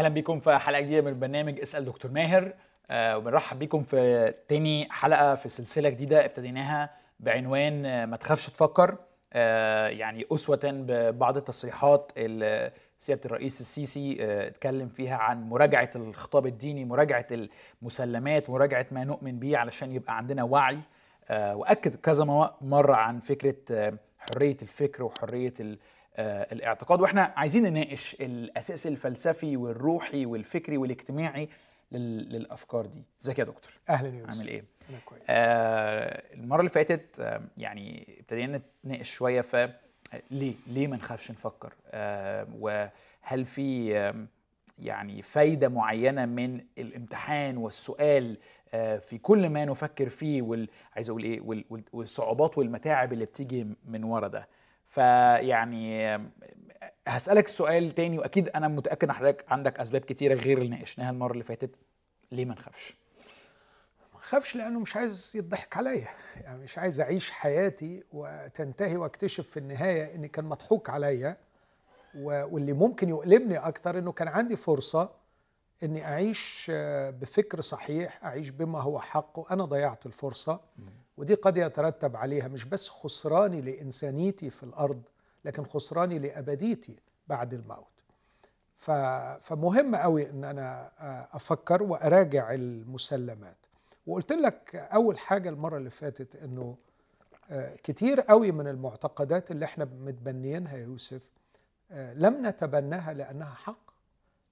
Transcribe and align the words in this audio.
أهلا 0.00 0.08
بيكم 0.08 0.40
في 0.40 0.58
حلقة 0.58 0.80
جديدة 0.80 1.10
من 1.10 1.18
برنامج 1.18 1.60
اسأل 1.60 1.84
دكتور 1.84 2.10
ماهر. 2.10 2.52
آه 2.90 3.18
وبنرحب 3.18 3.58
بيكم 3.58 3.82
في 3.82 4.34
تاني 4.48 4.86
حلقة 4.90 5.34
في 5.34 5.48
سلسلة 5.48 5.88
جديدة 5.88 6.24
ابتديناها 6.24 6.90
بعنوان 7.20 7.86
آه، 7.86 8.06
ما 8.06 8.16
تخافش 8.16 8.46
تفكر. 8.46 8.96
آه 9.32 9.88
يعني 9.88 10.24
أسوة 10.32 10.60
ببعض 10.64 11.36
التصريحات 11.36 12.12
اللي 12.16 12.72
سيادة 12.98 13.20
الرئيس 13.24 13.60
السيسي 13.60 14.16
آه 14.20 14.48
اتكلم 14.48 14.88
فيها 14.88 15.16
عن 15.16 15.42
مراجعة 15.48 15.90
الخطاب 15.96 16.46
الديني 16.46 16.84
مراجعة 16.84 17.26
المسلمات 17.82 18.50
مراجعة 18.50 18.86
ما 18.90 19.04
نؤمن 19.04 19.38
به 19.38 19.58
علشان 19.58 19.92
يبقى 19.92 20.16
عندنا 20.16 20.42
وعي. 20.42 20.78
آه 21.28 21.56
وأكد 21.56 21.96
كذا 21.96 22.24
مرة 22.60 22.94
عن 22.94 23.20
فكرة 23.20 23.56
آه 23.70 23.92
حرية 24.18 24.56
الفكر 24.62 25.02
وحرية 25.02 25.54
ال- 25.60 25.78
الاعتقاد. 26.52 27.00
وإحنا 27.00 27.32
عايزين 27.36 27.62
نناقش 27.62 28.16
الأساس 28.20 28.86
الفلسفي 28.86 29.56
والروحي 29.56 30.26
والفكري 30.26 30.76
والاجتماعي 30.76 31.48
لل- 31.92 32.28
للأفكار 32.32 32.86
دي. 32.86 33.02
ازيك 33.22 33.38
يا 33.38 33.44
دكتور؟ 33.44 33.72
أهلا 33.88 34.08
يا 34.08 34.14
يوسف 34.20 34.36
عامل 34.38 34.48
إيه؟ 34.48 34.64
أنا 34.90 34.98
كويس. 35.06 35.22
آه 35.30 36.22
المرة 36.34 36.58
اللي 36.60 36.70
فاتت 36.70 37.20
آه 37.20 37.42
يعني 37.58 38.16
ابتدينا 38.20 38.60
نتناقش 38.84 39.10
شوية 39.10 39.40
ف 39.40 39.54
آه، 39.56 39.70
ليه 40.30 40.54
ليه 40.66 40.86
ما 40.88 40.96
نخافش 40.96 41.30
نفكر؟ 41.30 41.72
آه 41.90 42.46
وهل 42.60 43.44
في 43.44 43.96
آم، 43.96 44.28
يعني 44.78 45.22
فايدة 45.22 45.68
معينة 45.68 46.26
من 46.26 46.60
الامتحان 46.78 47.56
والسؤال 47.56 48.36
آه 48.74 48.98
في 48.98 49.18
كل 49.18 49.48
ما 49.48 49.64
نفكر 49.64 50.08
فيه 50.08 50.42
وال 50.42 50.68
عايز 50.96 51.10
أقول 51.10 51.22
إيه 51.24 51.40
وال- 51.40 51.64
وال- 51.70 51.84
والصعوبات 51.92 52.58
والمتاعب 52.58 53.12
اللي 53.12 53.24
بتيجي 53.24 53.66
من 53.84 54.04
ورا 54.04 54.28
ده؟ 54.28 54.48
فيعني 54.90 56.14
آم، 56.14 56.30
هسألك 57.08 57.48
سؤال 57.48 57.90
تاني 57.90 58.18
وأكيد 58.18 58.48
أنا 58.48 58.68
متأكد 58.68 59.08
إن 59.08 59.12
حضرتك 59.14 59.44
عندك 59.52 59.80
أسباب 59.80 60.00
كتيرة 60.00 60.34
غير 60.34 60.58
اللي 60.58 60.68
ناقشناها 60.68 61.10
المرة 61.10 61.32
اللي 61.32 61.44
فاتت. 61.44 61.70
ليه 62.32 62.44
ما 62.44 62.54
نخافش؟ 62.54 62.94
ما 64.14 64.20
خافش 64.20 64.56
لأنه 64.56 64.80
مش 64.80 64.96
عايز 64.96 65.32
يضحك 65.34 65.76
عليا. 65.76 66.08
يعني 66.36 66.58
مش 66.62 66.78
عايز 66.78 67.00
أعيش 67.00 67.30
حياتي 67.30 68.04
وتنتهي 68.12 68.96
وأكتشف 68.96 69.48
في 69.50 69.56
النهاية 69.56 70.14
اني 70.14 70.28
كان 70.28 70.44
مضحوك 70.44 70.90
عليا. 70.90 71.36
واللي 72.14 72.72
ممكن 72.72 73.08
يؤلمني 73.08 73.58
أكتر 73.58 73.98
إنه 73.98 74.12
كان 74.12 74.28
عندي 74.28 74.56
فرصة 74.56 75.10
إني 75.82 76.04
أعيش 76.04 76.66
آه، 76.74 77.10
بفكر 77.10 77.60
صحيح 77.60 78.24
أعيش 78.24 78.48
بما 78.50 78.80
هو 78.80 79.00
حق 79.00 79.38
وأنا 79.38 79.64
ضيعت 79.64 80.06
الفرصة. 80.06 80.60
ودي 81.20 81.34
قد 81.34 81.56
يترتب 81.56 82.16
عليها 82.16 82.48
مش 82.48 82.64
بس 82.64 82.88
خسراني 82.88 83.60
لإنسانيتي 83.60 84.50
في 84.50 84.62
الأرض 84.62 85.02
لكن 85.44 85.64
خسراني 85.64 86.18
لأبديتي 86.18 86.96
بعد 87.28 87.54
الموت. 87.54 87.86
فمهم 89.40 89.96
قوي 89.96 90.30
إن 90.30 90.44
أنا 90.44 90.92
آه، 91.00 91.28
أفكر 91.36 91.82
وأراجع 91.82 92.54
المسلمات. 92.54 93.56
وقلت 94.06 94.32
لك 94.32 94.76
أول 94.76 95.18
حاجة 95.18 95.48
المرة 95.48 95.76
اللي 95.76 95.90
فاتت 95.90 96.36
إنه 96.36 96.76
آه، 97.50 97.76
كتير 97.76 98.20
قوي 98.20 98.52
من 98.52 98.68
المعتقدات 98.68 99.50
اللي 99.50 99.64
إحنا 99.64 99.84
متبنيينها 99.84 100.76
يا 100.76 100.82
يوسف 100.82 101.30
آه، 101.90 102.14
لم 102.14 102.46
نتبناها 102.46 103.12
لأنها 103.12 103.54
حق. 103.54 103.89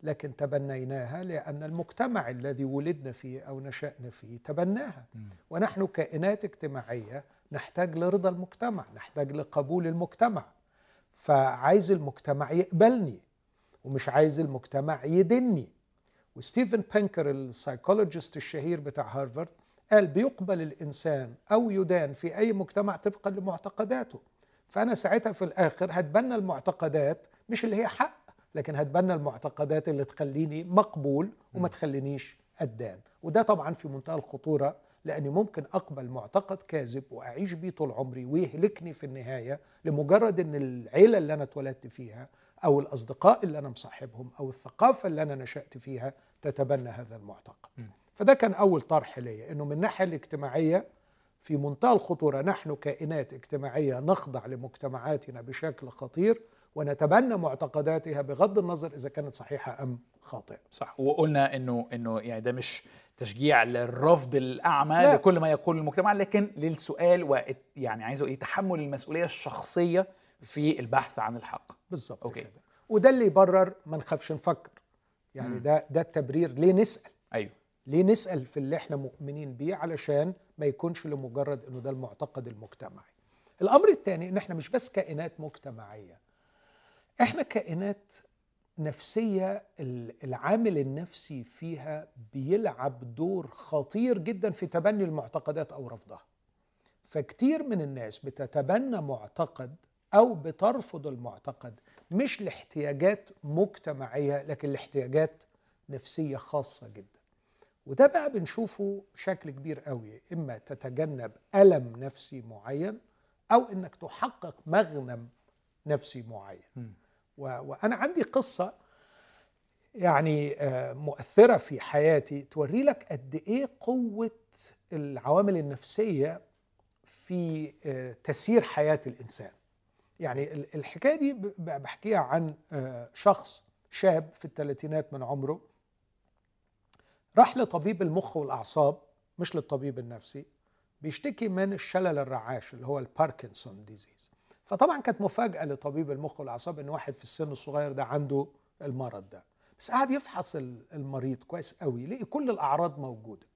لكن 0.02 0.36
تبنيناها 0.36 1.24
لأن 1.24 1.62
المجتمع 1.62 2.30
الذي 2.30 2.64
ولدنا 2.64 3.12
فيه 3.12 3.40
أو 3.40 3.60
نشأنا 3.60 4.10
فيه 4.10 4.38
تبناها. 4.44 5.04
ونحن 5.50 5.86
كائنات 5.86 6.44
اجتماعية 6.44 7.24
نحتاج 7.52 7.98
لرضا 7.98 8.28
المجتمع 8.28 8.84
نحتاج 8.94 9.32
لقبول 9.32 9.86
المجتمع. 9.86 10.46
فعايز 11.14 11.90
المجتمع 11.90 12.52
يقبلني 12.52 13.18
ومش 13.84 14.08
عايز 14.08 14.40
المجتمع 14.40 15.04
يدينني 15.04 15.68
وستيفن 16.36 16.82
بينكر 16.94 17.30
ال 17.30 17.38
psychologist 17.38 18.36
الشهير 18.36 18.80
بتاع 18.80 19.06
هارفارد 19.06 19.48
قال 19.92 20.06
بيقبل 20.06 20.62
الإنسان 20.62 21.34
أو 21.52 21.70
يدان 21.70 22.12
في 22.12 22.36
أي 22.36 22.52
مجتمع 22.52 22.96
طبقا 22.96 23.30
لمعتقداته. 23.30 24.20
فأنا 24.68 24.94
ساعتها 24.94 25.32
في 25.32 25.44
الآخر 25.44 25.88
هتبنى 25.92 26.34
المعتقدات 26.34 27.26
مش 27.48 27.64
اللي 27.64 27.76
هي 27.76 27.86
حق 27.86 28.17
لكن 28.54 28.76
هتبنى 28.76 29.14
المعتقدات 29.14 29.88
اللي 29.88 30.04
تخليني 30.04 30.64
مقبول 30.64 31.30
وما 31.54 31.68
تخلينيش 31.68 32.38
أدان 32.58 33.00
وده 33.22 33.42
طبعا 33.42 33.74
في 33.74 33.88
منتهى 33.88 34.14
الخطورة 34.14 34.76
لأني 35.04 35.28
ممكن 35.28 35.64
أقبل 35.72 36.08
معتقد 36.08 36.56
كاذب 36.62 37.04
وأعيش 37.10 37.52
بيه 37.52 37.70
طول 37.70 37.92
عمري 37.92 38.24
ويهلكني 38.24 38.92
في 38.92 39.06
النهاية 39.06 39.60
لمجرد 39.84 40.40
إن 40.40 40.54
العيلة 40.54 41.18
اللي 41.18 41.34
أنا 41.34 41.42
اتولدت 41.42 41.86
فيها 41.86 42.28
أو 42.64 42.80
الأصدقاء 42.80 43.44
اللي 43.44 43.58
أنا 43.58 43.68
مصاحبهم 43.68 44.30
أو 44.40 44.48
الثقافة 44.48 45.06
اللي 45.06 45.22
أنا 45.22 45.34
نشأت 45.34 45.78
فيها 45.78 46.12
تتبنى 46.42 46.88
هذا 46.88 47.16
المعتقد. 47.16 47.68
فده 48.14 48.34
كان 48.34 48.54
أول 48.54 48.80
طرح 48.80 49.18
ليا 49.18 49.52
إنه 49.52 49.64
من 49.64 49.72
الناحية 49.72 50.04
الاجتماعية 50.04 50.86
في 51.40 51.56
منتهى 51.56 51.92
الخطورة 51.92 52.42
نحن 52.42 52.74
كائنات 52.76 53.32
اجتماعية 53.32 54.00
نخضع 54.00 54.46
لمجتمعاتنا 54.46 55.40
بشكل 55.40 55.88
خطير 55.88 56.42
ونتبنى 56.78 57.36
معتقداتها 57.36 58.22
بغض 58.22 58.58
النظر 58.58 58.92
إذا 58.94 59.08
كانت 59.08 59.34
صحيحة 59.34 59.82
أم 59.82 59.98
خاطئة. 60.22 60.58
صح. 60.70 61.00
وقلنا 61.00 61.56
إنه 61.56 61.88
إنه 61.92 62.20
يعني 62.20 62.40
ده 62.40 62.52
مش 62.52 62.82
تشجيع 63.16 63.62
للرفض 63.62 64.34
الأعمى 64.34 64.94
لا. 64.94 65.14
لكل 65.14 65.38
ما 65.40 65.50
يقول 65.50 65.78
المجتمع 65.78 66.12
لكن 66.12 66.50
للسؤال 66.56 67.24
و 67.24 67.38
يعني 67.76 68.04
عايزه 68.04 68.26
إيه 68.26 68.38
تحمل 68.38 68.80
المسؤولية 68.80 69.24
الشخصية 69.24 70.08
في 70.40 70.80
البحث 70.80 71.18
عن 71.18 71.36
الحق. 71.36 71.72
بالظبط 71.90 72.22
أوكي. 72.24 72.40
كده. 72.40 72.50
وده 72.88 73.10
اللي 73.10 73.24
يبرر 73.26 73.74
ما 73.86 73.96
نخافش 73.96 74.32
نفكر. 74.32 74.70
يعني 75.34 75.54
مم. 75.54 75.62
ده 75.62 75.86
ده 75.90 76.00
التبرير. 76.00 76.50
ليه 76.50 76.72
نسأل؟ 76.72 77.10
أيوه. 77.34 77.52
ليه 77.86 78.02
نسأل 78.02 78.46
في 78.46 78.56
اللي 78.56 78.76
إحنا 78.76 78.96
مؤمنين 78.96 79.54
بيه 79.54 79.74
علشان 79.74 80.32
ما 80.58 80.66
يكونش 80.66 81.06
لمجرد 81.06 81.64
إنه 81.64 81.80
ده 81.80 81.90
المعتقد 81.90 82.46
المجتمعي. 82.46 83.10
الأمر 83.62 83.88
الثاني 83.88 84.28
إن 84.28 84.36
إحنا 84.36 84.54
مش 84.54 84.68
بس 84.68 84.88
كائنات 84.88 85.40
مجتمعية. 85.40 86.27
إحنا 87.20 87.42
كائنات 87.42 88.12
نفسية 88.78 89.62
ال- 89.80 90.24
العامل 90.24 90.78
النفسي 90.78 91.44
فيها 91.44 92.08
بيلعب 92.32 93.14
دور 93.14 93.46
خطير 93.46 94.18
جدا 94.18 94.50
في 94.50 94.66
تبني 94.66 95.04
المعتقدات 95.04 95.72
أو 95.72 95.88
رفضها. 95.88 96.22
فكتير 97.08 97.62
من 97.62 97.80
الناس 97.80 98.18
بتتبنى 98.18 99.00
معتقد 99.00 99.76
أو 100.14 100.34
بترفض 100.34 101.06
المعتقد 101.06 101.80
مش 102.10 102.40
لاحتياجات 102.40 103.30
مجتمعية 103.44 104.42
لكن 104.42 104.72
لاحتياجات 104.72 105.42
نفسية 105.88 106.36
خاصة 106.36 106.88
جدا. 106.88 107.18
وده 107.86 108.06
بقى 108.06 108.32
بنشوفه 108.32 109.02
بشكل 109.14 109.50
كبير 109.50 109.80
قوي 109.80 110.22
إما 110.32 110.58
تتجنب 110.58 111.32
ألم 111.54 111.92
نفسي 111.96 112.42
معين 112.42 112.98
أو 113.52 113.64
إنك 113.72 113.96
تحقق 113.96 114.54
مغنم 114.66 115.28
نفسي 115.86 116.22
معين. 116.22 116.94
مم. 117.38 117.44
و... 117.44 117.70
وأنا 117.70 117.96
عندي 117.96 118.22
قصة 118.22 118.74
يعني 119.94 120.60
آه، 120.60 120.92
مؤثرة 120.92 121.56
في 121.56 121.80
حياتي 121.80 122.42
توري 122.42 122.82
لك 122.82 123.06
قد 123.10 123.42
إيه 123.48 123.70
قوة 123.80 124.30
العوامل 124.92 125.56
النفسية 125.56 126.40
في 127.04 127.72
آه، 127.86 128.16
تسيير 128.24 128.62
حياة 128.62 129.00
الإنسان 129.06 129.50
يعني 130.20 130.52
ال- 130.52 130.74
الحكاية 130.74 131.16
دي 131.18 131.36
بحكيها 131.58 132.18
عن 132.18 132.54
آه، 132.72 133.08
شخص 133.14 133.64
شاب 133.90 134.30
في 134.34 134.44
الثلاثينات 134.44 135.12
من 135.12 135.22
عمره 135.22 135.60
راح 137.38 137.56
لطبيب 137.56 138.02
المخ 138.02 138.36
والأعصاب 138.36 138.98
مش 139.38 139.56
للطبيب 139.56 139.98
النفسي 139.98 140.44
بيشتكي 141.02 141.48
من 141.48 141.72
الشلل 141.72 142.18
الرعاش 142.18 142.74
اللي 142.74 142.86
هو 142.86 142.98
ال 142.98 143.07
Parkinson 143.07 143.84
disease 143.84 144.30
فطبعا 144.68 145.00
كانت 145.00 145.20
مفاجأة 145.20 145.64
لطبيب 145.64 146.10
المخ 146.10 146.40
والأعصاب 146.40 146.78
إن 146.78 146.88
واحد 146.88 147.14
في 147.14 147.22
السن 147.22 147.52
الصغير 147.52 147.92
ده 147.92 148.04
عنده 148.04 148.46
المرض 148.82 149.24
ده. 149.30 149.44
بس 149.78 149.90
قعد 149.90 150.10
يفحص 150.10 150.56
ال- 150.56 150.82
المريض 150.92 151.36
كويس 151.44 151.74
قوي 151.82 152.06
لقي 152.06 152.24
كل 152.24 152.50
الأعراض 152.50 152.98
موجودة. 152.98 153.46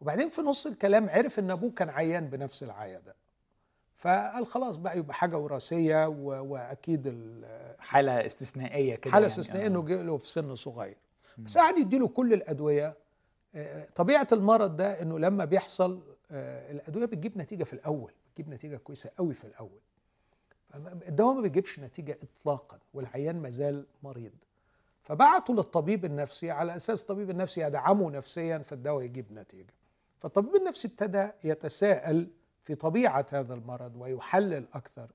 وبعدين 0.00 0.28
في 0.28 0.42
نص 0.42 0.66
الكلام 0.66 1.10
عرف 1.10 1.38
إن 1.38 1.50
أبوه 1.50 1.70
كان 1.70 1.88
عيان 1.88 2.28
بنفس 2.28 2.62
العيا 2.62 2.98
ده. 2.98 3.14
فقال 3.96 4.46
خلاص 4.46 4.76
بقى 4.76 4.98
يبقى 4.98 5.14
حاجة 5.14 5.38
وراثية 5.38 6.06
وأكيد 6.08 7.02
ال- 7.06 7.76
حالة 7.80 8.26
استثنائية 8.26 8.94
كده 8.96 9.12
حالة 9.12 9.26
يعني. 9.26 9.40
استثنائية 9.40 9.64
آه. 9.64 9.68
انه 9.68 9.82
جه 9.82 10.02
له 10.02 10.16
في 10.16 10.28
سن 10.30 10.56
صغير. 10.56 10.96
بس 11.38 11.58
قعد 11.58 11.78
يديله 11.78 12.08
كل 12.08 12.32
الأدوية. 12.32 12.96
آه، 13.54 13.86
طبيعة 13.94 14.28
المرض 14.32 14.76
ده 14.76 15.02
إنه 15.02 15.18
لما 15.18 15.44
بيحصل 15.44 16.02
آه، 16.30 16.72
الأدوية 16.72 17.04
بتجيب 17.06 17.38
نتيجة 17.38 17.64
في 17.64 17.72
الأول 17.72 18.12
بتجيب 18.32 18.48
نتيجة 18.54 18.76
كويسة 18.76 19.10
قوي 19.18 19.34
في 19.34 19.44
الأول. 19.44 19.80
الدواء 20.74 21.34
ما 21.34 21.40
بيجيبش 21.40 21.80
نتيجة 21.80 22.18
اطلاقا 22.22 22.78
والعيان 22.94 23.42
مازال 23.42 23.86
مريض. 24.02 24.32
فبعتوا 25.02 25.54
للطبيب 25.54 26.04
النفسي 26.04 26.50
على 26.50 26.76
أساس 26.76 27.02
الطبيب 27.02 27.30
النفسي 27.30 27.60
يدعمه 27.60 28.10
نفسيا 28.10 28.58
فالدواء 28.58 29.04
يجيب 29.04 29.32
نتيجة. 29.32 29.74
فالطبيب 30.20 30.56
النفسي 30.56 30.88
ابتدى 30.88 31.28
يتساءل 31.44 32.30
في 32.64 32.74
طبيعة 32.74 33.26
هذا 33.32 33.54
المرض 33.54 33.96
ويحلل 33.96 34.66
أكثر. 34.72 35.10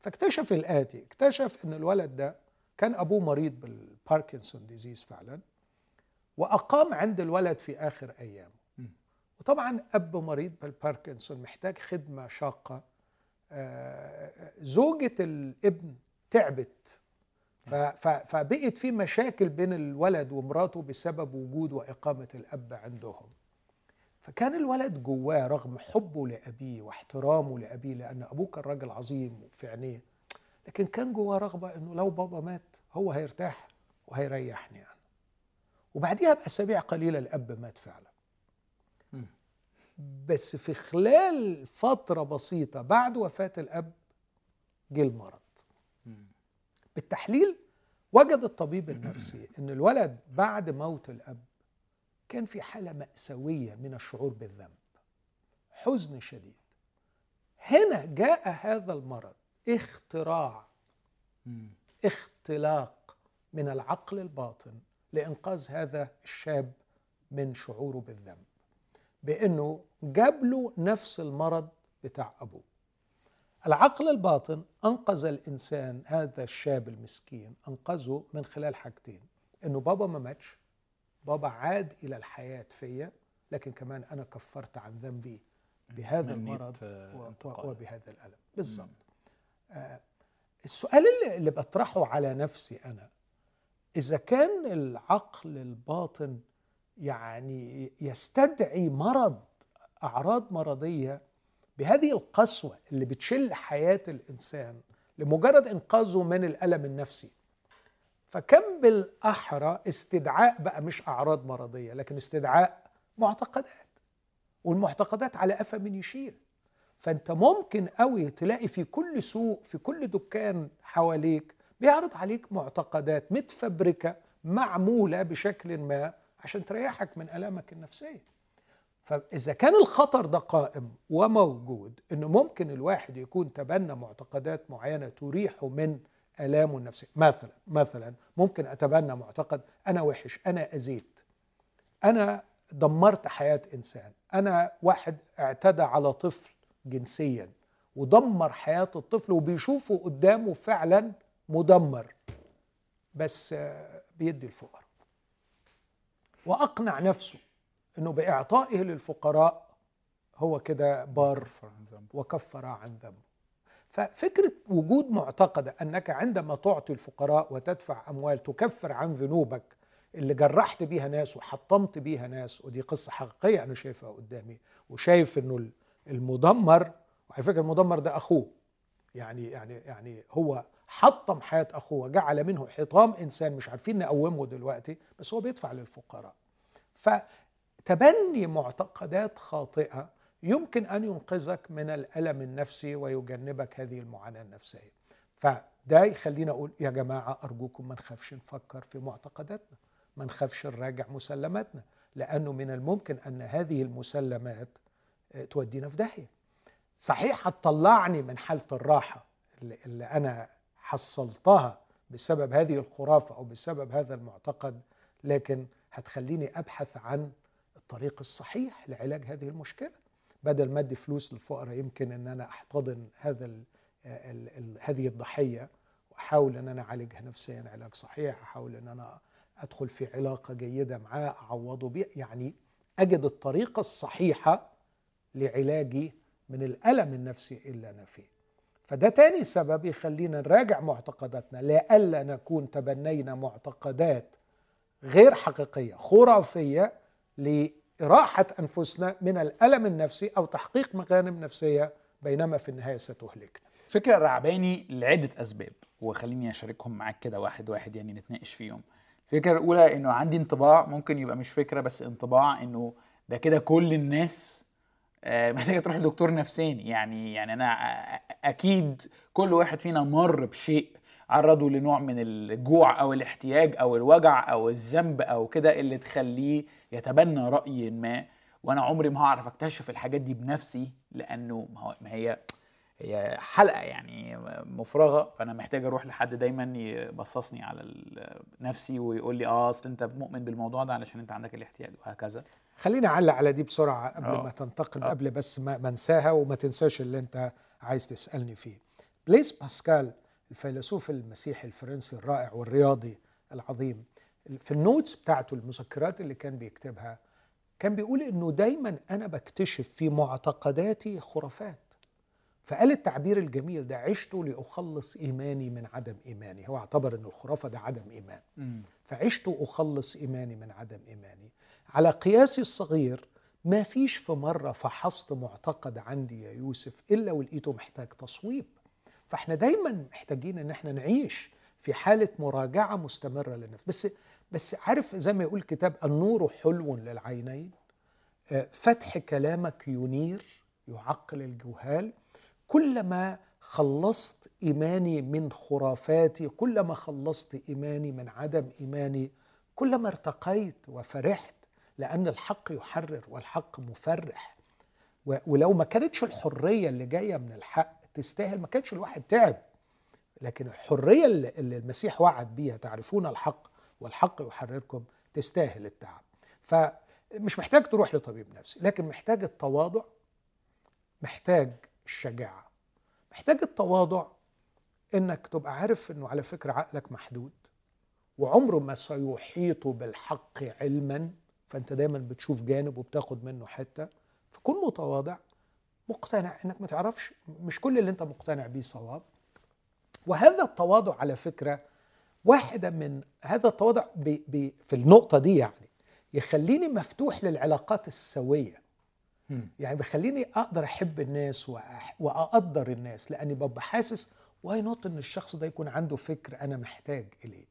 فاكتشف 0.00 0.52
الآتي 0.52 1.02
اكتشف 1.02 1.64
إن 1.64 1.72
الولد 1.72 2.16
ده 2.16 2.36
كان 2.78 2.94
أبوه 2.94 3.20
مريض 3.20 3.60
بال 3.60 3.79
Parkinson 3.79 4.66
disease 4.66 5.02
فعلا 5.02 5.40
وأقام 6.36 6.94
عند 6.94 7.20
الولد 7.20 7.58
في 7.58 7.78
آخر 7.78 8.14
أيامه. 8.20 8.60
وطبعا 9.40 9.84
أب 9.94 10.16
مريض 10.16 10.52
بالباركنسون 10.62 11.42
محتاج 11.42 11.78
خدمة 11.78 12.28
شاقة. 12.28 12.82
زوجة 14.60 15.14
الابن 15.20 15.94
تعبت. 16.30 17.00
فبقت 18.26 18.78
في 18.78 18.90
مشاكل 18.90 19.48
بين 19.48 19.72
الولد 19.72 20.32
ومراته 20.32 20.82
بسبب 20.82 21.34
وجود 21.34 21.72
وإقامة 21.72 22.28
الأب 22.34 22.72
عندهم. 22.72 23.26
فكان 24.22 24.54
الولد 24.54 25.02
جواه 25.02 25.46
رغم 25.46 25.78
حبه 25.78 26.28
لأبيه 26.28 26.82
واحترامه 26.82 27.58
لأبيه 27.58 27.94
لأن 27.94 28.22
أبوه 28.22 28.46
كان 28.46 28.64
راجل 28.64 28.90
عظيم 28.90 29.48
في 29.52 29.66
عينيه 29.68 30.00
لكن 30.68 30.86
كان 30.86 31.12
جواه 31.12 31.38
رغبة 31.38 31.74
أنه 31.74 31.94
لو 31.94 32.10
بابا 32.10 32.40
مات 32.40 32.76
هو 32.92 33.12
هيرتاح 33.12 33.68
وهيريحني 34.06 34.78
أنا. 34.78 34.94
وبعديها 35.94 36.34
بأسابيع 36.34 36.80
قليلة 36.80 37.18
الأب 37.18 37.60
مات 37.60 37.78
فعلا. 37.78 38.09
بس 40.26 40.56
في 40.56 40.74
خلال 40.74 41.66
فترة 41.66 42.22
بسيطة 42.22 42.82
بعد 42.82 43.16
وفاة 43.16 43.52
الأب 43.58 43.92
جه 44.90 45.02
المرض. 45.02 45.40
بالتحليل 46.94 47.56
وجد 48.12 48.44
الطبيب 48.44 48.90
النفسي 48.90 49.48
أن 49.58 49.70
الولد 49.70 50.18
بعد 50.32 50.70
موت 50.70 51.10
الأب 51.10 51.44
كان 52.28 52.44
في 52.44 52.62
حالة 52.62 52.92
مأساوية 52.92 53.74
من 53.74 53.94
الشعور 53.94 54.32
بالذنب 54.32 54.78
حزن 55.70 56.20
شديد. 56.20 56.54
هنا 57.58 58.04
جاء 58.04 58.48
هذا 58.48 58.92
المرض 58.92 59.34
اختراع 59.68 60.66
اختلاق 62.04 63.16
من 63.52 63.68
العقل 63.68 64.18
الباطن 64.18 64.80
لإنقاذ 65.12 65.66
هذا 65.70 66.10
الشاب 66.24 66.72
من 67.30 67.54
شعوره 67.54 67.98
بالذنب. 67.98 68.44
بأنه 69.22 69.84
جاب 70.02 70.44
له 70.44 70.72
نفس 70.78 71.20
المرض 71.20 71.68
بتاع 72.04 72.34
أبوه. 72.40 72.62
العقل 73.66 74.08
الباطن 74.08 74.62
أنقذ 74.84 75.24
الإنسان 75.24 76.02
هذا 76.06 76.44
الشاب 76.44 76.88
المسكين 76.88 77.54
أنقذه 77.68 78.24
من 78.32 78.44
خلال 78.44 78.74
حاجتين 78.74 79.20
إنه 79.64 79.80
بابا 79.80 80.06
ما 80.06 80.18
ماتش 80.18 80.58
بابا 81.24 81.48
عاد 81.48 81.92
إلى 82.02 82.16
الحياة 82.16 82.66
فيا 82.70 83.12
لكن 83.52 83.72
كمان 83.72 84.04
أنا 84.04 84.24
كفرت 84.24 84.78
عن 84.78 84.98
ذنبي 84.98 85.40
بهذا 85.90 86.34
المرض 86.34 86.76
آه، 86.82 87.34
وبهذا 87.44 88.10
الألم. 88.10 88.38
بالضبط. 88.56 88.88
آه 89.70 90.00
السؤال 90.64 91.04
اللي, 91.06 91.36
اللي 91.36 91.50
بطرحه 91.50 92.06
على 92.06 92.34
نفسي 92.34 92.76
أنا 92.84 93.08
إذا 93.96 94.16
كان 94.16 94.72
العقل 94.72 95.56
الباطن 95.58 96.40
يعني 97.00 97.92
يستدعي 98.00 98.88
مرض 98.88 99.40
أعراض 100.04 100.52
مرضية 100.52 101.20
بهذه 101.78 102.12
القسوة 102.12 102.78
اللي 102.92 103.04
بتشل 103.04 103.54
حياة 103.54 104.00
الإنسان 104.08 104.80
لمجرد 105.18 105.66
إنقاذه 105.66 106.22
من 106.22 106.44
الألم 106.44 106.84
النفسي. 106.84 107.30
فكم 108.28 108.80
بالأحرى 108.82 109.78
استدعاء 109.88 110.62
بقى 110.62 110.82
مش 110.82 111.08
أعراض 111.08 111.46
مرضية 111.46 111.92
لكن 111.92 112.16
استدعاء 112.16 112.82
معتقدات 113.18 113.86
والمعتقدات 114.64 115.36
على 115.36 115.54
قفا 115.54 115.78
من 115.78 115.94
يشيل 115.94 116.34
فأنت 117.00 117.30
ممكن 117.30 117.86
قوي 117.86 118.30
تلاقي 118.30 118.68
في 118.68 118.84
كل 118.84 119.22
سوق 119.22 119.64
في 119.64 119.78
كل 119.78 120.06
دكان 120.06 120.68
حواليك 120.82 121.54
بيعرض 121.80 122.14
عليك 122.16 122.52
معتقدات 122.52 123.32
متفبركة 123.32 124.16
معمولة 124.44 125.22
بشكل 125.22 125.78
ما 125.78 126.14
عشان 126.44 126.64
تريحك 126.64 127.18
من 127.18 127.28
ألامك 127.30 127.72
النفسية. 127.72 128.22
فإذا 129.04 129.52
كان 129.52 129.74
الخطر 129.74 130.26
ده 130.26 130.38
قائم 130.38 130.90
وموجود 131.10 132.00
إنه 132.12 132.28
ممكن 132.28 132.70
الواحد 132.70 133.16
يكون 133.16 133.52
تبنى 133.52 133.94
معتقدات 133.94 134.70
معينة 134.70 135.08
تريحه 135.08 135.68
من 135.68 135.98
ألامه 136.40 136.78
النفسية. 136.78 137.06
مثلا 137.16 137.52
مثلا 137.66 138.14
ممكن 138.36 138.66
أتبنى 138.66 139.16
معتقد 139.16 139.60
أنا 139.86 140.02
وحش 140.02 140.40
أنا 140.46 140.74
اذيت 140.74 141.20
أنا 142.04 142.42
دمرت 142.72 143.26
حياة 143.26 143.62
إنسان. 143.74 144.12
أنا 144.34 144.72
واحد 144.82 145.16
اعتدى 145.38 145.82
على 145.82 146.12
طفل 146.12 146.50
جنسيا 146.86 147.50
ودمر 147.96 148.52
حياة 148.52 148.90
الطفل 148.96 149.32
وبيشوفه 149.32 149.98
قدامه 150.04 150.54
فعلا 150.54 151.12
مدمر 151.48 152.14
بس 153.14 153.54
بيدي 154.16 154.46
الفقراء 154.46 154.82
وأقنع 156.46 156.98
نفسه 157.00 157.38
إنه 157.98 158.12
بإعطائه 158.12 158.82
للفقراء 158.82 159.66
هو 160.36 160.60
كده 160.60 161.04
بار 161.04 161.48
وكفر 162.14 162.66
عن 162.66 162.98
ذنبه. 163.02 163.30
ففكرة 163.90 164.52
وجود 164.68 165.10
معتقدة 165.10 165.74
أنك 165.82 166.10
عندما 166.10 166.54
تعطي 166.54 166.92
الفقراء 166.92 167.52
وتدفع 167.54 168.02
أموال 168.10 168.42
تكفر 168.42 168.92
عن 168.92 169.12
ذنوبك 169.12 169.62
اللي 170.14 170.34
جرحت 170.34 170.82
بيها 170.82 171.08
ناس 171.08 171.36
وحطمت 171.36 171.98
بيها 171.98 172.26
ناس 172.28 172.64
ودي 172.64 172.80
قصة 172.80 173.12
حقيقية 173.12 173.62
أنا 173.62 173.74
شايفها 173.74 174.10
قدامي 174.10 174.58
وشايف 174.90 175.38
إنه 175.38 175.70
المدمر 176.06 176.90
وعلى 177.30 177.42
فكرة 177.42 177.60
المدمر 177.60 177.98
ده 177.98 178.16
أخوه 178.16 178.46
يعني 179.14 179.50
يعني 179.50 179.74
يعني 179.74 180.24
هو 180.32 180.64
حطم 180.92 181.40
حياة 181.40 181.68
أخوه 181.72 182.06
وجعل 182.06 182.44
منه 182.44 182.66
حطام 182.68 183.12
إنسان 183.14 183.52
مش 183.52 183.68
عارفين 183.68 183.98
نقومه 183.98 184.46
دلوقتي 184.46 184.98
بس 185.18 185.34
هو 185.34 185.40
بيدفع 185.40 185.72
للفقراء. 185.72 186.34
فتبني 186.94 188.46
معتقدات 188.46 189.38
خاطئة 189.38 190.08
يمكن 190.42 190.86
أن 190.86 191.04
ينقذك 191.04 191.70
من 191.70 191.90
الألم 191.90 192.42
النفسي 192.42 192.96
ويجنبك 192.96 193.80
هذه 193.80 193.98
المعاناة 193.98 194.42
النفسية. 194.42 194.92
فده 195.38 196.04
يخلينا 196.04 196.50
أقول 196.52 196.72
يا 196.80 196.90
جماعة 196.90 197.38
أرجوكم 197.44 197.88
ما 197.88 197.94
نخافش 197.94 198.34
نفكر 198.34 198.80
في 198.80 198.98
معتقداتنا 198.98 199.78
ما 200.16 200.24
نخافش 200.24 200.66
نراجع 200.66 201.04
مسلماتنا 201.08 201.82
لأنه 202.14 202.52
من 202.52 202.70
الممكن 202.70 203.18
أن 203.26 203.42
هذه 203.42 203.82
المسلمات 203.82 204.68
آه، 205.32 205.44
تودينا 205.44 205.88
في 205.88 205.96
داهية. 205.96 206.26
صحيح 206.98 207.46
هتطلعني 207.46 208.22
من 208.22 208.38
حالة 208.38 208.64
الراحة 208.72 209.24
اللي 209.62 210.04
أنا 210.04 210.59
حصلتها 210.90 211.78
بسبب 212.10 212.52
هذه 212.52 212.74
الخرافة 212.74 213.34
أو 213.36 213.44
بسبب 213.44 213.92
هذا 213.92 214.14
المعتقد 214.14 214.80
لكن 215.24 215.66
هتخليني 215.92 216.58
أبحث 216.58 216.96
عن 216.96 217.30
الطريق 217.76 218.16
الصحيح 218.20 218.88
لعلاج 218.88 219.24
هذه 219.24 219.48
المشكلة. 219.48 219.90
بدل 220.42 220.70
ما 220.70 220.80
أدي 220.80 220.94
فلوس 220.94 221.32
للفقراء 221.32 221.74
يمكن 221.74 222.12
إن 222.12 222.26
أنا 222.26 222.44
أحتضن 222.44 223.08
هذا 223.20 223.44
ال 223.46 223.62
ال 224.06 224.48
ال 224.58 224.78
هذه 224.80 225.06
الضحية 225.06 225.68
وأحاول 226.10 226.56
إن 226.56 226.68
أنا 226.68 226.82
أعالجها 226.82 227.20
نفسيا 227.20 227.64
علاج 227.72 227.94
صحيح 227.94 228.42
أحاول 228.42 228.76
إن 228.76 228.88
أنا 228.88 229.18
أدخل 229.58 229.88
في 229.88 230.06
علاقة 230.16 230.54
جيدة 230.54 230.98
معاه 230.98 231.34
أعوضه 231.42 231.88
بيه. 231.88 232.08
يعني 232.16 232.54
أجد 232.98 233.24
الطريقة 233.24 233.80
الصحيحة 233.80 234.72
لعلاجي 235.34 236.12
من 236.48 236.62
الألم 236.62 237.14
النفسي 237.14 237.60
اللي 237.64 237.90
أنا 237.90 238.04
فيه. 238.04 238.39
فده 238.90 239.08
تاني 239.08 239.44
سبب 239.44 239.84
يخلينا 239.84 240.40
نراجع 240.40 240.80
معتقداتنا. 240.80 241.58
لئلا 241.58 242.22
نكون 242.22 242.70
تبنينا 242.70 243.34
معتقدات 243.34 244.36
غير 245.04 245.34
حقيقية 245.34 245.94
خرافية 245.94 246.92
لإراحة 247.38 248.46
أنفسنا 248.60 249.16
من 249.20 249.38
الألم 249.38 249.86
النفسي 249.86 250.30
أو 250.36 250.46
تحقيق 250.46 250.94
مغانم 250.94 251.40
نفسية 251.40 251.92
بينما 252.22 252.56
في 252.56 252.68
النهاية 252.68 252.96
ستهلكنا. 252.96 253.68
فكرة 253.88 254.18
رعباني 254.18 254.86
لعدة 254.90 255.28
أسباب 255.42 255.72
وخليني 256.00 256.50
أشاركهم 256.50 256.98
معاك 256.98 257.18
كده 257.18 257.40
واحد 257.40 257.70
واحد 257.70 257.96
يعني 257.96 258.12
نتناقش 258.12 258.54
فيهم. 258.54 258.82
الفكرة 259.26 259.52
الأولى 259.52 259.96
إنه 259.96 260.10
عندي 260.12 260.36
انطباع 260.36 260.86
ممكن 260.86 261.18
يبقى 261.18 261.36
مش 261.36 261.50
فكرة 261.50 261.80
بس 261.80 262.02
انطباع 262.02 262.62
إنه 262.62 262.94
ده 263.28 263.36
كده 263.36 263.58
كل 263.58 263.92
الناس 263.92 264.64
محتاجة 265.56 265.78
تروح 265.78 265.96
لدكتور 265.96 266.34
نفساني. 266.34 266.88
يعني 266.88 267.34
يعني 267.34 267.52
أنا 267.52 267.72
أكيد 268.44 269.02
كل 269.32 269.52
واحد 269.52 269.80
فينا 269.80 270.02
مر 270.02 270.44
بشيء 270.44 270.90
عرضه 271.30 271.70
لنوع 271.70 271.98
من 271.98 272.18
الجوع 272.18 273.00
أو 273.00 273.12
الاحتياج 273.12 273.74
أو 273.80 273.96
الوجع 273.96 274.50
أو 274.52 274.68
الذنب 274.68 275.20
أو 275.20 275.46
كده 275.46 275.80
اللي 275.80 275.98
تخليه 275.98 276.64
يتبنى 276.92 277.48
رأي 277.48 277.90
ما. 277.90 278.24
وأنا 278.64 278.82
عمري 278.82 279.08
ما 279.08 279.20
هعرف 279.20 279.46
أكتشف 279.46 279.90
الحاجات 279.90 280.20
دي 280.20 280.34
بنفسي 280.34 280.92
لأنه 281.12 281.68
ما 282.00 282.12
هي 282.12 282.38
هي 283.00 283.36
حلقة 283.40 283.80
يعني 283.80 284.38
مفرغة. 284.64 285.32
فأنا 285.38 285.52
محتاج 285.52 285.84
أروح 285.84 286.06
لحد 286.06 286.34
دايما 286.34 286.72
يبصصني 286.78 287.62
على 287.62 287.82
نفسي 288.60 288.98
ويقول 288.98 289.36
لي 289.36 289.46
آه 289.46 289.70
أصل 289.70 289.88
أنت 289.88 290.02
مؤمن 290.02 290.44
بالموضوع 290.44 290.84
ده 290.84 290.94
علشان 290.94 291.20
أنت 291.20 291.32
عندك 291.32 291.54
الاحتياج 291.54 291.90
وهكذا. 292.06 292.44
خليني 292.80 293.06
أعلق 293.06 293.34
على 293.34 293.52
دي 293.52 293.62
بسرعة 293.62 294.16
قبل 294.16 294.26
أوه. 294.26 294.42
ما 294.42 294.50
تنتقل 294.50 295.02
أوه. 295.02 295.10
قبل 295.10 295.30
بس 295.30 295.58
ما 295.60 295.88
انساها 295.88 296.30
وما 296.30 296.54
تنساش 296.54 297.00
اللي 297.00 297.18
أنت 297.18 297.52
عايز 297.82 298.06
تسألني 298.06 298.54
فيه. 298.54 298.78
بليز 299.26 299.52
باسكال 299.52 300.12
الفيلسوف 300.50 301.10
المسيحي 301.10 301.66
الفرنسي 301.68 302.16
الرائع 302.16 302.52
والرياضي 302.52 303.18
العظيم 303.52 304.04
في 304.58 304.70
ال 304.70 304.77
notes 304.77 305.14
بتاعته 305.14 305.54
المذكرات 305.54 306.20
اللي 306.20 306.34
كان 306.34 306.58
بيكتبها 306.58 307.18
كان 307.78 307.94
بيقول 307.94 308.22
إنه 308.22 308.52
دايما 308.52 308.98
أنا 309.10 309.26
بكتشف 309.26 309.88
في 309.88 310.08
معتقداتي 310.08 311.20
خرافات. 311.20 311.78
فقال 312.64 312.92
التعبير 312.92 313.38
الجميل 313.38 313.86
ده 313.86 313.96
عشت 313.96 314.34
لأخلص 314.34 315.16
إيماني 315.16 315.70
من 315.70 315.86
عدم 315.92 316.16
إيماني. 316.26 316.68
هو 316.68 316.76
اعتبر 316.76 317.14
إن 317.14 317.24
الخرافة 317.24 317.68
ده 317.68 317.78
عدم 317.78 318.10
إيمان. 318.10 318.40
فعشت 319.04 319.48
أخلص 319.48 320.16
إيماني 320.16 320.56
من 320.56 320.70
عدم 320.70 321.00
إيماني. 321.08 321.50
على 321.94 322.10
قياسي 322.10 322.60
الصغير 322.60 323.28
ما 323.64 323.82
فيش 323.82 324.16
في 324.16 324.32
مرة 324.32 324.72
فحصت 324.72 325.32
معتقد 325.32 325.98
عندي 325.98 326.42
يا 326.42 326.52
يوسف 326.52 327.02
إلا 327.10 327.32
ولقيته 327.32 327.72
محتاج 327.72 328.08
تصويب. 328.08 328.64
فإحنا 329.28 329.54
دايما 329.54 330.06
محتاجين 330.12 330.58
إن 330.58 330.70
إحنا 330.70 330.92
نعيش 330.92 331.50
في 331.78 331.94
حالة 331.94 332.28
مراجعة 332.38 332.96
مستمرة 332.96 333.54
للنفس. 333.56 333.84
بس 333.86 334.08
بس 334.52 334.76
عارف 334.86 335.16
زي 335.16 335.32
ما 335.32 335.44
يقول 335.44 335.60
الكتاب 335.60 335.96
النور 336.04 336.48
حلو 336.62 336.96
للعينين. 336.96 337.70
آه، 338.52 338.68
فتح 338.72 339.18
كلامك 339.18 339.84
ينير 339.88 340.44
يعقل 340.88 341.42
الجهال. 341.42 342.12
كلما 342.68 343.38
خلصت 343.60 344.50
إيماني 344.62 345.22
من 345.22 345.52
خرافاتي 345.52 346.48
كلما 346.48 346.94
خلصت 346.94 347.62
إيماني 347.68 348.12
من 348.12 348.28
عدم 348.28 348.68
إيماني 348.80 349.30
كلما 349.74 350.08
ارتقيت 350.08 350.88
وفرحت 350.88 351.54
لأن 351.98 352.28
الحق 352.28 352.68
يحرر 352.72 353.24
والحق 353.28 353.80
مفرح. 353.80 354.56
ولو 355.26 355.72
ما 355.72 355.84
كانتش 355.84 356.24
الحرية 356.24 356.88
اللي 356.88 357.06
جاية 357.06 357.36
من 357.36 357.52
الحق 357.52 358.00
تستاهل 358.14 358.60
ما 358.60 358.66
كانش 358.66 358.92
الواحد 358.92 359.22
تعب. 359.22 359.62
لكن 360.40 360.66
الحرية 360.66 361.24
اللي 361.26 361.76
المسيح 361.76 362.20
وعد 362.20 362.56
بيها 362.56 362.76
تعرفون 362.76 363.26
الحق 363.26 363.66
والحق 364.00 364.42
يحرركم 364.46 365.04
تستاهل 365.32 365.86
التعب. 365.86 366.22
فمش 366.62 367.58
محتاج 367.58 367.86
تروح 367.86 368.14
لطبيب 368.14 368.54
نفسي 368.54 368.80
لكن 368.82 369.04
محتاج 369.04 369.42
التواضع 369.44 370.02
محتاج 371.22 371.72
الشجاعة. 372.06 372.66
محتاج 373.32 373.58
التواضع 373.62 374.26
إنك 375.14 375.46
تبقى 375.46 375.72
عارف 375.72 376.10
إنه 376.10 376.28
على 376.28 376.42
فكرة 376.42 376.72
عقلك 376.72 377.12
محدود 377.12 377.50
وعمره 378.38 378.78
ما 378.78 378.94
سيحيط 378.94 379.86
بالحق 379.88 380.58
علما. 380.80 381.30
فأنت 381.70 381.92
دايما 381.92 382.18
بتشوف 382.18 382.62
جانب 382.62 382.98
وبتاخد 382.98 383.44
منه 383.44 383.66
حتة 383.66 384.08
فكن 384.52 384.72
متواضع 384.86 385.36
مقتنع 386.08 386.56
إنك 386.64 386.80
ما 386.80 386.86
تعرفش 386.86 387.32
مش 387.60 387.80
كل 387.80 387.98
اللي 387.98 388.10
أنت 388.10 388.22
مقتنع 388.22 388.66
بيه 388.66 388.80
صواب. 388.80 389.22
وهذا 390.26 390.62
التواضع 390.64 391.14
على 391.18 391.36
فكرة 391.36 391.80
واحدة 392.44 392.90
من 392.90 393.22
هذا 393.42 393.68
التواضع 393.68 394.04
بي 394.16 394.44
بي 394.48 394.74
في 394.88 394.96
النقطة 394.96 395.38
دي 395.38 395.56
يعني 395.56 395.88
يخليني 396.34 396.88
مفتوح 396.88 397.44
للعلاقات 397.44 398.08
السوية. 398.08 398.80
يعني 399.78 399.96
بيخليني 399.96 400.46
أقدر 400.54 400.84
أحب 400.84 401.20
الناس 401.20 401.70
وأقدر 402.20 402.88
الناس 402.88 403.30
لأني 403.30 403.54
ببقى 403.54 403.80
حاسس 403.82 404.28
why 404.62 404.82
not 404.82 405.06
إن 405.06 405.18
الشخص 405.18 405.56
ده 405.56 405.66
يكون 405.66 405.88
عنده 405.88 406.16
فكر 406.16 406.60
أنا 406.60 406.76
محتاج 406.76 407.26
إليه. 407.44 407.64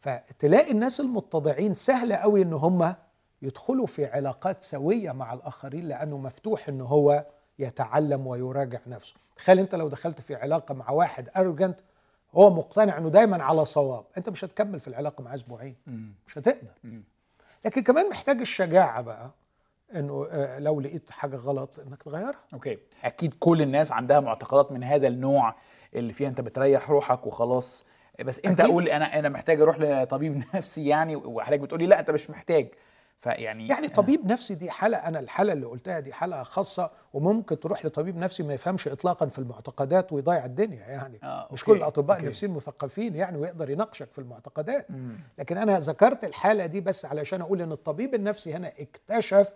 فتلاقي 0.00 0.70
الناس 0.70 1.00
المتضعين 1.00 1.74
سهلة 1.74 2.16
قوي 2.16 2.42
إن 2.42 2.52
هم 2.52 2.94
يدخلوا 3.42 3.86
في 3.86 4.06
علاقات 4.06 4.62
سوية 4.62 5.12
مع 5.12 5.32
الآخرين 5.32 5.88
لأنه 5.88 6.18
مفتوح 6.18 6.68
إن 6.68 6.80
هو 6.80 7.26
يتعلم 7.58 8.26
ويراجع 8.26 8.78
نفسه. 8.86 9.14
تخيل 9.36 9.58
أنت 9.58 9.74
لو 9.74 9.88
دخلت 9.88 10.20
في 10.20 10.34
علاقة 10.34 10.74
مع 10.74 10.90
واحد 10.90 11.28
arrogant 11.36 11.80
هو 12.34 12.50
مقتنع 12.50 12.98
إنه 12.98 13.08
دايما 13.08 13.42
على 13.42 13.64
صواب. 13.64 14.04
أنت 14.18 14.28
مش 14.28 14.44
هتكمل 14.44 14.80
في 14.80 14.88
العلاقة 14.88 15.24
معاه 15.24 15.34
أسبوعين. 15.34 15.76
مش 16.26 16.38
هتقدر. 16.38 16.70
لكن 17.64 17.82
كمان 17.82 18.08
محتاج 18.08 18.40
الشجاعة 18.40 19.00
بقى 19.02 19.30
إنه 19.94 20.26
آه، 20.30 20.58
لو 20.58 20.80
لقيت 20.80 21.10
حاجة 21.10 21.36
غلط 21.36 21.78
إنك 21.78 22.02
تغيرها. 22.02 22.40
أوكي. 22.54 22.78
أكيد 23.04 23.34
كل 23.40 23.62
الناس 23.62 23.92
عندها 23.92 24.20
معتقدات 24.20 24.72
من 24.72 24.84
هذا 24.84 25.08
النوع 25.08 25.54
اللي 25.94 26.12
فيها 26.12 26.28
أنت 26.28 26.40
بتريح 26.40 26.90
روحك 26.90 27.26
وخلاص. 27.26 27.84
بس 28.24 28.40
أنت 28.40 28.60
أقول 28.60 28.88
أنا 28.88 29.18
أنا 29.18 29.28
محتاج 29.28 29.60
أروح 29.60 29.76
لطبيب 29.80 30.42
نفسي 30.54 30.86
يعني 30.86 31.16
وحضرتك 31.16 31.60
بتقولي 31.60 31.86
لا 31.86 32.00
أنت 32.00 32.10
مش 32.10 32.30
محتاج. 32.30 32.68
فيعني 33.20 33.68
يعني 33.68 33.88
طبيب 33.88 34.26
نفسي 34.26 34.54
دي 34.54 34.70
حالة 34.70 34.96
أنا 34.96 35.18
الحالة 35.18 35.52
اللي 35.52 35.66
قلتها 35.66 36.00
دي 36.00 36.12
حالة 36.12 36.42
خاصة 36.42 36.90
وممكن 37.12 37.60
تروح 37.60 37.84
لطبيب 37.86 38.16
نفسي 38.16 38.42
ما 38.42 38.54
يفهمش 38.54 38.88
إطلاقا 38.88 39.26
في 39.26 39.38
المعتقدات 39.38 40.12
ويضيع 40.12 40.44
الدنيا 40.44 40.86
يعني. 40.86 41.18
آه 41.22 41.48
مش 41.52 41.64
كل 41.64 41.76
الأطباء 41.76 42.18
النفسيين 42.20 42.52
مثقفين 42.52 43.16
يعني 43.16 43.38
ويقدر 43.38 43.70
يناقشك 43.70 44.12
في 44.12 44.18
المعتقدات. 44.18 44.90
مم. 44.90 45.20
لكن 45.38 45.58
أنا 45.58 45.78
ذكرت 45.78 46.24
الحالة 46.24 46.66
دي 46.66 46.80
بس 46.80 47.04
علشان 47.04 47.40
أقول 47.40 47.62
إن 47.62 47.72
الطبيب 47.72 48.14
النفسي 48.14 48.54
هنا 48.54 48.72
اكتشف 48.78 49.54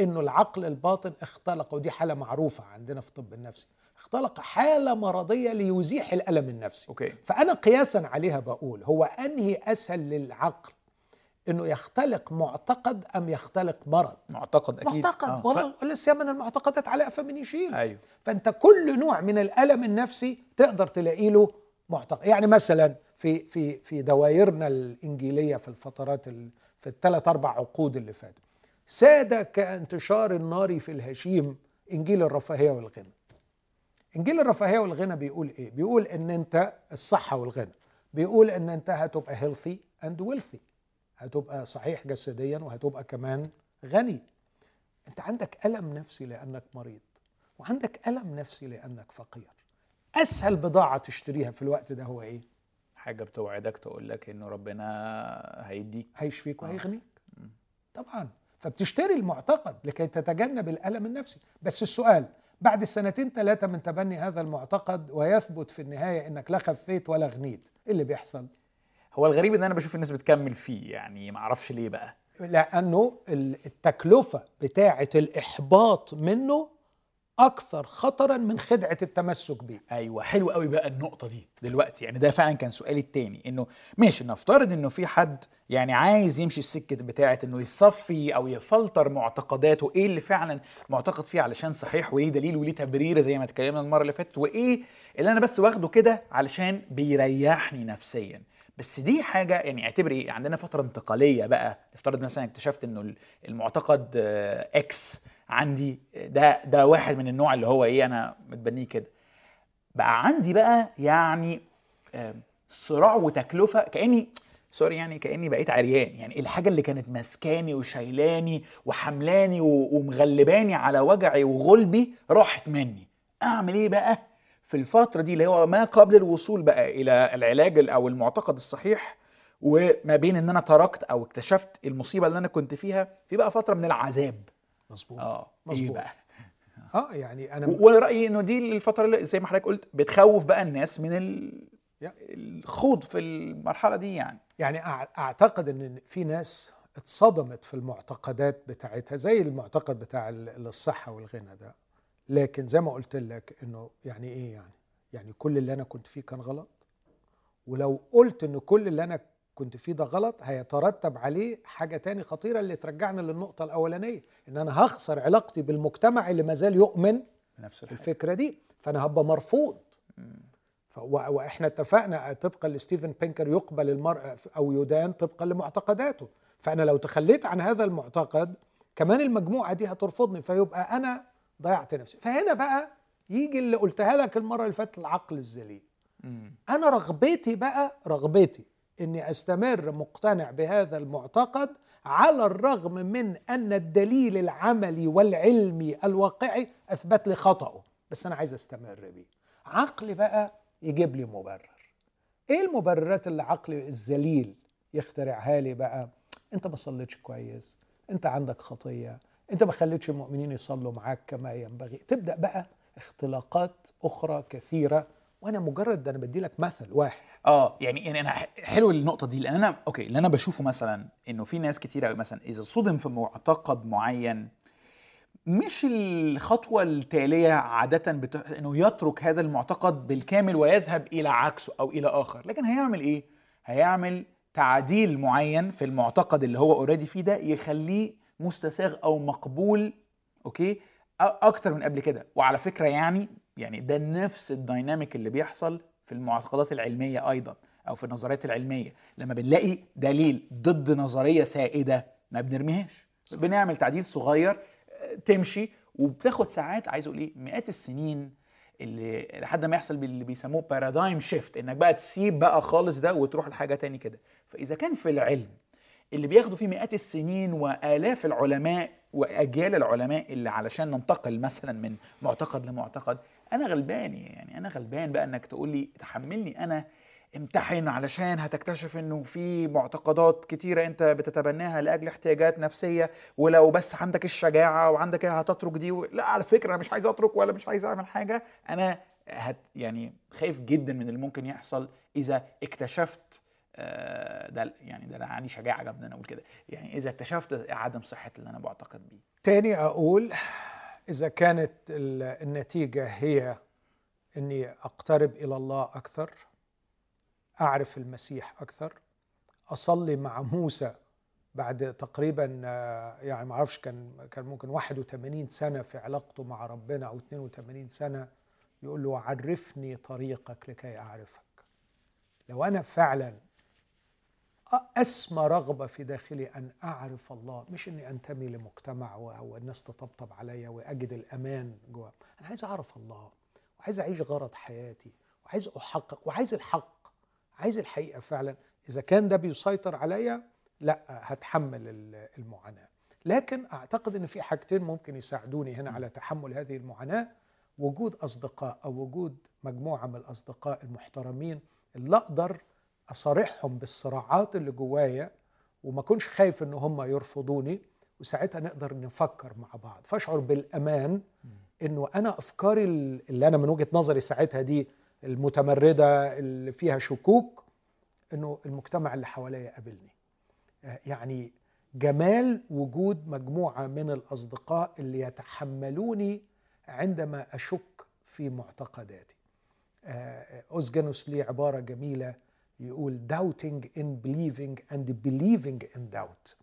إنه 0.00 0.20
العقل 0.20 0.64
الباطن 0.64 1.12
اختلق 1.22 1.74
ودي 1.74 1.90
حالة 1.90 2.14
معروفة 2.14 2.64
عندنا 2.64 3.00
في 3.00 3.08
الطب 3.08 3.32
النفسي 3.32 3.68
اختلق 3.96 4.40
حالة 4.40 4.94
مرضية 4.94 5.52
ليزيح 5.52 6.12
الألم 6.12 6.48
النفسي. 6.48 6.88
أوكي. 6.88 7.12
فأنا 7.24 7.52
قياسا 7.52 7.98
عليها 7.98 8.40
بقول 8.40 8.84
هو 8.84 9.04
أنهي 9.04 9.60
أسهل 9.66 10.00
للعقل 10.10 10.72
إنه 11.48 11.66
يختلق 11.66 12.32
معتقد 12.32 13.04
أم 13.16 13.28
يختلق 13.28 13.76
مرض. 13.86 14.16
معتقد 14.28 14.80
أكيد. 14.80 15.04
معتقد. 15.04 15.28
آه. 15.28 15.46
ولا 15.46 15.94
ف... 15.94 15.98
سيما 15.98 16.24
من 16.24 16.30
المعتقدات 16.30 16.88
على 16.88 17.04
قفا 17.04 17.22
من 17.22 17.36
يشيل. 17.36 17.74
أيوه. 17.74 17.98
فأنت 18.24 18.48
كل 18.48 18.98
نوع 18.98 19.20
من 19.20 19.38
الألم 19.38 19.84
النفسي 19.84 20.38
تقدر 20.56 20.86
تلاقي 20.86 21.30
له 21.30 21.48
معتقد. 21.88 22.26
يعني 22.26 22.46
مثلا 22.46 22.94
في 23.16 23.38
في 23.38 23.78
في 23.78 24.02
دوايرنا 24.02 24.66
الإنجيلية 24.66 25.56
في 25.56 25.68
الفترات 25.68 26.28
ال... 26.28 26.48
في 26.80 26.86
الثلاث 26.88 27.28
أربع 27.28 27.50
عقود 27.50 27.96
اللي 27.96 28.12
فاتوا 28.12 28.42
ساد 28.86 29.34
كانتشار 29.34 30.34
النار 30.36 30.78
في 30.78 30.92
الهشيم 30.92 31.56
إنجيل 31.92 32.22
الرفاهية 32.22 32.70
والغنى. 32.70 33.12
إنجيل 34.16 34.40
الرفاهية 34.40 34.78
والغنى 34.78 35.16
بيقول 35.16 35.52
إيه؟ 35.58 35.70
بيقول 35.70 36.06
إن 36.06 36.30
أنت 36.30 36.72
الصحة 36.92 37.36
والغنى. 37.36 37.72
بيقول 38.14 38.50
إن 38.50 38.68
أنت 38.70 38.90
هتبقى 38.90 39.34
healthy 39.42 39.80
and 40.04 40.20
wealthy 40.20 40.60
هتبقى 41.18 41.64
صحيح 41.66 42.06
جسديا 42.06 42.58
وهتبقى 42.58 43.04
كمان 43.04 43.50
غني. 43.84 44.22
أنت 45.08 45.20
عندك 45.20 45.66
ألم 45.66 45.94
نفسي 45.94 46.26
لأنك 46.26 46.64
مريض 46.74 47.00
وعندك 47.58 48.08
ألم 48.08 48.36
نفسي 48.38 48.66
لأنك 48.66 49.12
فقير. 49.12 49.50
أسهل 50.14 50.56
بضاعة 50.56 50.98
تشتريها 50.98 51.50
في 51.50 51.62
الوقت 51.62 51.92
ده 51.92 52.04
هو 52.04 52.22
إيه؟ 52.22 52.40
حاجة 52.96 53.24
بتوعدك 53.24 53.78
تقول 53.78 54.08
لك 54.08 54.30
إنه 54.30 54.48
ربنا 54.48 55.62
هيديك. 55.66 56.06
هيشفيك 56.16 56.62
وهيغنيك. 56.62 57.02
آه. 57.38 57.42
طبعا. 57.94 58.28
فبتشتري 58.58 59.14
المعتقد 59.14 59.76
لكي 59.84 60.06
تتجنب 60.06 60.68
الألم 60.68 61.06
النفسي. 61.06 61.40
بس 61.62 61.82
السؤال 61.82 62.28
بعد 62.60 62.84
سنتين 62.84 63.30
ثلاثة 63.30 63.66
من 63.66 63.82
تبني 63.82 64.18
هذا 64.18 64.40
المعتقد 64.40 65.10
ويثبت 65.10 65.70
في 65.70 65.82
النهاية 65.82 66.26
إنك 66.26 66.50
لا 66.50 66.58
خفيت 66.58 67.08
ولا 67.08 67.26
غنيت 67.26 67.68
إيه 67.86 67.92
اللي 67.92 68.04
بيحصل؟ 68.04 68.46
هو 69.16 69.26
الغريب 69.26 69.54
إن 69.54 69.62
أنا 69.62 69.74
بشوف 69.74 69.94
الناس 69.94 70.10
بتكمل 70.10 70.54
فيه 70.54 70.92
يعني 70.92 71.30
ما 71.30 71.38
أعرفش 71.38 71.72
ليه 71.72 71.88
بقى. 71.88 72.16
لأنه 72.40 73.18
التكلفة 73.28 74.44
بتاعة 74.60 75.08
الإحباط 75.14 76.14
منه 76.14 76.76
أكثر 77.38 77.86
خطرا 77.86 78.36
من 78.36 78.58
خدعة 78.58 78.98
التمسك 79.02 79.64
بيه. 79.64 79.82
أيوه 79.92 80.22
حلو 80.22 80.50
قوي 80.50 80.68
بقى 80.68 80.88
النقطة 80.88 81.28
دي 81.28 81.48
دلوقتي. 81.62 82.04
يعني 82.04 82.18
ده 82.18 82.30
فعلا 82.30 82.52
كان 82.52 82.70
سؤالي 82.70 83.00
التاني 83.00 83.42
إنه 83.46 83.66
ماشي 83.98 84.24
نفترض 84.24 84.72
إنه 84.72 84.88
في 84.88 85.06
حد 85.06 85.44
يعني 85.70 85.92
عايز 85.92 86.40
يمشي 86.40 86.60
السكة 86.60 86.96
بتاعة 86.96 87.38
إنه 87.44 87.60
يصفي 87.60 88.34
أو 88.34 88.46
يفلتر 88.48 89.08
معتقداته 89.08 89.92
إيه 89.96 90.06
اللي 90.06 90.20
فعلا 90.20 90.60
معتقد 90.88 91.26
فيه 91.26 91.40
علشان 91.40 91.72
صحيح 91.72 92.14
وليه 92.14 92.28
دليل 92.28 92.56
وليه 92.56 92.74
تبرير 92.74 93.20
زي 93.20 93.38
ما 93.38 93.44
اتكلمنا 93.44 93.80
المرة 93.80 94.00
اللي 94.02 94.12
فاتت 94.12 94.38
وإيه 94.38 94.82
اللي 95.18 95.32
أنا 95.32 95.40
بس 95.40 95.60
واخده 95.60 95.88
كده 95.88 96.22
علشان 96.32 96.82
بيريحني 96.90 97.84
نفسيا. 97.84 98.42
بس 98.78 99.00
دي 99.00 99.22
حاجة 99.22 99.60
يعني 99.60 99.84
اعتبري 99.84 100.30
عندنا 100.30 100.56
فترة 100.56 100.82
انتقالية 100.82 101.46
بقى. 101.46 101.78
افترض 101.94 102.20
مثلا 102.20 102.44
اكتشفت 102.44 102.84
إنه 102.84 103.14
المعتقد 103.48 104.10
X 104.74 105.20
عندي 105.48 105.98
ده 106.16 106.64
ده 106.64 106.86
واحد 106.86 107.16
من 107.18 107.28
النوع 107.28 107.54
اللي 107.54 107.66
هو 107.66 107.84
إيه 107.84 108.04
أنا 108.04 108.36
متبنيه 108.48 108.88
كده. 108.88 109.06
بقى 109.94 110.24
عندي 110.24 110.52
بقى 110.52 110.90
يعني 110.98 111.60
صراع 112.68 113.14
وتكلفة 113.14 113.82
كأني 113.82 114.28
sorry 114.72 114.96
يعني 114.96 115.18
كأني 115.18 115.48
بقيت 115.48 115.70
عريان. 115.70 116.16
يعني 116.16 116.40
الحاجة 116.40 116.68
اللي 116.68 116.82
كانت 116.82 117.08
ماسكاني 117.08 117.74
وشايلاني 117.74 118.64
وحملاني 118.86 119.60
ومغلباني 119.60 120.74
على 120.74 121.00
وجعي 121.00 121.44
وغلبي 121.44 122.14
راحت 122.30 122.68
مني. 122.68 123.06
أعمل 123.42 123.74
إيه 123.74 123.88
بقى؟ 123.88 124.18
في 124.66 124.76
الفترة 124.76 125.22
دي 125.22 125.32
اللي 125.32 125.46
هو 125.46 125.66
ما 125.66 125.84
قبل 125.84 126.14
الوصول 126.16 126.62
بقى 126.62 126.90
إلى 127.02 127.30
العلاج 127.34 127.88
أو 127.90 128.08
المعتقد 128.08 128.56
الصحيح 128.56 129.16
وما 129.62 130.16
بين 130.16 130.36
إن 130.36 130.50
أنا 130.50 130.60
تركت 130.60 131.02
أو 131.02 131.24
اكتشفت 131.24 131.68
المصيبة 131.84 132.26
اللي 132.26 132.38
أنا 132.38 132.48
كنت 132.48 132.74
فيها 132.74 133.08
في 133.28 133.36
بقى 133.36 133.50
فترة 133.50 133.74
من 133.74 133.84
العذاب. 133.84 134.34
مظبوط. 134.90 135.18
آه 135.18 135.50
مظبوط. 135.66 135.86
إيه 135.96 136.02
بقى؟ 136.02 136.10
آه 136.94 137.12
يعني 137.14 137.56
أنا 137.56 137.66
وأنا 137.66 137.98
رايي 137.98 138.26
إنه 138.26 138.40
دي 138.40 138.58
الفترة 138.58 139.04
اللي 139.04 139.24
زي 139.24 139.40
ما 139.40 139.46
حضرتك 139.46 139.64
قلت 139.64 139.88
بتخوف 139.94 140.44
بقى 140.44 140.62
الناس 140.62 141.00
من 141.00 141.12
ال... 141.12 141.52
الخوض 142.30 143.02
في 143.04 143.18
المرحلة 143.18 143.96
دي 143.96 144.14
يعني. 144.14 144.38
يعني 144.58 144.78
أعتقد 145.18 145.68
إن 145.68 146.00
في 146.06 146.24
ناس 146.24 146.72
اتصدمت 146.96 147.64
في 147.64 147.74
المعتقدات 147.74 148.62
بتاعتها 148.66 149.16
زي 149.16 149.42
المعتقد 149.42 149.98
بتاع 149.98 150.28
ال- 150.28 150.66
الصحة 150.66 151.12
والغنى 151.12 151.56
ده. 151.60 151.74
لكن 152.28 152.66
زي 152.66 152.80
ما 152.80 152.92
قلت 152.92 153.16
لك 153.16 153.56
إنه 153.62 153.90
يعني 154.04 154.28
إيه 154.28 154.52
يعني؟ 154.52 154.70
يعني 155.12 155.32
كل 155.38 155.58
اللي 155.58 155.72
أنا 155.72 155.84
كنت 155.84 156.06
فيه 156.06 156.20
كان 156.20 156.40
غلط. 156.40 156.68
ولو 157.66 158.00
قلت 158.12 158.44
إن 158.44 158.58
كل 158.58 158.88
اللي 158.88 159.04
أنا 159.04 159.20
كنت 159.54 159.76
فيه 159.76 159.92
ده 159.92 160.04
غلط 160.04 160.40
هيترتب 160.42 161.18
عليه 161.18 161.58
حاجة 161.64 161.96
تاني 161.96 162.22
خطيرة 162.22 162.60
اللي 162.60 162.76
ترجعنا 162.76 163.20
للنقطة 163.20 163.64
الأولانية 163.64 164.22
إن 164.48 164.56
أنا 164.56 164.84
هخسر 164.84 165.20
علاقتي 165.20 165.62
بالمجتمع 165.62 166.30
اللي 166.30 166.42
مازال 166.42 166.76
يؤمن 166.76 167.22
بنفس 167.58 167.82
الحاجة. 167.82 167.98
الفكرة 167.98 168.34
دي 168.34 168.58
فأنا 168.78 169.06
هبقى 169.06 169.24
مرفوض. 169.24 169.76
ف- 170.90 170.98
و- 170.98 171.32
وإحنا 171.32 171.66
اتفقنا 171.66 172.32
طبقا 172.32 172.68
لستيفن 172.68 173.14
بينكر 173.20 173.48
يقبل 173.48 173.90
المرء 173.90 174.36
أو 174.56 174.72
يدان 174.72 175.12
طبقا 175.12 175.46
لمعتقداته. 175.46 176.28
فأنا 176.58 176.82
لو 176.82 176.96
تخليت 176.96 177.46
عن 177.46 177.60
هذا 177.60 177.84
المعتقد 177.84 178.54
كمان 178.96 179.20
المجموعة 179.20 179.72
دي 179.72 179.86
هترفضني 179.86 180.42
فيبقى 180.42 180.96
أنا 180.96 181.24
ضيعت 181.62 181.94
نفسي. 181.94 182.18
فهنا 182.22 182.52
بقى 182.52 182.90
يجي 183.30 183.58
اللي 183.58 183.76
قلتها 183.76 184.16
لك 184.16 184.36
المرة 184.36 184.62
اللي 184.62 184.72
فاتت 184.72 184.98
العقل 184.98 185.38
الذليل. 185.38 185.82
أنا 186.68 186.88
رغبتي 186.88 187.54
بقى 187.54 187.96
رغبتي 188.06 188.64
إني 189.00 189.30
أستمر 189.30 189.92
مقتنع 189.92 190.50
بهذا 190.50 190.96
المعتقد 190.96 191.68
على 192.04 192.46
الرغم 192.46 192.92
من 192.94 193.36
أن 193.50 193.72
الدليل 193.72 194.36
العملي 194.36 195.06
والعلمي 195.06 195.96
الواقعي 196.04 196.68
أثبت 196.88 197.28
لي 197.28 197.34
خطأه 197.34 197.84
بس 198.10 198.26
أنا 198.26 198.34
عايز 198.34 198.54
أستمر 198.54 199.10
بيه. 199.14 199.26
عقلي 199.66 200.14
بقى 200.14 200.52
يجيب 200.82 201.16
لي 201.16 201.24
مبرر. 201.24 201.70
إيه 202.50 202.60
المبررات 202.66 203.26
اللي 203.26 203.42
عقلي 203.42 203.88
الذليل 203.88 204.54
يخترعها 204.94 205.60
لي 205.60 205.74
بقى؟ 205.74 206.08
أنت 206.54 206.66
ما 206.66 206.76
صليتش 206.76 207.16
كويس 207.16 207.76
أنت 208.10 208.26
عندك 208.26 208.60
خطية 208.60 209.18
انت 209.52 209.62
ما 209.64 209.72
خليتش 209.72 210.10
المؤمنين 210.10 210.52
يصلوا 210.52 210.92
معاك 210.92 211.20
كما 211.26 211.52
ينبغي. 211.52 211.96
تبدأ 211.96 212.36
بقى 212.36 212.66
اختلاقات 212.96 213.86
أخرى 214.04 214.44
كثيرة 214.50 215.06
وأنا 215.42 215.58
مجرد 215.60 216.02
ده 216.02 216.10
أنا 216.10 216.18
بدي 216.18 216.40
لك 216.40 216.52
مثل 216.58 216.86
واحد. 216.92 217.18
آه 217.46 217.76
يعني 217.80 218.04
يعني 218.04 218.20
أنا 218.20 218.32
حلو 218.62 218.90
النقطة 218.90 219.26
دي 219.26 219.40
لأن 219.40 219.54
أنا 219.54 219.76
أوكي 219.86 220.06
اللي 220.06 220.18
أنا 220.18 220.28
بشوفه 220.28 220.64
مثلا 220.64 221.08
إنه 221.28 221.44
في 221.44 221.58
ناس 221.58 221.78
كتير 221.78 222.04
قوي 222.04 222.14
مثلا 222.14 222.40
إذا 222.44 222.62
صدم 222.62 222.96
في 222.96 223.08
معتقد 223.08 223.86
معين 223.86 224.48
مش 225.46 225.86
الخطوة 225.90 226.82
التالية 226.82 227.52
عادة 227.52 228.12
بت... 228.12 228.36
إنه 228.36 228.76
يترك 228.76 229.24
هذا 229.24 229.40
المعتقد 229.40 230.06
بالكامل 230.06 230.56
ويذهب 230.56 231.06
إلى 231.12 231.28
عكسه 231.28 231.72
أو 231.80 231.90
إلى 231.90 232.06
آخر 232.08 232.42
لكن 232.46 232.64
هيعمل 232.64 233.00
إيه؟ 233.00 233.24
هيعمل 233.66 234.24
تعديل 234.54 235.18
معين 235.18 235.70
في 235.70 235.84
المعتقد 235.84 236.44
اللي 236.44 236.58
هو 236.58 236.72
already 236.72 237.06
فيه 237.06 237.20
ده 237.20 237.36
يخليه 237.36 238.12
مستساغ 238.40 238.96
أو 239.04 239.18
مقبول 239.18 239.92
okay؟ 240.46 240.80
أكتر 241.20 241.74
من 241.74 241.82
قبل 241.82 242.00
كده. 242.00 242.26
وعلى 242.34 242.58
فكرة 242.58 242.86
يعني 242.86 243.28
يعني 243.56 243.80
ده 243.80 243.98
نفس 243.98 244.52
ال 244.52 244.60
dynamic 244.60 245.16
اللي 245.16 245.30
بيحصل 245.30 245.80
في 246.06 246.12
المعتقدات 246.12 246.72
العلمية 246.72 247.30
أيضا 247.30 247.56
أو 247.88 247.94
في 247.94 248.04
النظريات 248.04 248.44
العلمية. 248.44 248.92
لما 249.18 249.34
بنلاقي 249.34 249.78
دليل 249.96 250.48
ضد 250.52 250.90
نظرية 250.90 251.44
سائدة 251.44 252.06
ما 252.30 252.40
بنرميهاش. 252.40 253.08
بنعمل 253.32 253.76
تعديل 253.76 254.04
صغير 254.04 254.58
تمشي 255.24 255.70
وبتاخد 255.94 256.50
ساعات 256.50 256.88
عايز 256.88 257.06
أقول 257.06 257.18
إيه 257.18 257.32
مئات 257.36 257.68
السنين 257.68 258.34
اللي 258.80 259.28
لحد 259.34 259.64
ما 259.64 259.76
يحصل 259.76 259.96
باللي 259.96 260.24
بيسموه 260.24 260.62
بارادايم 260.70 261.20
شيفت 261.20 261.56
إنك 261.56 261.76
بقى 261.76 261.94
تسيب 261.94 262.38
بقى 262.38 262.62
خالص 262.62 262.98
ده 262.98 263.14
وتروح 263.14 263.48
لحاجة 263.48 263.74
تاني 263.74 263.98
كده. 263.98 264.18
فإذا 264.48 264.74
كان 264.74 264.94
في 264.94 265.10
العلم 265.10 265.48
اللي 266.12 266.26
بياخدوا 266.26 266.56
فيه 266.56 266.66
مئات 266.68 266.94
السنين 266.94 267.52
وآلاف 267.52 268.26
العلماء 268.26 268.90
وأجيال 269.12 269.74
العلماء 269.74 270.32
اللي 270.32 270.50
علشان 270.50 270.90
ننتقل 270.90 271.40
مثلا 271.40 271.72
من 271.72 271.96
معتقد 272.22 272.66
لمعتقد 272.66 273.18
أنا 273.52 273.66
غلبان 273.66 274.14
يعني 274.14 274.58
أنا 274.58 274.68
غلبان 274.68 275.12
بقى 275.12 275.24
إنك 275.24 275.46
تقول 275.46 275.68
لي 275.68 275.88
تحملني 275.98 276.64
أنا 276.64 276.84
امتحن 277.36 277.88
علشان 277.88 278.38
هتكتشف 278.38 278.96
إنه 278.96 279.22
في 279.22 279.66
معتقدات 279.68 280.44
كتيرة 280.44 280.86
أنت 280.86 281.02
بتتبناها 281.02 281.80
لأجل 281.80 282.08
احتياجات 282.08 282.58
نفسية 282.58 283.10
ولو 283.38 283.70
بس 283.70 283.94
عندك 283.94 284.24
الشجاعة 284.24 284.90
وعندك 284.90 285.24
هتترك 285.24 285.72
دي 285.72 285.90
و... 285.92 286.04
لا 286.04 286.24
على 286.24 286.44
فكرة 286.44 286.70
أنا 286.70 286.76
مش 286.78 286.92
عايز 286.92 287.06
أترك 287.06 287.36
ولا 287.36 287.52
مش 287.52 287.68
عايز 287.68 287.84
أعمل 287.84 288.06
حاجة. 288.06 288.42
أنا 288.70 288.98
هت 289.28 289.56
يعني 289.76 290.12
خايف 290.30 290.60
جدا 290.60 290.92
من 290.92 291.08
اللي 291.08 291.18
ممكن 291.18 291.46
يحصل 291.46 291.88
إذا 292.16 292.44
اكتشفت 292.62 293.40
ده 294.48 294.74
يعني 294.80 295.06
ده 295.06 295.16
أنا 295.16 295.26
عندي 295.26 295.48
شجاعة 295.48 295.82
جامدة 295.82 296.06
أنا 296.06 296.14
أقول 296.14 296.24
كده. 296.26 296.42
يعني 296.68 296.96
إذا 296.98 297.10
اكتشفت 297.10 297.66
عدم 297.70 298.02
صحه 298.02 298.30
اللي 298.38 298.50
أنا 298.50 298.58
بعتقد 298.58 299.08
بيه. 299.08 299.18
تاني 299.42 299.74
أقول 299.76 300.32
إذا 301.08 301.28
كانت 301.28 301.72
ال- 301.90 302.22
النتيجة 302.22 303.06
هي 303.06 303.56
إني 304.36 304.68
أقترب 304.68 305.32
إلى 305.32 305.56
الله 305.56 305.82
أكثر 305.84 306.30
أعرف 307.60 307.98
المسيح 307.98 308.62
أكثر 308.62 308.92
أصلي 309.68 310.16
مع 310.16 310.42
موسى 310.42 310.94
بعد 311.54 311.94
تقريبا 311.94 312.62
آه، 312.64 313.18
يعني 313.20 313.48
ما 313.48 313.54
أعرفش 313.54 313.78
كان 313.78 314.26
كان 314.30 314.44
ممكن 314.44 314.68
81 314.68 315.48
سنة 315.48 315.82
في 315.82 315.98
علاقته 315.98 316.42
مع 316.44 316.66
ربنا 316.66 317.06
أو 317.06 317.18
82 317.18 317.88
سنة 317.88 318.28
يقول 318.82 319.02
له 319.02 319.18
عرفني 319.20 319.96
طريقك 319.96 320.68
لكي 320.70 320.98
أعرفك. 320.98 321.40
لو 322.48 322.64
أنا 322.64 322.80
فعلا 322.82 323.34
أسمى 324.96 325.46
رغبة 325.46 325.86
في 325.86 326.04
داخلي 326.04 326.46
أن 326.46 326.70
أعرف 326.84 327.32
الله 327.32 327.64
مش 327.70 327.88
إني 327.88 328.10
أنتمي 328.10 328.48
لمجتمع 328.48 329.16
والناس 329.16 329.82
تطبطب 329.82 330.32
عليا 330.32 330.68
وأجد 330.68 331.12
الأمان 331.12 331.78
جوا. 331.88 332.08
أنا 332.40 332.48
عايز 332.48 332.64
أعرف 332.64 332.96
الله 332.96 333.30
وعايز 333.80 334.00
أعيش 334.00 334.20
غرض 334.22 334.54
حياتي 334.54 335.12
وعايز 335.46 335.68
أحقق 335.68 336.28
وعايز 336.28 336.54
الحق 336.54 337.08
عايز 337.58 337.78
الحقيقة 337.78 338.20
فعلا. 338.20 338.56
إذا 338.88 339.00
كان 339.00 339.28
ده 339.28 339.36
بيسيطر 339.36 339.96
عليا 339.96 340.42
لا 340.80 341.02
هتحمل 341.08 341.88
ال- 341.88 342.28
المعاناة. 342.38 342.88
لكن 343.24 343.66
أعتقد 343.72 344.16
إن 344.16 344.26
في 344.26 344.42
حاجتين 344.42 344.82
ممكن 344.82 345.16
يساعدوني 345.16 345.74
هنا 345.74 345.90
على 345.90 346.08
تحمل 346.08 346.54
هذه 346.54 346.76
المعاناة. 346.76 347.28
وجود 347.78 348.14
أصدقاء 348.14 348.78
أو 348.84 348.90
وجود 348.92 349.36
مجموعة 349.62 350.06
من 350.06 350.16
الأصدقاء 350.16 350.82
المحترمين 350.84 351.60
اللي 351.96 352.16
أقدر 352.16 352.60
أصارحهم 353.10 353.78
بالصراعات 353.78 354.56
اللي 354.56 354.70
جوايا 354.70 355.30
وما 355.84 356.00
اكونش 356.00 356.26
خايف 356.26 356.62
إن 356.62 356.74
هم 356.74 357.02
يرفضوني 357.02 357.80
وساعتها 358.20 358.60
نقدر 358.60 359.00
نفكر 359.00 359.52
مع 359.58 359.68
بعض. 359.84 360.00
فأشعر 360.04 360.38
بالأمان 360.38 361.20
إنه 361.82 362.08
أنا 362.14 362.38
أفكاري 362.38 362.84
اللي 362.84 363.48
أنا 363.48 363.56
من 363.56 363.68
وجهة 363.68 363.88
نظري 363.92 364.20
ساعتها 364.20 364.62
دي 364.62 364.88
المتمردة 365.24 366.38
اللي 366.38 366.72
فيها 366.72 366.98
شكوك 366.98 367.64
إنه 368.32 368.58
المجتمع 368.66 369.14
اللي 369.14 369.26
حواليا 369.26 369.70
قابلني. 369.74 370.14
آه، 370.84 371.00
يعني 371.06 371.52
جمال 371.94 372.60
وجود 372.70 373.28
مجموعة 373.28 373.86
من 373.86 374.10
الأصدقاء 374.10 374.92
اللي 374.98 375.20
يتحملوني 375.20 376.42
عندما 376.88 377.46
أشك 377.54 377.80
في 378.26 378.48
معتقداتي. 378.48 379.36
آه، 380.04 380.64
أوزجانوس 380.72 381.28
ليه 381.28 381.44
عبارة 381.44 381.80
جميلة 381.80 382.34
يقول 382.80 383.20
doubting 383.32 383.84
in 383.98 384.26
believing 384.26 384.94
and 384.94 385.10
believing 385.26 385.96
in 385.96 386.00
doubt. 386.16 386.54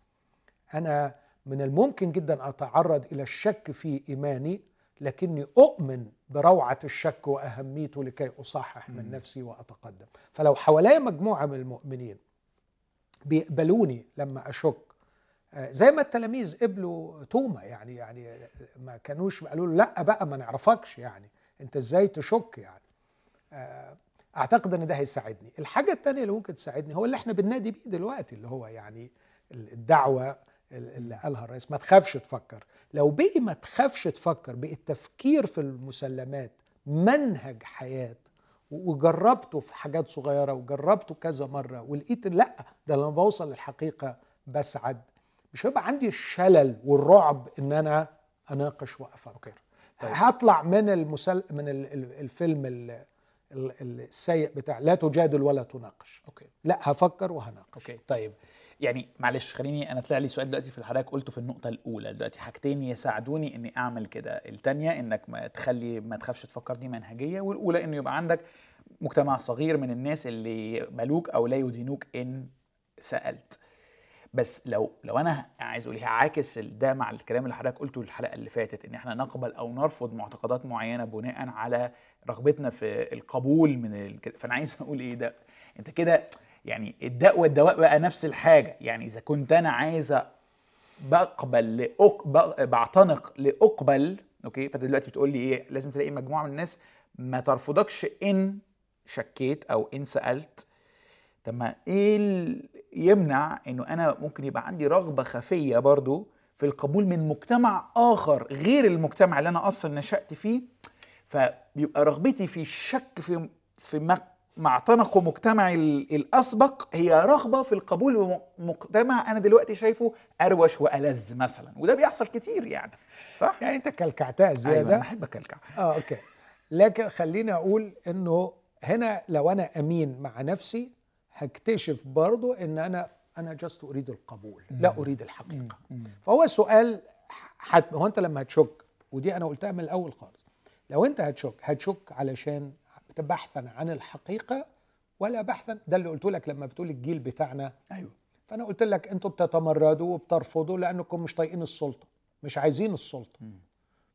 أنا 0.74 1.14
من 1.46 1.62
الممكن 1.62 2.12
جدا 2.12 2.48
أتعرض 2.48 3.04
إلى 3.12 3.22
الشك 3.22 3.70
في 3.70 4.02
إيماني 4.08 4.60
لكني 5.00 5.46
أؤمن 5.58 6.06
بروعة 6.30 6.78
الشك 6.84 7.28
وأهميته 7.28 8.04
لكي 8.04 8.30
أصحح 8.40 8.90
من 8.90 9.10
نفسي 9.10 9.42
وأتقدم. 9.42 10.06
فلو 10.32 10.54
حواليا 10.54 10.98
مجموعة 10.98 11.46
من 11.46 11.54
المؤمنين 11.54 12.16
بيقبلوني 13.24 14.06
لما 14.16 14.48
أشك 14.48 14.76
آه، 15.54 15.70
زي 15.70 15.90
ما 15.90 16.02
التلاميذ 16.02 16.58
قبلوا 16.62 17.24
توما 17.24 17.62
يعني 17.62 17.94
يعني 17.94 18.48
ما 18.76 18.96
كانوش 18.96 19.44
قالوا 19.44 19.66
له 19.66 19.74
لا 19.74 20.02
بقى 20.02 20.26
ما 20.26 20.36
نعرفكش 20.36 20.98
يعني 20.98 21.30
أنت 21.60 21.76
إزاي 21.76 22.08
تشك 22.08 22.58
يعني؟ 22.58 22.80
آه، 23.52 23.96
أعتقد 24.36 24.74
إن 24.74 24.86
ده 24.86 24.94
هيساعدني. 24.94 25.52
الحاجة 25.58 25.92
الثانية 25.92 26.22
اللي 26.22 26.32
ممكن 26.32 26.54
تساعدني 26.54 26.96
هو 26.96 27.04
اللي 27.04 27.16
إحنا 27.16 27.32
بننادي 27.32 27.70
بيه 27.70 27.80
دلوقتي 27.86 28.34
اللي 28.36 28.48
هو 28.48 28.66
يعني 28.66 29.10
الدعوة 29.52 30.36
اللي 30.72 31.14
قالها 31.22 31.44
الرئيس 31.44 31.70
ما 31.70 31.76
تخافش 31.76 32.12
تفكر. 32.12 32.64
لو 32.94 33.10
بقي 33.10 33.40
ما 33.40 33.52
تخافش 33.52 34.04
تفكر 34.04 34.56
بقي 34.56 34.72
التفكير 34.72 35.46
في 35.46 35.60
المسلمات 35.60 36.52
منهج 36.86 37.62
حياة 37.62 38.16
وجربته 38.70 39.60
في 39.60 39.74
حاجات 39.74 40.08
صغيرة 40.08 40.52
وجربته 40.52 41.14
كذا 41.14 41.46
مرة 41.46 41.82
ولقيت 41.82 42.26
لأ 42.26 42.56
ده 42.86 42.96
لما 42.96 43.10
بوصل 43.10 43.50
للحقيقة 43.50 44.16
بسعد. 44.46 45.00
مش 45.52 45.66
هيبقى 45.66 45.86
عندي 45.86 46.08
الشلل 46.08 46.76
والرعب 46.84 47.48
إن 47.58 47.72
أنا 47.72 48.08
أناقش 48.50 49.00
وأفكر. 49.00 49.52
طيب. 50.00 50.10
هطلع 50.14 50.62
من 50.62 50.88
المسل 50.90 51.42
من 51.50 51.68
ال- 51.68 51.92
ال- 51.92 52.12
الفيلم 52.20 52.66
ال- 52.66 52.72
ال- 52.90 52.90
ال- 52.90 53.04
السيء 53.56 54.50
بتاع 54.56 54.78
لا 54.78 54.94
تجادل 54.94 55.42
ولا 55.42 55.62
تناقش. 55.62 56.22
okay. 56.26 56.46
لا 56.64 56.78
هفكر 56.82 57.32
وهناقش. 57.32 57.90
okay. 57.90 57.98
طيب 58.06 58.32
يعني 58.80 59.08
معلش 59.18 59.54
خليني 59.54 59.92
أنا 59.92 60.00
طلع 60.00 60.18
لي 60.18 60.28
سؤال 60.28 60.48
دلوقتي 60.48 60.70
في 60.70 60.78
اللي 60.78 60.86
حضرتك 60.86 61.10
قلته 61.10 61.32
في 61.32 61.38
النقطة 61.38 61.68
الأولى. 61.68 62.12
دلوقتي 62.12 62.40
حاجتين 62.40 62.82
يساعدوني 62.82 63.54
إني 63.56 63.72
أعمل 63.76 64.06
كده. 64.06 64.30
الثانية 64.30 64.90
إنك 65.00 65.22
ما 65.28 65.46
تخلي 65.46 66.00
ما 66.00 66.16
تخافش 66.16 66.42
تفكر 66.42 66.74
دي 66.74 66.88
منهجية 66.88 67.40
والأولى 67.40 67.84
إنه 67.84 67.96
يبقى 67.96 68.16
عندك 68.16 68.40
مجتمع 69.00 69.38
صغير 69.38 69.76
من 69.76 69.90
الناس 69.90 70.26
اللي 70.26 70.72
يقبلوك 70.72 71.30
أو 71.30 71.46
لا 71.46 71.56
يدينوك 71.56 72.04
إن 72.16 72.46
سألت. 72.98 73.58
بس 74.34 74.62
لو 74.68 74.90
لو 75.04 75.18
أنا 75.18 75.46
عايز 75.60 75.86
أقول 75.86 75.98
هعاكس 75.98 76.58
ال- 76.58 76.78
ده 76.78 76.94
مع 76.94 77.10
الكلام 77.10 77.44
اللي 77.44 77.54
حضرتك 77.54 77.78
قلته 77.78 78.00
الحلقة 78.00 78.34
اللي 78.34 78.50
فاتت 78.50 78.84
إن 78.84 78.94
إحنا 78.94 79.14
نقبل 79.14 79.52
أو 79.52 79.72
نرفض 79.72 80.14
معتقدات 80.14 80.66
معينة 80.66 81.04
بناء 81.04 81.48
على 81.48 81.90
رغبتنا 82.30 82.70
في 82.70 83.12
القبول 83.14 83.76
من 83.78 83.94
ال... 83.94 84.18
فأنا 84.38 84.54
عايز 84.54 84.76
أقول 84.80 85.00
إيه 85.00 85.14
ده 85.14 85.34
أنت 85.78 85.90
كده 85.90 86.24
يعني 86.64 86.94
الداء 87.02 87.40
والدواء 87.40 87.76
بقى 87.76 87.98
نفس 87.98 88.24
الحاجة. 88.24 88.76
يعني 88.80 89.04
إذا 89.04 89.20
كنت 89.20 89.52
أنا 89.52 89.70
عايز 89.70 90.14
بقبل 91.00 91.76
لأق... 91.76 92.26
بعتنق 92.64 93.32
لأقبل 93.36 94.16
أوكي؟ 94.44 94.68
فأنت 94.68 94.84
دلوقتي 94.84 95.10
بتقول 95.10 95.30
لي 95.30 95.38
إيه 95.38 95.66
لازم 95.70 95.90
تلاقي 95.90 96.10
مجموعة 96.10 96.42
من 96.44 96.50
الناس 96.50 96.78
ما 97.18 97.40
ترفضكش 97.40 98.06
إن 98.22 98.58
شكيت 99.06 99.64
أو 99.64 99.88
إن 99.94 100.04
سألت 100.04 100.66
طب 101.44 101.54
ما 101.54 101.74
إيه 101.88 102.16
ال- 102.16 102.68
يمنع 102.96 103.60
إنه 103.68 103.86
أنا 103.86 104.16
ممكن 104.20 104.44
يبقى 104.44 104.66
عندي 104.66 104.86
رغبة 104.86 105.22
خفية 105.22 105.78
برضو 105.78 106.28
في 106.56 106.66
القبول 106.66 107.06
من 107.06 107.28
مجتمع 107.28 107.90
آخر 107.96 108.46
غير 108.52 108.84
المجتمع 108.84 109.38
اللي 109.38 109.48
أنا 109.48 109.68
أصلا 109.68 109.94
نشأت 109.94 110.34
فيه؟ 110.34 110.62
فبيبقى 111.26 112.04
رغبتي 112.04 112.46
في 112.46 112.60
الشك 112.60 113.20
في 113.20 113.48
في 113.78 114.16
اعتنقه 114.66 115.20
مجتمعي 115.20 115.74
ال- 115.74 116.14
الأسبق 116.14 116.88
هي 116.92 117.20
رغبة 117.20 117.62
في 117.62 117.72
القبول 117.72 118.38
بمجتمع 118.58 119.30
أنا 119.30 119.38
دلوقتي 119.38 119.74
شايفه 119.74 120.12
أروش 120.40 120.80
وألذ 120.80 121.34
مثلا 121.36 121.72
وده 121.76 121.94
بيحصل 121.94 122.26
كتير 122.26 122.66
يعني 122.66 122.92
صح؟ 123.38 123.56
يعني 123.62 123.76
أنت 123.76 123.88
كلكعتها 123.88 124.46
أيوه 124.46 124.56
زياده 124.58 124.90
أنا 124.90 124.98
بحب 124.98 125.24
أكلكع. 125.24 125.56
آه 125.78 125.94
okay. 125.94 126.16
لكن 126.70 127.08
خليني 127.08 127.52
أقول 127.52 127.92
إنه 128.06 128.52
هنا 128.84 129.22
لو 129.28 129.50
أنا 129.50 129.70
أمين 129.76 130.20
مع 130.20 130.42
نفسي 130.42 130.90
هكتشف 131.34 132.02
برضو 132.06 132.52
إن 132.52 132.78
أنا 132.78 133.10
أنا 133.38 133.54
just 133.54 133.84
أريد 133.84 134.10
القبول 134.10 134.64
لا 134.70 134.98
أريد 134.98 135.22
الحقيقة. 135.22 135.78
فهو 136.22 136.42
السؤال 136.42 137.00
حتم 137.58 137.96
هو 137.96 138.06
أنت 138.06 138.18
لما 138.18 138.42
هتشك 138.42 138.84
ودي 139.12 139.36
أنا 139.36 139.46
قلتها 139.46 139.72
من 139.72 139.80
الأول 139.80 140.12
خالص 140.12 140.46
لو 140.90 141.04
أنت 141.04 141.20
هتشك 141.20 141.54
هتشك 141.62 142.12
علشان 142.12 142.72
بحثا 143.18 143.72
عن 143.76 143.90
الحقيقة 143.90 144.66
ولا 145.20 145.42
بحثا؟ 145.42 145.78
ده 145.88 145.96
اللي 145.96 146.08
قلت 146.08 146.24
لك 146.24 146.48
لما 146.48 146.66
بتقول 146.66 146.90
الجيل 146.90 147.18
بتاعنا. 147.18 147.72
أيوه. 147.92 148.10
فأنا 148.46 148.64
قلت 148.64 148.82
لك 148.82 149.08
أنتوا 149.08 149.30
بتتمردوا 149.30 150.14
وبترفضوا 150.14 150.78
لأنكم 150.78 151.20
مش 151.22 151.34
طايقين 151.34 151.62
السلطة 151.62 152.06
مش 152.42 152.58
عايزين 152.58 152.94
السلطة. 152.94 153.38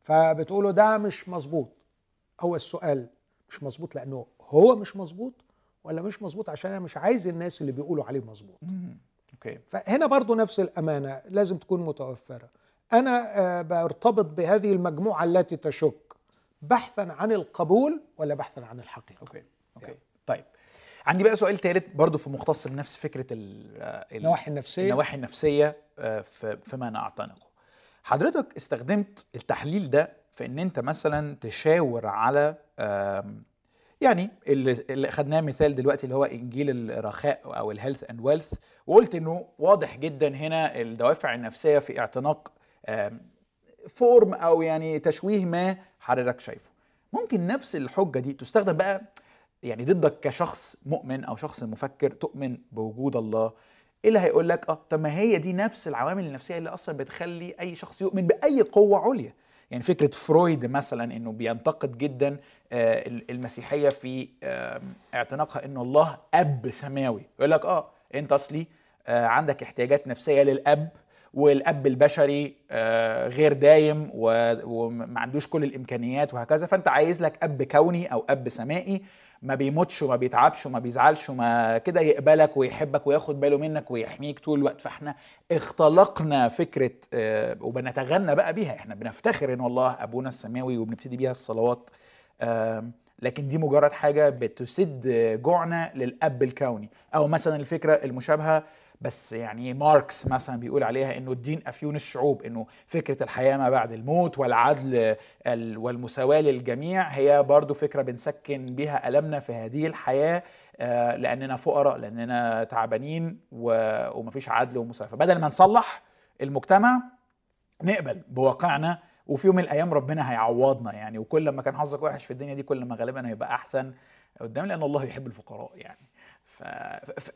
فبتقولوا 0.01 0.71
ده 0.71 0.97
مش 0.97 1.29
مظبوط. 1.29 1.69
هو 2.41 2.55
السؤال 2.55 3.07
مش 3.49 3.63
مظبوط 3.63 3.95
لأنه 3.95 4.25
هو 4.41 4.75
مش 4.75 4.95
مظبوط 4.95 5.33
ولا 5.83 6.01
مش 6.01 6.21
مظبوط؟ 6.23 6.49
عشان 6.49 6.71
أنا 6.71 6.79
مش 6.79 6.97
عايز 6.97 7.27
الناس 7.27 7.61
اللي 7.61 7.71
بيقولوا 7.71 8.03
عليه 8.05 8.19
مظبوط. 8.19 8.59
okay. 9.33 9.59
فهنا 9.67 10.05
برضو 10.05 10.35
نفس 10.35 10.59
الأمانة 10.59 11.21
لازم 11.29 11.57
تكون 11.57 11.85
متوفرة. 11.85 12.49
أنا 12.93 13.37
آه، 13.39 13.61
برتبط 13.61 14.25
بهذه 14.25 14.71
المجموعة 14.73 15.23
التي 15.23 15.57
تشك 15.57 16.13
بحثا 16.61 17.01
عن 17.01 17.31
القبول 17.31 18.01
ولا 18.17 18.35
بحثا 18.35 18.59
عن 18.59 18.79
الحقيقة؟ 18.79 19.19
okay 19.21 19.43
okay. 19.75 19.95
طيب. 20.25 20.45
عندي 21.05 21.23
بقى 21.23 21.35
سؤال 21.35 21.57
ثالث 21.57 21.83
برضه 21.95 22.17
في 22.17 22.29
مختص 22.29 22.67
بنفس 22.67 22.95
فكرة 22.95 23.25
آه، 23.31 23.33
ال- 23.33 24.17
النواحي 24.17 24.51
النفسية. 24.51 24.83
النواحي 24.83 25.15
النفسية 25.17 25.77
آه، 25.99 26.21
في 26.21 26.57
فيما 26.63 26.89
نعتنقه 26.89 27.49
حضرتك 28.03 28.55
استخدمت 28.57 29.25
التحليل 29.35 29.89
ده 29.89 30.11
في 30.31 30.45
إن 30.45 30.59
أنت 30.59 30.79
مثلا 30.79 31.35
تشاور 31.41 32.07
على 32.07 32.55
يعني 34.01 34.29
اللي 34.47 35.07
خدناه 35.11 35.41
مثال 35.41 35.75
دلوقتي 35.75 36.03
اللي 36.03 36.15
هو 36.15 36.23
إنجيل 36.25 36.91
الرخاء 36.91 37.41
أو 37.45 37.71
ال 37.71 37.76
health 37.76 38.03
and 38.09 38.21
wealth 38.21 38.53
وقلت 38.87 39.15
إنه 39.15 39.45
واضح 39.59 39.97
جدا 39.97 40.35
هنا 40.35 40.81
الدوافع 40.81 41.35
النفسية 41.35 41.79
في 41.79 41.99
اعتناق 41.99 42.51
form 43.89 44.33
أو 44.33 44.61
يعني 44.61 44.99
تشويه 44.99 45.45
ما 45.45 45.77
حضرتك 45.99 46.39
شايفه. 46.39 46.69
ممكن 47.13 47.47
نفس 47.47 47.75
الحجة 47.75 48.19
دي 48.19 48.33
تستخدم 48.33 48.73
بقى 48.73 49.01
يعني 49.63 49.85
ضدك 49.85 50.19
كشخص 50.19 50.75
مؤمن 50.85 51.23
أو 51.23 51.35
شخص 51.35 51.63
مفكر 51.63 52.11
تؤمن 52.11 52.57
بوجود 52.71 53.15
الله 53.15 53.51
إيه 54.03 54.09
اللي 54.09 54.19
هيقول 54.19 54.49
لك؟ 54.49 54.69
آه 54.69 54.79
طب 54.89 54.99
ما 54.99 55.17
هي 55.17 55.37
دي 55.37 55.53
نفس 55.53 55.87
العوامل 55.87 56.25
النفسية 56.25 56.57
اللي 56.57 56.69
أصلا 56.69 56.97
بتخلي 56.97 57.55
أي 57.59 57.75
شخص 57.75 58.01
يؤمن 58.01 58.27
بأي 58.27 58.61
قوة 58.61 58.99
عليا. 58.99 59.33
يعني 59.71 59.83
فكرة 59.83 60.11
فرويد 60.11 60.65
مثلا 60.65 61.03
إنه 61.03 61.31
بينتقد 61.31 61.97
جدا 61.97 62.37
آه، 62.71 63.03
المسيحية 63.29 63.89
في 63.89 64.27
اعتناقها 65.13 65.65
إنه 65.65 65.81
الله 65.81 66.17
أب 66.33 66.69
سماوي. 66.71 67.21
يقول 67.39 67.51
لك 67.51 67.65
آه 67.65 67.89
أنت 68.15 68.31
أصلي 68.31 68.67
آه، 69.07 69.25
عندك 69.25 69.63
احتياجات 69.63 70.07
نفسية 70.07 70.43
للأب 70.43 70.89
والأب 71.33 71.87
البشري 71.87 72.55
آه، 72.71 73.27
غير 73.27 73.53
دايم 73.53 74.09
وما 74.13 75.19
عندوش 75.19 75.47
كل 75.47 75.63
الإمكانيات 75.63 76.33
وهكذا. 76.33 76.67
فأنت 76.67 76.87
عايز 76.87 77.21
لك 77.21 77.43
أب 77.43 77.63
كوني 77.63 78.13
أو 78.13 78.25
أب 78.29 78.49
سمائي. 78.49 79.01
ما 79.41 79.55
بيموتش 79.55 80.01
وما 80.03 80.15
بيتعبش 80.15 80.65
وما 80.65 80.79
بيزعلش 80.79 81.29
وما 81.29 81.77
كده 81.77 82.01
يقبلك 82.01 82.57
ويحبك 82.57 83.07
وياخد 83.07 83.39
باله 83.39 83.57
منك 83.57 83.91
ويحميك 83.91 84.39
طول 84.39 84.59
الوقت. 84.59 84.81
فاحنا 84.81 85.15
اختلقنا 85.51 86.47
فكرة 86.47 86.91
آه، 87.13 87.57
وبنتغنى 87.61 88.35
بقى 88.35 88.53
بيها. 88.53 88.73
إحنا 88.75 88.95
بنفتخر 88.95 89.53
ان 89.53 89.65
الله 89.65 89.91
أبونا 90.03 90.29
السماوي 90.29 90.77
وبنبتدي 90.77 91.17
بيها 91.17 91.31
الصلوات 91.31 91.89
لكن 93.21 93.47
دي 93.47 93.57
مجرد 93.57 93.91
حاجة 93.91 94.29
بتسد 94.29 95.07
جوعنا 95.43 95.91
للأب 95.95 96.43
الكوني. 96.43 96.89
أو 97.15 97.27
مثلا 97.27 97.55
الفكرة 97.55 97.93
المشابهة 97.93 98.63
بس 99.01 99.33
يعني 99.33 99.73
ماركس 99.73 100.27
مثلا 100.27 100.59
بيقول 100.59 100.83
عليها 100.83 101.17
إنه 101.17 101.31
الدين 101.31 101.61
أفيون 101.67 101.95
الشعوب 101.95 102.43
إنه 102.43 102.65
فكرة 102.85 103.23
الحياة 103.23 103.57
ما 103.57 103.69
بعد 103.69 103.91
الموت 103.91 104.39
والعدل 104.39 105.15
ال- 105.47 105.77
والمساواة 105.77 106.41
للجميع 106.41 107.01
هي 107.07 107.43
برضو 107.43 107.73
فكرة 107.73 108.01
بنسكن 108.01 108.65
بيها 108.65 109.07
ألمنا 109.07 109.39
في 109.39 109.53
هذه 109.53 109.87
الحياة 109.87 110.43
آه، 110.79 111.15
لأننا 111.15 111.55
فقراء 111.55 111.97
لأننا 111.97 112.63
تعبانين 112.63 113.39
ومفيش 113.51 114.49
عدل 114.49 114.77
ومساواة. 114.77 115.09
فبدل 115.09 115.39
ما 115.39 115.47
نصلح 115.47 116.01
المجتمع 116.41 117.01
نقبل 117.83 118.21
بواقعنا 118.29 118.99
وفي 119.27 119.47
يوم 119.47 119.55
من 119.55 119.63
الأيام 119.63 119.93
ربنا 119.93 120.31
هيعوضنا 120.31 120.93
يعني. 120.93 121.17
وكل 121.17 121.49
ما 121.49 121.61
كان 121.61 121.77
حظك 121.77 122.03
وحش 122.03 122.25
في 122.25 122.31
الدنيا 122.31 122.53
دي 122.53 122.63
كل 122.63 122.85
ما 122.85 122.95
غالبا 122.95 123.27
هيبقى 123.27 123.55
أحسن 123.55 123.93
قدام 124.41 124.65
لأن 124.65 124.83
الله 124.83 125.03
يحب 125.05 125.27
الفقراء 125.27 125.71
يعني. 125.75 125.99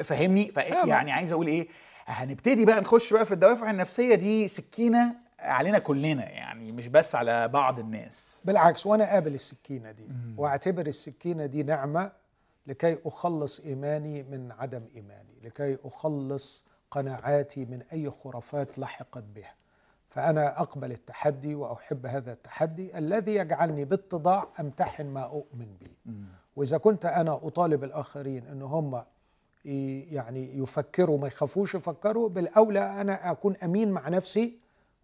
فاهمني. 0.03 0.51
يعني 0.89 1.11
عايز 1.11 1.31
أقول 1.31 1.47
إيه 1.47 1.67
هنبتدي 2.05 2.65
بقى 2.65 2.81
نخش 2.81 3.13
بقى 3.13 3.25
في 3.25 3.31
الدوافع 3.31 3.71
النفسية 3.71 4.15
دي 4.15 4.47
سكينة 4.47 5.15
علينا 5.39 5.79
كلنا 5.79 6.29
يعني 6.29 6.71
مش 6.71 6.87
بس 6.87 7.15
على 7.15 7.47
بعض 7.47 7.79
الناس. 7.79 8.41
بالعكس 8.45 8.85
وأنا 8.85 9.05
قابل 9.11 9.33
السكينة 9.33 9.91
دي 9.91 10.07
وأعتبر 10.37 10.87
السكينة 10.87 11.45
دي 11.45 11.63
نعمة 11.63 12.11
لكي 12.67 12.97
أخلص 13.05 13.59
إيماني 13.59 14.23
من 14.23 14.51
عدم 14.51 14.83
إيماني 14.95 15.33
لكي 15.43 15.77
أخلص 15.85 16.65
قناعاتي 16.91 17.65
من 17.65 17.81
أي 17.93 18.09
خرافات 18.09 18.79
لحقت 18.79 19.23
بها. 19.35 19.53
فأنا 20.09 20.61
أقبل 20.61 20.91
التحدي 20.91 21.55
وأحب 21.55 22.05
هذا 22.05 22.31
التحدي 22.31 22.97
الذي 22.97 23.35
يجعلني 23.35 23.85
باتضاع 23.85 24.47
أمتحن 24.59 25.05
ما 25.05 25.23
أؤمن 25.23 25.77
به. 25.81 26.13
وإذا 26.55 26.77
كنت 26.77 27.05
أنا 27.05 27.33
أطالب 27.33 27.83
الآخرين 27.83 28.47
إن 28.47 28.61
هم 28.61 29.03
يعني 30.11 30.57
يفكروا 30.57 31.17
ما 31.17 31.27
يخافوش 31.27 31.75
يفكروا 31.75 32.29
بالأولى 32.29 33.01
أنا 33.01 33.31
أكون 33.31 33.55
أمين 33.63 33.91
مع 33.91 34.09
نفسي 34.09 34.57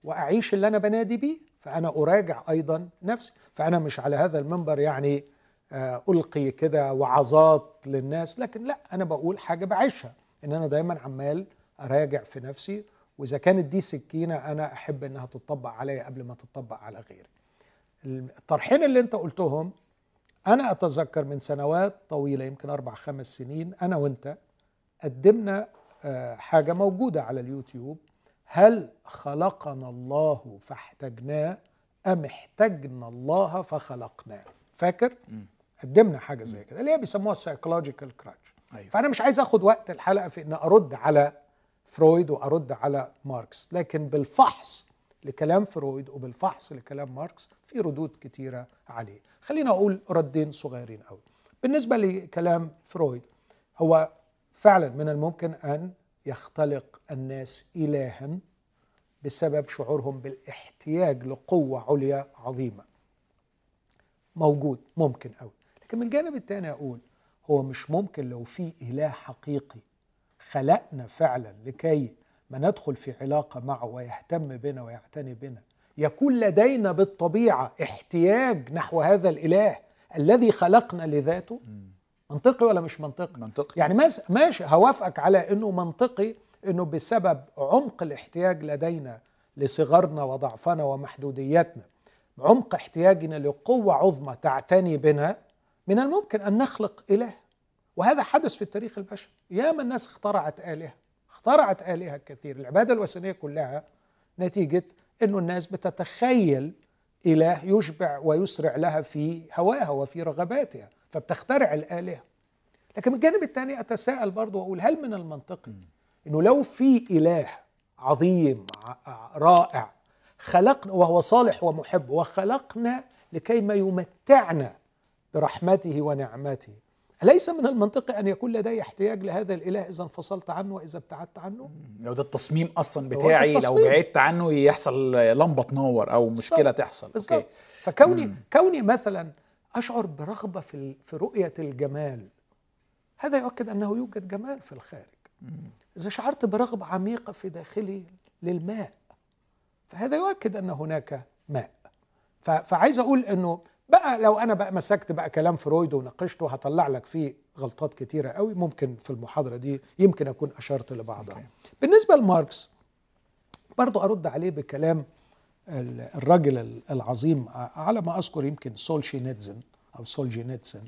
وأعيش 0.04 0.54
اللي 0.54 0.68
أنا 0.68 0.78
بنادي 0.78 1.18
بيه 1.18 1.38
فأنا 1.62 1.90
أراجع 1.90 2.44
أيضا 2.50 2.90
نفسي. 3.02 3.34
فأنا 3.54 3.80
مش 3.80 4.00
على 4.00 4.16
هذا 4.16 4.40
المنبر 4.40 4.80
يعني 4.80 5.24
آه، 5.72 6.04
ألقي 6.10 6.52
كده 6.52 6.94
وعظات 6.94 7.76
للناس 7.86 8.40
لكن 8.40 8.64
لا 8.64 8.80
أنا 8.94 9.04
بقول 9.04 9.40
حاجة 9.40 9.66
بعيشها. 9.66 10.14
إن 10.44 10.54
أنا 10.54 10.68
دايما 10.68 11.00
عمال 11.00 11.46
أراجع 11.80 12.24
في 12.24 12.40
نفسي 12.40 12.84
وإذا 13.18 13.38
كانت 13.38 13.66
دي 13.66 13.82
سكينة 13.82 14.36
أنا 14.36 14.74
أحب 14.74 15.04
إنها 15.04 15.26
تطبق 15.26 15.70
عليا 15.70 16.06
قبل 16.06 16.24
ما 16.24 16.36
تطبق 16.36 16.78
على 16.78 17.00
غيري. 17.10 17.30
الطرحين 18.06 18.84
اللي 18.84 19.00
أنت 19.00 19.16
قلتهم 19.16 19.72
أنا 20.54 20.72
أتذكر 20.72 21.26
من 21.26 21.40
سنوات 21.40 21.96
طويلة 22.10 22.46
يمكن 22.46 22.70
أربع 22.70 22.94
خمس 22.94 23.26
سنين 23.38 23.74
أنا 23.82 23.98
وأنت 23.98 24.38
قدمنا 25.04 25.68
آه، 26.04 26.36
حاجة 26.36 26.74
موجودة 26.74 27.24
على 27.24 27.40
اليوتيوب. 27.40 27.98
هل 28.46 28.90
خلقنا 29.06 29.90
الله 29.90 30.58
فاحتجناه 30.62 31.58
أم 32.08 32.26
احتجنا 32.26 33.08
الله 33.08 33.62
فخلقناه؟ 33.62 34.44
فاكر؟ 34.76 35.14
قدمنا 35.84 36.20
حاجة 36.20 36.44
زي 36.44 36.64
كده 36.64 36.80
اللي 36.80 36.92
هي 36.92 36.98
بيسموها 36.98 37.32
ال 37.32 37.38
psychological 37.38 38.18
crutch 38.18 38.54
أيوة. 38.76 38.90
فأنا 38.90 39.08
مش 39.08 39.22
عايز 39.22 39.40
آخد 39.40 39.64
وقت 39.64 39.92
الحلقة 39.92 40.28
في 40.28 40.42
إن 40.42 40.54
أرد 40.54 40.94
على 40.94 41.34
فرويد 41.86 42.30
وأرد 42.30 42.72
على 42.72 43.12
ماركس 43.26 43.70
لكن 43.72 44.08
بالفحص 44.08 44.86
لكلام 45.24 45.66
فرويد 45.66 46.10
وبالفحص 46.10 46.74
لكلام 46.74 47.16
ماركس 47.16 47.50
في 47.68 47.80
ردود 47.80 48.12
كتيرة 48.22 48.68
عليه. 48.88 49.20
خلينا 49.50 49.70
أقول 49.70 50.02
ردين 50.10 50.52
صغيرين 50.52 51.02
قوي 51.02 51.20
بالنسبة 51.64 51.98
لكلام 51.98 52.72
فرويد 52.86 53.22
هو 53.78 54.12
فعلا 54.54 54.90
من 54.90 55.10
الممكن 55.10 55.54
أن 55.54 55.92
يختلق 56.26 57.02
الناس 57.12 57.70
الها 57.76 58.40
بسبب 59.24 59.68
شعورهم 59.68 60.20
بالاحتياج 60.20 61.24
لقوة 61.24 61.92
عليا 61.92 62.28
عظيمة. 62.36 62.84
موجود 64.36 64.80
ممكن 64.98 65.30
قوي 65.30 65.52
لكن 65.84 65.98
من 66.00 66.06
الجانب 66.06 66.36
الثاني 66.36 66.70
أقول 66.70 67.00
هو 67.50 67.64
مش 67.64 67.90
ممكن 67.92 68.30
لو 68.30 68.44
في 68.44 68.74
إله 68.82 69.10
حقيقي 69.10 69.80
خلقنا 70.40 71.08
فعلا 71.08 71.56
لكي 71.66 72.14
ما 72.50 72.58
ندخل 72.58 72.96
في 72.96 73.14
علاقة 73.22 73.60
معه 73.60 73.86
ويهتم 73.86 74.58
بنا 74.58 74.82
ويعتني 74.82 75.34
بنا 75.34 75.62
يكون 76.00 76.40
لدينا 76.40 76.92
بالطبيعة 76.92 77.72
احتياج 77.82 78.74
نحو 78.74 79.02
هذا 79.02 79.30
الإله 79.30 79.78
الذي 80.16 80.52
خلقنا 80.52 81.04
لذاته؟ 81.04 81.60
منطقي 82.30 82.66
ولا 82.66 82.82
مش 82.82 83.02
منطقي؟ 83.02 83.40
منطقي. 83.40 83.80
يعني 83.80 83.94
ماشي 84.30 84.64
هوافقك 84.64 85.20
على 85.20 85.52
إنه 85.52 85.72
منطقي 85.72 86.36
إنه 86.68 86.86
بسبب 86.86 87.42
عمق 87.58 88.04
الاحتياج 88.04 88.64
لدينا 88.64 89.20
لصغرنا 89.58 90.24
وضعفنا 90.24 90.84
ومحدوديتنا 90.84 91.84
عمق 92.40 92.76
احتياجنا 92.76 93.40
لقوة 93.40 93.94
عظمى 93.94 94.36
تعتني 94.42 94.98
بنا 94.98 95.38
من 95.88 96.00
الممكن 96.00 96.42
أن 96.42 96.58
نخلق 96.58 97.04
إله. 97.10 97.34
وهذا 97.98 98.24
حدث 98.24 98.56
في 98.56 98.62
التاريخ 98.62 98.98
البشري. 98.98 99.32
ياما 99.52 99.82
الناس 99.82 100.08
اخترعت 100.08 100.60
آلهة 100.60 100.94
اخترعت 101.30 101.90
آلهة 101.90 102.18
كثير. 102.18 102.56
العبادة 102.56 102.94
الوثنية 102.94 103.32
كلها 103.32 103.84
نتيجة 104.40 104.84
أنه 105.24 105.40
الناس 105.40 105.68
بتتخيل 105.68 106.74
إله 107.26 107.66
يشبع 107.66 108.20
ويسرع 108.24 108.76
لها 108.76 109.02
في 109.02 109.42
هواها 109.56 109.90
وفي 109.90 110.24
رغباتها 110.24 110.90
فبتخترع 111.10 111.74
الآلهة. 111.74 112.24
لكن 112.98 113.12
من 113.12 113.16
الجانب 113.16 113.44
الثاني 113.44 113.80
أتساءل 113.80 114.32
برضو 114.32 114.60
وأقول 114.60 114.82
هل 114.82 115.02
من 115.02 115.14
المنطقي 115.14 115.74
أنه 116.28 116.42
لو 116.42 116.64
في 116.64 117.06
إله 117.10 117.50
عظيم 118.00 118.66
رائع 119.36 119.92
خلقنا 120.38 120.94
وهو 120.94 121.20
صالح 121.20 121.64
ومحب 121.64 122.10
وخلقنا 122.10 123.04
لكي 123.34 123.62
ما 123.62 123.74
يمتعنا 123.74 124.76
برحمته 125.34 126.02
ونعمته 126.02 126.74
أليس 127.24 127.50
من 127.50 127.68
المنطقي 127.68 128.20
أن 128.20 128.28
يكون 128.28 128.52
لدي 128.54 128.82
احتياج 128.82 129.24
لهذا 129.24 129.54
الإله 129.54 129.82
إذا 129.82 130.04
انفصلت 130.04 130.50
عنه 130.50 130.76
وإذا 130.76 130.98
ابتعدت 130.98 131.40
عنه؟ 131.40 131.70
لو 132.00 132.14
ده 132.14 132.22
التصميم 132.24 132.70
ده 132.78 133.16
بتاعي 133.18 133.52
لو 133.54 133.58
التصميم. 133.60 133.88
بعدت 133.88 134.18
عنه 134.18 134.54
يحصل 134.54 135.16
لمبة 135.16 135.64
تنور 135.64 136.14
أو 136.14 136.30
مشكلة 136.30 136.58
بالظبط. 136.58 136.78
تحصل. 136.78 137.10
بالظبط 137.12 137.32
أوكي. 137.34 137.48
فكوني 137.70 138.36
كوني 138.54 138.82
مثلا 138.82 139.32
أشعر 139.76 140.06
برغبة 140.06 140.60
في 140.60 140.74
ال- 140.74 140.96
في 141.06 141.16
رؤية 141.16 141.54
الجمال 141.60 142.28
هذا 143.18 143.38
يؤكد 143.38 143.70
أنه 143.70 143.98
يوجد 143.98 144.28
جمال 144.28 144.60
في 144.62 144.72
الخارج. 144.72 145.06
إذا 145.98 146.10
شعرت 146.10 146.46
برغبة 146.46 146.86
عميقة 146.86 147.34
في 147.34 147.50
داخلي 147.50 148.04
للماء 148.44 148.92
فهذا 149.90 150.18
يؤكد 150.18 150.56
أن 150.56 150.70
هناك 150.70 151.24
ماء. 151.50 151.72
ف- 152.42 152.52
فعايز 152.52 153.00
أقول 153.00 153.26
أنه 153.26 153.62
بقى 153.90 154.18
لو 154.22 154.40
أنا 154.40 154.54
بقى 154.54 154.74
مسكت 154.74 155.12
بقى 155.12 155.30
كلام 155.30 155.56
فرويد 155.56 155.94
وناقشته 155.94 156.50
هطلع 156.50 156.88
لك 156.88 157.06
فيه 157.06 157.36
غلطات 157.60 157.94
كتيرة 157.94 158.30
قوي 158.30 158.54
ممكن 158.54 158.96
في 158.96 159.10
المحاضرة 159.10 159.56
دي 159.58 159.82
يمكن 160.00 160.28
أكون 160.28 160.52
أشرت 160.58 160.94
لبعضها 160.94 161.36
okay. 161.36 161.48
بالنسبة 161.82 162.16
لماركس 162.16 162.70
برضو 163.78 164.00
أرد 164.02 164.28
عليه 164.28 164.50
بكلام 164.52 165.06
ال- 165.70 166.02
الرجل 166.16 166.82
العظيم 166.92 167.46
على 167.56 168.02
ما 168.02 168.18
أذكر 168.20 168.46
يمكن 168.46 168.76
سولشينيتزن 168.76 169.62
أو 170.00 170.06
سولجينيتسين 170.06 170.82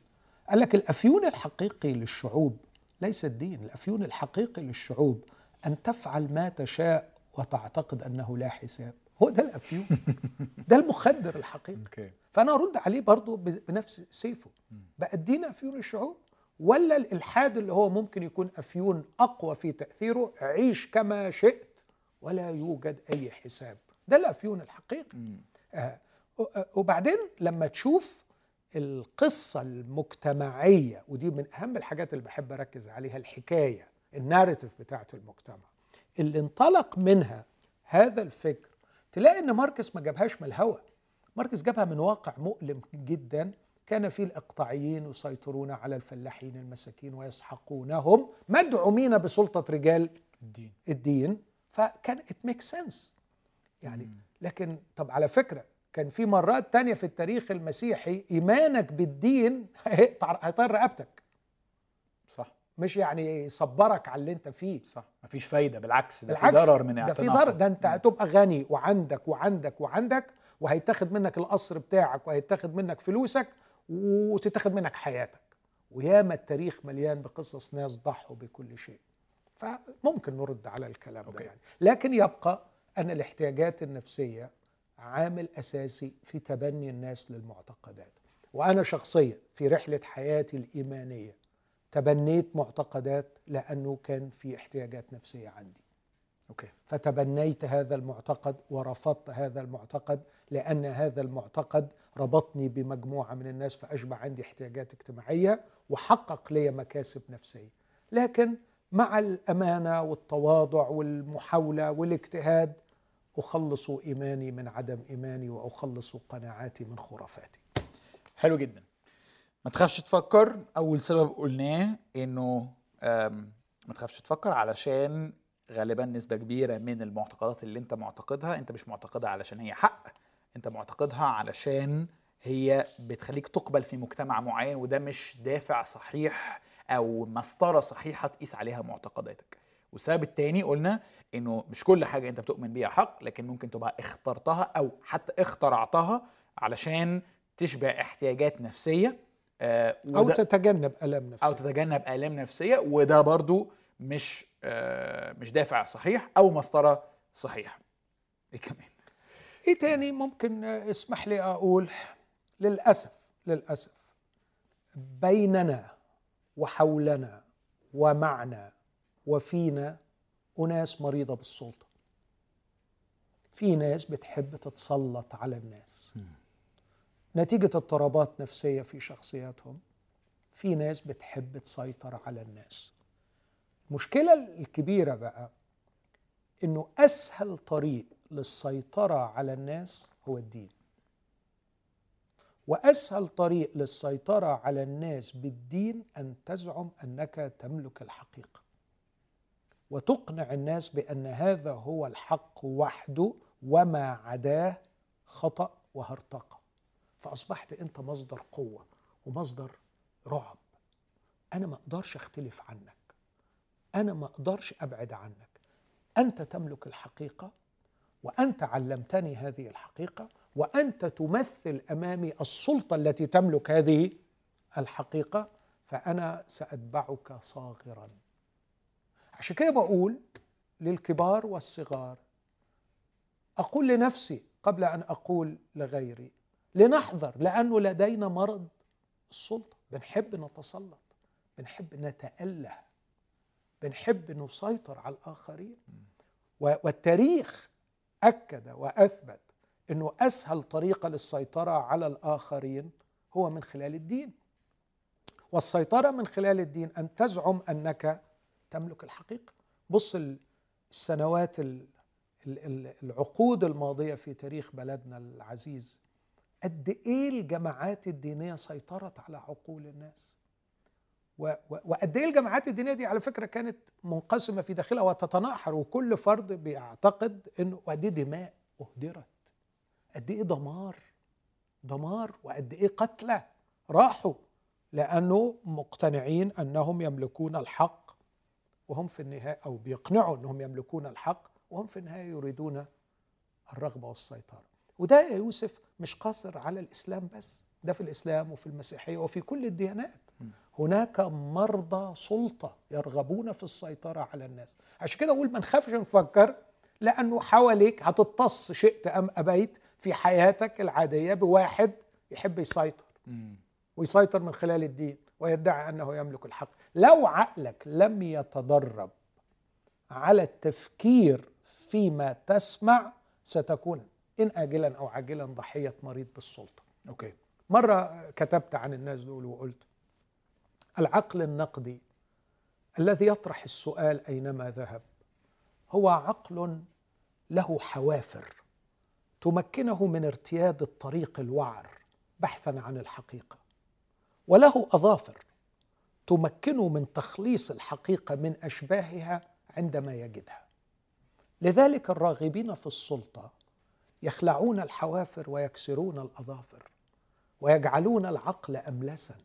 قال 0.49 0.59
لك 0.59 0.75
الأفيون 0.75 1.25
الحقيقي 1.25 1.93
للشعوب 1.93 2.57
ليس 3.01 3.25
الدين 3.25 3.63
الأفيون 3.63 4.03
الحقيقي 4.03 4.61
للشعوب 4.61 5.23
أن 5.65 5.81
تفعل 5.81 6.33
ما 6.33 6.49
تشاء 6.49 7.09
وتعتقد 7.37 8.03
أنه 8.03 8.37
لا 8.37 8.49
حساب 8.49 8.93
هو 9.23 9.29
ده 9.29 9.43
الأفيون 9.43 9.85
ده 10.69 10.75
المخدر 10.75 11.35
الحقيقي. 11.35 12.11
فأنا 12.31 12.53
أرد 12.53 12.77
عليه 12.77 13.01
برضه 13.01 13.37
بنفس 13.37 14.01
سيفه. 14.09 14.49
بقى 14.99 15.17
أفيون 15.29 15.77
الشعوب 15.77 16.17
ولا 16.59 16.97
الإلحاد 16.97 17.57
اللي 17.57 17.73
هو 17.73 17.89
ممكن 17.89 18.23
يكون 18.23 18.49
أفيون 18.57 19.05
أقوى 19.19 19.55
في 19.55 19.71
تأثيره؟ 19.71 20.33
عيش 20.41 20.87
كما 20.91 21.29
شئت 21.31 21.79
ولا 22.21 22.49
يوجد 22.49 23.01
أي 23.13 23.31
حساب. 23.31 23.77
ده 24.07 24.17
الأفيون 24.17 24.61
الحقيقي. 24.61 25.17
آه 25.73 25.99
آه، 26.55 26.69
وبعدين 26.75 27.17
لما 27.39 27.67
تشوف 27.67 28.25
القصة 28.75 29.61
المجتمعية 29.61 31.03
ودي 31.07 31.29
من 31.29 31.45
أهم 31.53 31.77
الحاجات 31.77 32.13
اللي 32.13 32.25
بحب 32.25 32.51
أركز 32.51 32.89
عليها 32.89 33.17
الحكاية 33.17 33.87
ال 34.13 34.20
narrative 34.20 34.79
بتاعت 34.79 35.13
المجتمع 35.13 35.69
اللي 36.19 36.39
انطلق 36.39 36.97
منها 36.97 37.45
هذا 37.83 38.21
الفكر 38.21 38.69
تلاقي 39.11 39.39
إن 39.39 39.51
ماركس 39.51 39.95
ما 39.95 40.01
جابهاش 40.01 40.41
من 40.41 40.47
الهوى 40.47 40.81
ماركس 41.35 41.61
جابها 41.61 41.85
من 41.85 41.99
واقع 41.99 42.33
مؤلم 42.37 42.81
جدا. 42.95 43.51
كان 43.87 44.09
فيه 44.09 44.23
الإقطاعيين 44.23 45.09
يسيطرون 45.09 45.71
على 45.71 45.95
الفلاحين 45.95 46.55
المساكين 46.55 47.13
ويسحقونهم 47.13 48.29
مدعومين 48.49 49.17
بسلطة 49.17 49.73
رجال 49.73 50.09
الدين. 50.41 50.71
الدين. 50.89 51.41
فكان 51.71 52.17
it 52.19 52.37
make 52.45 52.61
sense 52.61 53.13
يعني 53.83 54.09
لكن 54.41 54.77
طب 54.95 55.11
على 55.11 55.27
فكرة 55.27 55.63
كان 55.93 56.09
في 56.09 56.25
مرات 56.25 56.73
تانية 56.73 56.93
في 56.93 57.03
التاريخ 57.03 57.51
المسيحي 57.51 58.25
إيمانك 58.31 58.93
بالدين 58.93 59.67
هيقطع 59.87 60.39
هيطير 60.43 60.71
رقبتك. 60.71 61.20
مش 62.77 62.97
يعني 62.97 63.45
يصبرك 63.45 64.07
على 64.07 64.19
اللي 64.19 64.31
انت 64.31 64.49
فيه. 64.49 64.83
صح. 64.83 65.03
مفيش 65.23 65.45
فايدة 65.45 65.79
بالعكس 65.79 66.25
ده 66.25 66.35
في 66.35 66.41
بالعكس 66.41 66.65
ضرر 66.65 66.83
من 66.83 66.95
ده 67.05 67.13
في. 67.13 67.27
ضرر. 67.27 67.51
ده 67.51 67.67
انت 67.67 67.85
هتبقى 67.85 68.25
غني 68.25 68.65
وعندك 68.69 69.27
وعندك 69.27 69.81
وعندك 69.81 70.25
وهيتاخد 70.61 71.11
منك 71.11 71.37
القصر 71.37 71.77
بتاعك 71.77 72.27
وهيتاخد 72.27 72.75
منك 72.75 73.01
فلوسك 73.01 73.47
وتتاخد 73.89 74.73
منك 74.73 74.95
حياتك. 74.95 75.41
وياما 75.91 76.33
التاريخ 76.33 76.79
مليان 76.85 77.21
بقصص 77.21 77.73
ناس 77.73 77.97
ضحوا 77.97 78.35
بكل 78.35 78.77
شيء. 78.77 78.99
فممكن 79.55 80.37
نرد 80.37 80.67
على 80.67 80.87
الكلام 80.87 81.23
ده 81.25 81.31
أوكي. 81.31 81.43
يعني. 81.43 81.59
لكن 81.81 82.13
يبقى 82.13 82.65
أن 82.97 83.11
الاحتياجات 83.11 83.83
النفسية 83.83 84.49
عامل 84.99 85.49
أساسي 85.57 86.13
في 86.23 86.39
تبني 86.39 86.89
الناس 86.89 87.31
للمعتقدات. 87.31 88.13
وأنا 88.53 88.83
شخصيا 88.83 89.37
في 89.55 89.67
رحلة 89.67 89.99
حياتي 90.03 90.57
الإيمانية 90.57 91.35
تبنيت 91.91 92.55
معتقدات 92.55 93.39
لأنه 93.47 93.97
كان 94.03 94.29
في 94.29 94.55
احتياجات 94.55 95.13
نفسية 95.13 95.49
عندي. 95.49 95.83
أوكي. 96.49 96.67
فتبنيت 96.85 97.65
هذا 97.65 97.95
المعتقد 97.95 98.55
ورفضت 98.69 99.29
هذا 99.29 99.61
المعتقد 99.61 100.23
لأن 100.51 100.85
هذا 100.85 101.21
المعتقد 101.21 101.87
ربطني 102.17 102.69
بمجموعة 102.69 103.33
من 103.33 103.47
الناس 103.47 103.75
فاشبع 103.75 104.17
عندي 104.17 104.41
احتياجات 104.41 104.93
اجتماعية 104.93 105.63
وحقق 105.89 106.53
لي 106.53 106.71
مكاسب 106.71 107.21
نفسية. 107.29 107.69
لكن 108.11 108.57
مع 108.91 109.19
الأمانة 109.19 110.01
والتواضع 110.01 110.87
والمحاولة 110.87 111.91
والاجتهاد 111.91 112.73
أخلص 113.37 113.89
إيماني 113.89 114.51
من 114.51 114.67
عدم 114.67 114.99
إيماني 115.09 115.49
وأخلص 115.49 116.15
قناعاتي 116.29 116.85
من 116.85 116.99
خرافاتي. 116.99 117.59
حلو 118.35 118.57
جدا. 118.57 118.83
ما 119.65 119.71
تخافش 119.71 120.01
تفكر. 120.01 120.59
أول 120.77 120.99
سبب 121.01 121.29
قلناه 121.29 121.89
إنه 122.15 122.73
ما 123.87 123.93
تخافش 123.95 124.21
تفكر 124.21 124.51
علشان 124.51 125.33
غالبا 125.71 126.05
نسبة 126.05 126.35
كبيرة 126.35 126.77
من 126.77 127.01
المعتقدات 127.01 127.63
اللي 127.63 127.79
أنت 127.79 127.93
معتقدها 127.93 128.55
أنت 128.55 128.71
مش 128.71 128.87
معتقدها 128.87 129.29
علشان 129.29 129.59
هي 129.59 129.73
حق. 129.73 130.07
أنت 130.55 130.67
معتقدها 130.67 131.23
علشان 131.25 132.07
هي 132.41 132.85
بتخليك 132.99 133.47
تقبل 133.47 133.83
في 133.83 133.97
مجتمع 133.97 134.39
معين 134.41 134.75
وده 134.75 134.99
مش 134.99 135.37
دافع 135.43 135.83
صحيح 135.83 136.61
أو 136.89 137.25
مسطرة 137.25 137.79
صحيحة 137.79 138.27
تقيس 138.27 138.55
عليها 138.55 138.81
معتقداتك. 138.81 139.57
والسبب 139.93 140.23
التاني 140.23 140.63
قلنا 140.63 140.99
إنه 141.35 141.63
مش 141.69 141.83
كل 141.83 142.05
حاجة 142.05 142.29
أنت 142.29 142.39
بتؤمن 142.39 142.73
بيها 142.73 142.89
حق 142.89 143.23
لكن 143.23 143.47
ممكن 143.47 143.69
تبقى 143.69 143.95
اخترتها 143.99 144.61
أو 144.63 144.91
حتى 145.03 145.41
اخترعتها 145.41 146.21
علشان 146.57 147.21
تشبع 147.57 147.89
احتياجات 147.89 148.61
نفسية. 148.61 149.07
آه، 149.07 149.15
أو 149.61 150.25
وده- 150.25 150.35
تتجنب 150.35 150.93
آلام 151.03 151.29
نفسية. 151.29 151.47
أو 151.47 151.51
تتجنب 151.51 152.03
آلام 152.07 152.33
نفسية 152.39 152.77
وده 152.77 153.21
برضو 153.21 153.67
مش 153.99 154.45
آه، 154.63 155.33
مش 155.33 155.51
دافع 155.51 155.83
صحيح 155.83 156.29
أو 156.37 156.49
مسطرة 156.49 157.03
صحيحة. 157.33 157.79
إيه 158.53 158.59
كمان؟ 158.59 158.87
إيه 159.67 159.79
تاني 159.79 160.11
ممكن 160.11 160.63
آه، 160.63 160.91
اسمح 160.91 161.27
لي 161.27 161.41
أقول؟ 161.41 161.89
للأسف 162.59 163.17
للأسف 163.47 163.91
بيننا 164.95 165.91
وحولنا 166.57 167.41
ومعنا 167.93 168.71
وفينا 169.27 169.97
أناس 170.59 171.01
مريضة 171.01 171.35
بالسلطة. 171.35 171.85
في 173.53 173.75
ناس 173.75 174.05
بتحب 174.05 174.55
تتسلط 174.55 175.35
على 175.35 175.57
الناس. 175.57 176.13
نتيجة 177.35 177.65
اضطرابات 177.65 178.41
نفسية 178.41 178.81
في 178.81 178.99
شخصياتهم. 178.99 179.79
في 180.53 180.75
ناس 180.75 181.01
بتحب 181.01 181.57
تسيطر 181.57 182.19
على 182.25 182.41
الناس. 182.41 182.91
المشكلة 183.89 184.33
الكبيرة 184.33 185.15
بقى 185.15 185.49
إنه 186.63 186.87
أسهل 186.97 187.57
طريق 187.57 188.05
للسيطرة 188.31 189.19
على 189.19 189.53
الناس 189.53 190.07
هو 190.27 190.37
الدين. 190.37 190.69
وأسهل 192.67 193.27
طريق 193.27 193.71
للسيطرة 193.75 194.45
على 194.47 194.83
الناس 194.83 195.31
بالدين 195.31 196.05
أن 196.17 196.35
تزعم 196.45 196.91
أنك 197.03 197.53
تملك 197.59 198.01
الحقيقة. 198.01 198.61
وتقنع 199.89 200.53
الناس 200.53 200.89
بأن 200.89 201.27
هذا 201.27 201.71
هو 201.71 202.07
الحق 202.07 202.59
وحده 202.65 203.33
وما 203.63 204.11
عداه 204.11 204.77
خطأ 205.25 205.77
وهرطقة. 205.93 206.60
فأصبحت 207.21 207.73
أنت 207.73 207.99
مصدر 207.99 208.41
قوة 208.51 208.85
ومصدر 209.25 209.71
رعب. 210.27 210.57
أنا 211.53 211.67
ما 211.67 211.75
أقدرش 211.75 212.15
أختلف 212.15 212.61
عنك. 212.69 212.95
أنا 213.95 214.13
ما 214.13 214.25
أقدرش 214.25 214.73
أبعد 214.81 215.13
عنك. 215.13 215.49
أنت 216.17 216.41
تملك 216.41 216.87
الحقيقة 216.87 217.51
وأنت 218.23 218.63
علمتني 218.63 219.35
هذه 219.35 219.67
الحقيقة 219.67 220.29
وأنت 220.55 221.05
تمثل 221.05 221.81
أمامي 221.91 222.33
السلطة 222.41 222.95
التي 222.95 223.27
تملك 223.27 223.71
هذه 223.71 224.11
الحقيقة 224.77 225.49
فأنا 225.85 226.43
سأتبعك 226.47 227.33
صاغرا. 227.41 228.09
عشان 229.33 229.55
كده 229.55 229.69
بقول 229.71 230.19
للكبار 230.81 231.45
والصغار 231.45 232.17
أقول 233.57 233.87
لنفسي 233.87 234.43
قبل 234.63 234.83
أن 234.83 235.01
أقول 235.01 235.57
لغيري 235.75 236.31
لنحذر 236.75 237.33
لأنه 237.37 237.79
لدينا 237.79 238.27
مرض 238.27 238.67
السلطة. 239.31 239.77
بنحب 239.91 240.35
نتسلط 240.35 240.99
بنحب 241.57 241.95
نتأله 241.95 242.79
بنحب 243.81 244.31
نسيطر 244.31 244.99
على 244.99 245.15
الآخرين. 245.15 245.77
والتاريخ 246.59 247.69
أكد 248.23 248.69
وأثبت 248.69 249.39
إنه 249.91 250.11
أسهل 250.19 250.63
طريقة 250.63 251.09
للسيطرة 251.09 251.71
على 251.71 252.07
الآخرين 252.07 252.91
هو 253.33 253.49
من 253.49 253.63
خلال 253.63 253.95
الدين. 253.95 254.31
والسيطرة 255.51 256.11
من 256.11 256.25
خلال 256.27 256.59
الدين 256.59 256.89
أن 256.97 257.15
تزعم 257.15 257.61
أنك 257.69 258.21
تملك 258.71 259.03
الحقيقة. 259.03 259.53
بص 259.89 260.17
السنوات 260.91 261.55
العقود 263.03 263.63
الماضية 263.63 264.15
في 264.15 264.33
تاريخ 264.33 264.69
بلدنا 264.73 265.17
العزيز. 265.17 265.99
قد 266.63 266.97
إيه 267.05 267.29
الجماعات 267.29 268.07
الدينية 268.07 268.55
سيطرت 268.55 269.19
على 269.19 269.37
عقول 269.37 269.87
الناس؟ 269.87 270.35
وقد 271.37 272.17
إيه 272.17 272.25
الجماعات 272.25 272.67
الدينية 272.67 272.93
دي 272.93 273.05
على 273.05 273.19
فكرة 273.19 273.45
كانت 273.45 273.77
منقسمة 274.03 274.61
في 274.61 274.73
داخلها 274.73 275.03
وتتناحر 275.03 275.75
وكل 275.75 276.17
فرد 276.17 276.51
بيعتقد 276.51 277.47
انه 277.59 277.81
قد 277.85 278.03
إيه 278.03 278.11
دماء 278.11 278.53
أهدرت. 278.81 279.25
قد 280.15 280.31
إيه 280.31 280.41
دمار 280.43 280.95
دمار 281.83 282.35
وقد 282.43 282.73
إيه 282.73 282.87
قتلى 282.87 283.43
راحوا 283.89 284.33
لأنه 284.93 285.55
مقتنعين 285.65 286.51
أنهم 286.51 287.01
يملكون 287.01 287.55
الحق 287.55 288.11
وهم 288.87 289.07
في 289.07 289.19
النهاية 289.21 289.59
أو 289.65 289.77
بيقنعوا 289.77 290.37
إنهم 290.37 290.61
يملكون 290.61 291.05
الحق 291.05 291.47
وهم 291.69 291.87
في 291.87 291.99
النهاية 291.99 292.29
يريدون 292.29 292.85
الرغبة 293.73 294.07
والسيطرة. 294.07 294.70
وده 295.01 295.21
يا 295.21 295.35
يوسف 295.35 295.79
مش 295.99 296.15
قاصر 296.15 296.57
على 296.57 296.79
الإسلام 296.79 297.29
بس 297.35 297.49
ده 297.83 297.93
في 297.93 298.01
الإسلام 298.01 298.51
وفي 298.51 298.67
المسيحية 298.67 299.17
وفي 299.17 299.41
كل 299.41 299.65
الديانات. 299.65 300.31
هناك 300.79 301.19
مرضى 301.29 302.15
سلطة 302.15 302.75
يرغبون 302.91 303.51
في 303.51 303.63
السيطرة 303.63 304.29
على 304.33 304.45
الناس. 304.45 304.77
عشان 305.01 305.19
كده 305.19 305.33
أقول 305.33 305.51
ما 305.51 305.59
نخافش 305.59 305.89
نفكر 305.93 306.55
لأنه 307.01 307.39
حواليك 307.39 308.03
هتتص 308.03 308.71
شئت 308.71 309.07
أم 309.07 309.29
أبيت 309.37 309.77
في 309.99 310.13
حياتك 310.13 310.81
العادية 310.81 311.33
بواحد 311.33 311.91
يحب 312.31 312.59
يسيطر. 312.59 313.05
ويسيطر 313.97 314.41
من 314.41 314.53
خلال 314.53 314.83
الدين 314.83 315.17
ويدعي 315.39 315.89
أنه 315.89 316.15
يملك 316.15 316.45
الحق. 316.45 316.69
لو 316.95 317.27
عقلك 317.27 317.83
لم 317.85 318.21
يتدرب 318.21 319.09
على 320.11 320.43
التفكير 320.43 321.49
فيما 321.63 322.35
تسمع 322.47 323.13
ستكون 323.43 324.07
إن 324.39 324.51
اجلا 324.55 324.97
أو 324.97 325.07
عاجلا 325.07 325.45
ضحية 325.45 325.93
مريض 326.03 326.27
بالسلطة. 326.35 326.83
أوكي. 327.09 327.33
مرة 327.69 328.29
كتبت 328.31 328.75
عن 328.75 328.93
الناس 328.93 329.23
دول 329.23 329.45
وقلت 329.45 329.83
العقل 330.99 331.41
النقدي 331.41 332.01
الذي 332.99 333.27
يطرح 333.27 333.63
السؤال 333.63 334.27
أينما 334.27 334.69
ذهب 334.69 335.01
هو 335.91 336.09
عقل 336.09 336.81
له 337.49 337.79
حوافر 337.79 338.45
تمكنه 339.41 340.05
من 340.05 340.25
ارتياد 340.25 340.81
الطريق 340.81 341.39
الوعر 341.39 341.87
بحثا 342.39 342.81
عن 342.85 342.97
الحقيقة 342.97 343.57
وله 344.47 344.87
أظافر 344.91 345.45
تمكنه 346.27 346.89
من 346.89 347.13
تخليص 347.13 347.71
الحقيقة 347.71 348.35
من 348.35 348.55
أشباهها 348.63 349.47
عندما 349.77 350.13
يجدها. 350.15 350.65
لذلك 351.61 352.09
الراغبين 352.09 352.75
في 352.75 352.87
السلطة 352.87 353.51
يخلعون 354.23 354.79
الحوافر 354.79 355.49
ويكسرون 355.49 356.19
الأظافر 356.19 356.83
ويجعلون 357.61 358.25
العقل 358.25 358.75
أملسا 358.75 359.35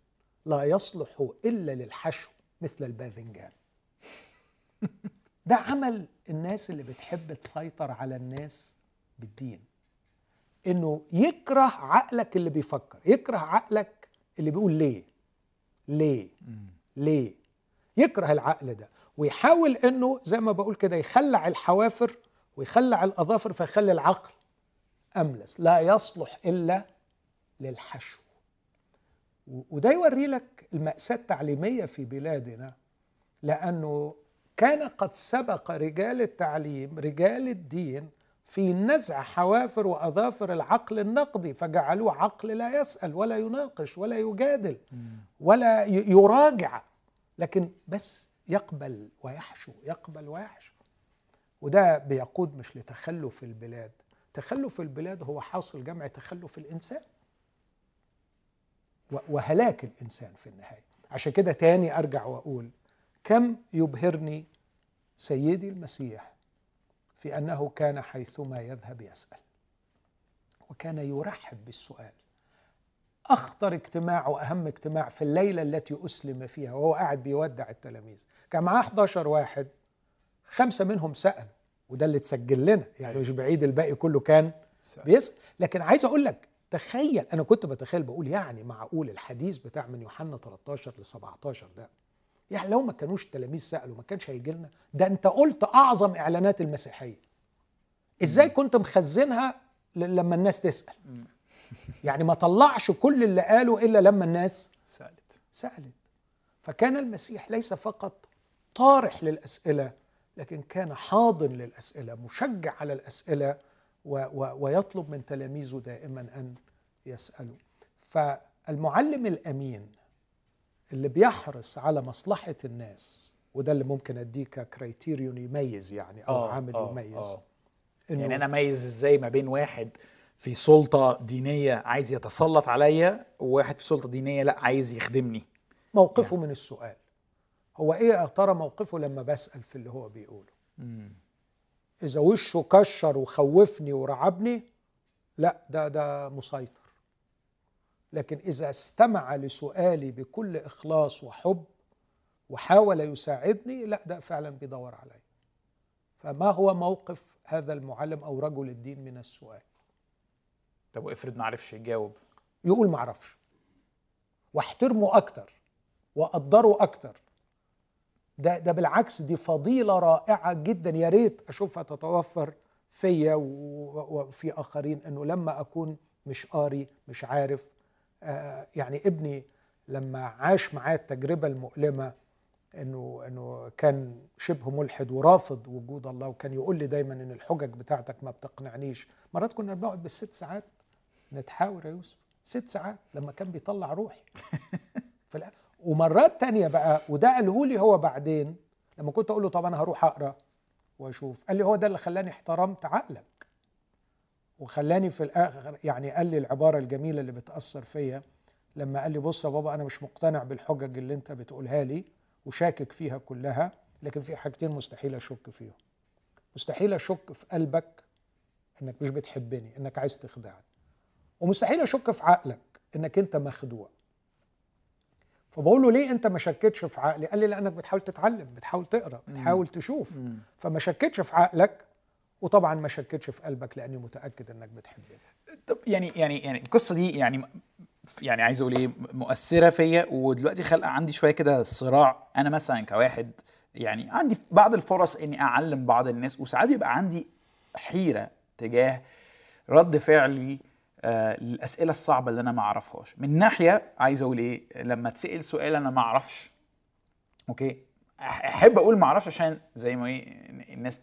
لا 0.47 0.65
يصلح 0.65 1.29
إلا 1.45 1.75
للحشو 1.75 2.31
مثل 2.63 2.85
الباذنجان. 2.85 3.51
ده 5.47 5.55
عمل 5.57 6.07
الناس 6.31 6.71
اللي 6.71 6.83
بتحب 6.83 7.35
تسيطر 7.35 7.91
على 7.91 8.17
الناس 8.17 8.75
بالدين. 9.19 9.61
إنه 10.67 11.03
يكره 11.13 11.61
عقلك 11.61 12.37
اللي 12.37 12.51
بيفكر 12.51 12.99
يكره 13.07 13.39
عقلك 13.39 14.09
اللي 14.39 14.51
بيقول 14.51 14.73
ليه 14.73 15.05
ليه 15.89 16.29
ليه. 16.97 17.35
يكره 17.97 18.33
العقل 18.33 18.75
ده 18.75 18.89
ويحاول 19.17 19.77
إنه 19.77 20.21
زي 20.23 20.41
ما 20.41 20.53
بقول 20.53 20.75
كده 20.75 20.97
يخلع 20.97 21.49
الحوافر 21.49 22.17
ويخلع 22.57 23.05
الأظافر 23.05 23.53
فيخلي 23.53 23.93
العقل 23.93 24.31
أملس 25.17 25.61
لا 25.61 25.81
يصلح 25.81 26.39
إلا 26.47 26.85
للحشو. 27.61 28.19
وده 29.71 29.91
يوري 29.93 30.27
لك 30.27 30.69
المأساة 30.75 31.17
التعليمية 31.17 31.85
في 31.85 32.05
بلادنا 32.05 32.75
لأنه 33.43 34.15
كان 34.57 34.89
قد 34.89 35.15
سبق 35.15 35.71
رجال 35.71 36.23
التعليم 36.23 36.99
رجال 36.99 37.49
الدين 37.49 38.11
في 38.45 38.73
نزع 38.73 39.23
حوافر 39.23 39.87
وأظافر 39.87 40.53
العقل 40.53 40.99
النقدي 40.99 41.55
فجعلوه 41.55 42.13
عقل 42.23 42.49
لا 42.59 42.81
يسأل 42.81 43.15
ولا 43.15 43.39
يناقش 43.39 43.99
ولا 43.99 44.19
يجادل 44.19 44.77
ولا 45.41 45.85
يراجع 45.85 46.83
لكن 47.39 47.71
بس 47.89 48.29
يقبل 48.49 49.09
ويحشو 49.23 49.73
يقبل 49.85 50.29
ويحشو. 50.29 50.73
وده 51.61 51.99
بيقود 51.99 52.57
مش 52.57 52.77
لتخلف 52.77 53.43
البلاد. 53.43 53.91
تخلف 54.37 54.81
البلاد 54.81 55.23
هو 55.23 55.41
حاصل 55.41 55.85
جمع 55.85 56.07
تخلف 56.07 56.59
الإنسان 56.59 57.01
وهلاك 59.29 59.85
الإنسان 59.85 60.35
في 60.35 60.47
النهاية. 60.47 60.85
عشان 61.11 61.33
كده 61.33 61.53
تاني 61.53 61.99
أرجع 61.99 62.25
وأقول 62.25 62.71
كم 63.25 63.57
يبهرني 63.73 64.45
سيدي 65.17 65.69
المسيح 65.69 66.33
في 67.19 67.39
أنه 67.39 67.69
كان 67.69 68.01
حيثما 68.01 68.61
يذهب 68.61 69.01
يسأل 69.01 69.39
وكان 70.71 70.99
يرحب 70.99 71.65
بالسؤال. 71.65 72.13
أخطر 73.27 73.75
اجتماع 73.75 74.29
وأهم 74.29 74.67
اجتماع 74.67 75.09
في 75.09 75.23
الليلة 75.23 75.63
التي 75.63 75.97
أسلم 76.05 76.47
فيها 76.47 76.73
وهو 76.73 76.95
قاعد 76.95 77.23
بيودع 77.23 77.71
التلاميذ. 77.71 78.25
كان 78.51 78.63
معاه 78.63 78.81
11 78.81 79.29
واحد 79.29 79.67
خمسة 80.45 80.85
منهم 80.85 81.15
سالوا 81.15 81.56
وده 81.89 82.07
اللي 82.07 82.17
اتسجل 82.17 82.61
لنا. 82.67 82.85
يعني 83.01 83.13
أيوة. 83.13 83.21
مش 83.21 83.31
بعيد 83.31 83.63
الباقي 83.63 83.95
كله 83.95 84.21
كان 84.21 84.53
بيسأل. 85.05 85.35
لكن 85.61 85.83
عايز 85.83 86.05
أقول 86.05 86.25
لك 86.25 86.49
تخيل 86.71 87.27
أنا 87.33 87.43
كنت 87.43 87.67
بتخيل 87.67 88.03
بقول 88.03 88.27
يعني 88.27 88.63
معقول 88.63 89.11
الحديث 89.11 89.59
بتاع 89.59 89.87
من 89.87 90.03
يوحنا 90.03 90.37
13 90.37 90.93
ل 90.99 91.07
17 91.07 91.69
ده. 91.77 91.89
يعني 92.51 92.71
لو 92.71 92.83
ما 92.83 92.93
كانوش 92.93 93.25
التلاميذ 93.25 93.61
سألوا 93.61 93.97
ما 93.97 94.03
كانش 94.03 94.31
هيجي 94.31 94.53
لنا. 94.53 94.71
ده 94.95 95.07
أنت 95.07 95.27
قلت 95.27 95.65
أعظم 95.75 96.15
إعلانات 96.15 96.61
المسيحية. 96.61 97.21
إزاي 98.23 98.49
كنت 98.49 98.77
مخزنها 98.77 99.61
لما 99.97 100.35
الناس 100.35 100.61
تسأل؟ 100.61 100.95
يعني 102.05 102.25
ما 102.25 102.35
طلعش 102.35 102.91
كل 102.91 103.25
اللي 103.25 103.43
قاله 103.43 103.85
إلا 103.85 103.99
لما 103.99 104.25
الناس 104.25 104.71
سألت. 104.87 105.39
سألت. 105.53 105.95
فكان 106.63 106.97
المسيح 106.97 107.51
ليس 107.51 107.75
فقط 107.75 108.27
طارح 108.75 109.25
للأسئلة 109.25 109.93
لكن 110.37 110.63
كان 110.63 110.95
حاضن 110.95 111.53
للأسئلة 111.53 112.15
مشجع 112.15 112.75
على 112.81 112.93
الأسئلة 112.93 113.57
و 114.05 114.25
و 114.33 114.57
ويطلب 114.59 115.11
من 115.11 115.25
تلاميذه 115.25 115.77
دائما 115.77 116.21
أن 116.21 116.55
يسألوا. 117.07 117.57
فالمعلم 118.03 119.27
الأمين 119.27 119.89
اللي 120.93 121.09
بيحرص 121.09 121.79
على 121.79 122.03
مصلحة 122.03 122.55
الناس 122.65 123.33
وده 123.55 123.73
اللي 123.73 123.85
ممكن 123.85 124.19
أديك 124.19 124.61
كريتيريون 124.61 125.39
يميز 125.39 125.93
يعني 125.93 126.29
أو 126.29 126.35
آه، 126.35 126.51
عامل 126.51 126.75
آه، 126.75 126.91
يميز. 126.91 127.25
آه. 127.25 127.43
إنه 128.11 128.21
يعني 128.21 128.37
أنا 128.37 128.45
اميز 128.45 128.85
إزاي 128.85 129.19
ما 129.19 129.29
بين 129.29 129.49
واحد 129.49 129.89
في 130.37 130.55
سلطة 130.55 131.19
دينية 131.23 131.75
عايز 131.75 132.13
يتسلط 132.13 132.69
عليا 132.69 133.27
وواحد 133.39 133.79
في 133.79 133.85
سلطة 133.85 134.09
دينية 134.09 134.43
لا 134.43 134.59
عايز 134.59 134.93
يخدمني؟ 134.93 135.47
موقفه 135.95 136.37
من 136.37 136.51
السؤال. 136.51 136.97
هو 137.77 137.95
إيه 137.95 138.09
يا 138.09 138.27
ترى 138.27 138.55
موقفه 138.55 138.99
لما 138.99 139.23
بسأل 139.23 139.63
في 139.63 139.77
اللي 139.77 139.91
هو 139.91 140.09
بيقوله؟ 140.09 140.53
إذا 142.03 142.21
وشه 142.21 142.63
كشر 142.63 143.19
وخوفني 143.19 143.93
ورعبني 143.93 144.63
لا 145.39 145.61
ده 145.71 145.89
ده 145.89 146.29
مسيطر. 146.29 146.81
لكن 148.13 148.37
إذا 148.39 148.71
استمع 148.71 149.37
لسؤالي 149.37 150.11
بكل 150.13 150.57
إخلاص 150.57 151.25
وحب 151.25 151.65
وحاول 152.51 153.01
يساعدني 153.01 153.85
لا 153.87 154.03
ده 154.07 154.21
فعلا 154.21 154.51
بيدور 154.51 154.95
علي 154.95 155.21
فما 156.19 156.51
هو 156.51 156.75
موقف 156.75 157.37
هذا 157.45 157.73
المعلم 157.73 158.25
أو 158.25 158.39
رجل 158.39 158.69
الدين 158.69 159.05
من 159.05 159.19
السؤال؟ 159.19 159.63
طب 160.93 161.05
وافرض 161.05 161.37
ما 161.37 161.45
عرفش 161.45 161.73
يجاوب. 161.73 162.17
يقول 162.65 162.89
معرفش 162.89 163.37
واحترمه 164.55 165.17
أكتر 165.17 165.61
وأقدره 166.15 166.77
أكتر. 166.81 167.21
ده 168.39 168.59
ده 168.59 168.73
بالعكس 168.73 169.23
دي 169.23 169.37
فضيلة 169.37 169.99
رائعة 169.99 170.53
جدا. 170.53 170.91
يا 170.91 171.09
ريت 171.09 171.43
أشوفها 171.49 171.83
تتوفر 171.83 172.55
فيا 172.91 173.35
وفي 173.35 174.53
آخرين 174.53 175.01
إنه 175.07 175.25
لما 175.25 175.61
أكون 175.61 175.97
مش 176.27 176.47
قاري 176.47 176.89
مش 177.09 177.25
عارف 177.25 177.71
آه 178.23 178.67
يعني 178.77 179.03
ابني 179.07 179.45
لما 179.89 180.19
عاش 180.25 180.75
معاه 180.75 180.95
التجربة 180.95 181.49
المؤلمة 181.49 182.13
إنه 182.75 183.23
إنه 183.27 183.69
كان 183.77 184.19
شبه 184.39 184.71
ملحد 184.71 185.11
ورافض 185.11 185.69
وجود 185.69 186.07
الله 186.07 186.29
وكان 186.29 186.53
يقول 186.53 186.77
لي 186.79 186.87
دايما 186.87 187.15
إن 187.15 187.31
الحجج 187.31 187.71
بتاعتك 187.71 188.25
ما 188.25 188.31
بتقنعنيش. 188.31 189.09
مرات 189.35 189.53
كنا 189.53 189.75
بنقعد 189.75 190.03
بالست 190.03 190.33
ساعات 190.33 190.65
نتحاور 191.33 191.87
يا 191.87 191.91
يوسف. 191.91 192.17
ست 192.45 192.69
ساعات 192.69 192.97
لما 193.15 193.33
كان 193.33 193.51
بيطلع 193.51 193.93
روحي. 193.93 194.23
ومرات 195.87 196.41
تانية 196.41 196.69
بقى 196.69 197.01
وده 197.09 197.35
قاله 197.35 197.67
لي 197.67 197.81
هو 197.81 197.99
بعدين 197.99 198.57
لما 198.99 199.11
كنت 199.13 199.31
أقول 199.31 199.43
له 199.43 199.49
طب 199.49 199.65
أنا 199.65 199.81
هروح 199.83 200.05
أقرأ 200.05 200.37
وأشوف 200.99 201.43
قال 201.49 201.57
لي 201.57 201.65
هو 201.65 201.77
ده 201.77 201.87
اللي 201.87 201.99
خلاني 201.99 202.31
احترمت 202.31 202.85
عقلك 202.85 203.25
وخلاني 204.59 205.11
في 205.11 205.23
الآخر 205.23 205.79
يعني 205.85 206.11
قال 206.11 206.27
لي 206.27 206.39
العبارة 206.39 206.79
الجميلة 206.79 207.21
اللي 207.21 207.33
بتأثر 207.33 207.83
فيا 207.85 208.23
لما 208.77 209.03
قال 209.03 209.13
لي 209.13 209.19
بص 209.19 209.45
يا 209.45 209.51
بابا 209.51 209.75
أنا 209.75 209.85
مش 209.85 210.03
مقتنع 210.03 210.43
بالحجج 210.43 210.99
اللي 210.99 211.15
أنت 211.15 211.33
بتقولها 211.33 211.85
لي 211.85 212.05
وشاكك 212.47 212.93
فيها 212.93 213.19
كلها 213.19 213.73
لكن 214.03 214.21
في 214.21 214.37
حاجتين 214.37 214.71
مستحيل 214.71 215.15
أشك 215.15 215.51
فيهم. 215.51 215.73
مستحيل 216.57 216.95
أشك 216.95 217.33
في 217.33 217.47
قلبك 217.53 218.03
إنك 218.83 219.03
مش 219.03 219.11
بتحبني 219.11 219.77
إنك 219.79 219.99
عايز 219.99 220.19
تخدعني 220.19 220.65
ومستحيل 221.41 221.81
أشك 221.81 222.11
في 222.11 222.23
عقلك 222.25 222.59
إنك 222.97 223.19
أنت 223.19 223.37
مخدوع. 223.37 223.89
فبقول 225.51 225.83
له 225.83 225.93
ليه 225.93 226.11
انت 226.11 226.27
ما 226.27 226.39
شكتش 226.39 226.85
في 226.85 227.01
عقلي؟ 227.01 227.27
قال 227.27 227.39
لي 227.39 227.47
لأنك 227.47 227.73
بتحاول 227.73 228.01
تتعلم 228.01 228.49
بتحاول 228.57 228.85
تقرأ 228.85 229.21
بتحاول 229.29 229.69
تشوف. 229.69 230.19
فما 230.59 230.79
شكتش 230.79 231.21
في 231.21 231.37
عقلك 231.37 231.79
وطبعا 232.41 232.75
ما 232.75 232.89
شكتش 232.89 233.31
في 233.31 233.43
قلبك 233.43 233.79
لأني 233.79 233.97
متأكد 233.97 234.51
إنك 234.51 234.69
بتحبني. 234.69 235.19
طب 235.67 235.79
يعني 235.87 236.13
يعني 236.17 236.39
يعني 236.39 236.63
القصة 236.63 236.95
دي 236.95 237.19
يعني 237.19 237.43
يعني 238.23 238.43
عايز 238.43 238.61
أقول 238.61 238.77
إيه 238.77 238.91
مؤثرة 239.13 239.71
فيا 239.71 240.07
ودلوقتي 240.11 240.63
خلق 240.63 240.87
عندي 240.87 241.13
شوية 241.13 241.31
كده 241.31 241.63
صراع. 241.63 242.27
أنا 242.37 242.51
مثلا 242.51 242.81
كواحد 242.85 243.31
يعني 243.75 244.09
عندي 244.11 244.39
بعض 244.51 244.75
الفرص 244.75 245.17
إني 245.17 245.41
أعلم 245.41 245.87
بعض 245.87 246.09
الناس 246.09 246.41
وساعات 246.41 246.69
بيبقى 246.69 246.97
عندي 246.97 247.27
حيرة 247.77 248.31
تجاه 248.59 249.03
رد 249.71 249.97
فعلي 249.97 250.59
للاسئله 251.41 251.91
الصعبة 251.91 252.31
اللي 252.31 252.41
أنا 252.41 252.53
ما 252.53 252.61
أعرفهاش. 252.63 253.15
من 253.19 253.39
ناحية 253.39 253.83
عايز 253.99 254.23
أقول 254.23 254.39
إيه؟ 254.39 254.83
لما 254.83 255.11
تسأل 255.11 255.45
سؤال 255.45 255.75
أنا 255.75 255.91
ما 255.91 256.01
أعرفش. 256.01 256.51
أوكي؟ 257.49 257.77
أحب 258.21 258.79
أقول 258.79 258.99
ما 258.99 259.07
أعرفش 259.07 259.27
عشان 259.27 259.59
زي 259.75 259.97
ما 259.97 260.07
إيه 260.07 260.25
الناس 260.75 261.01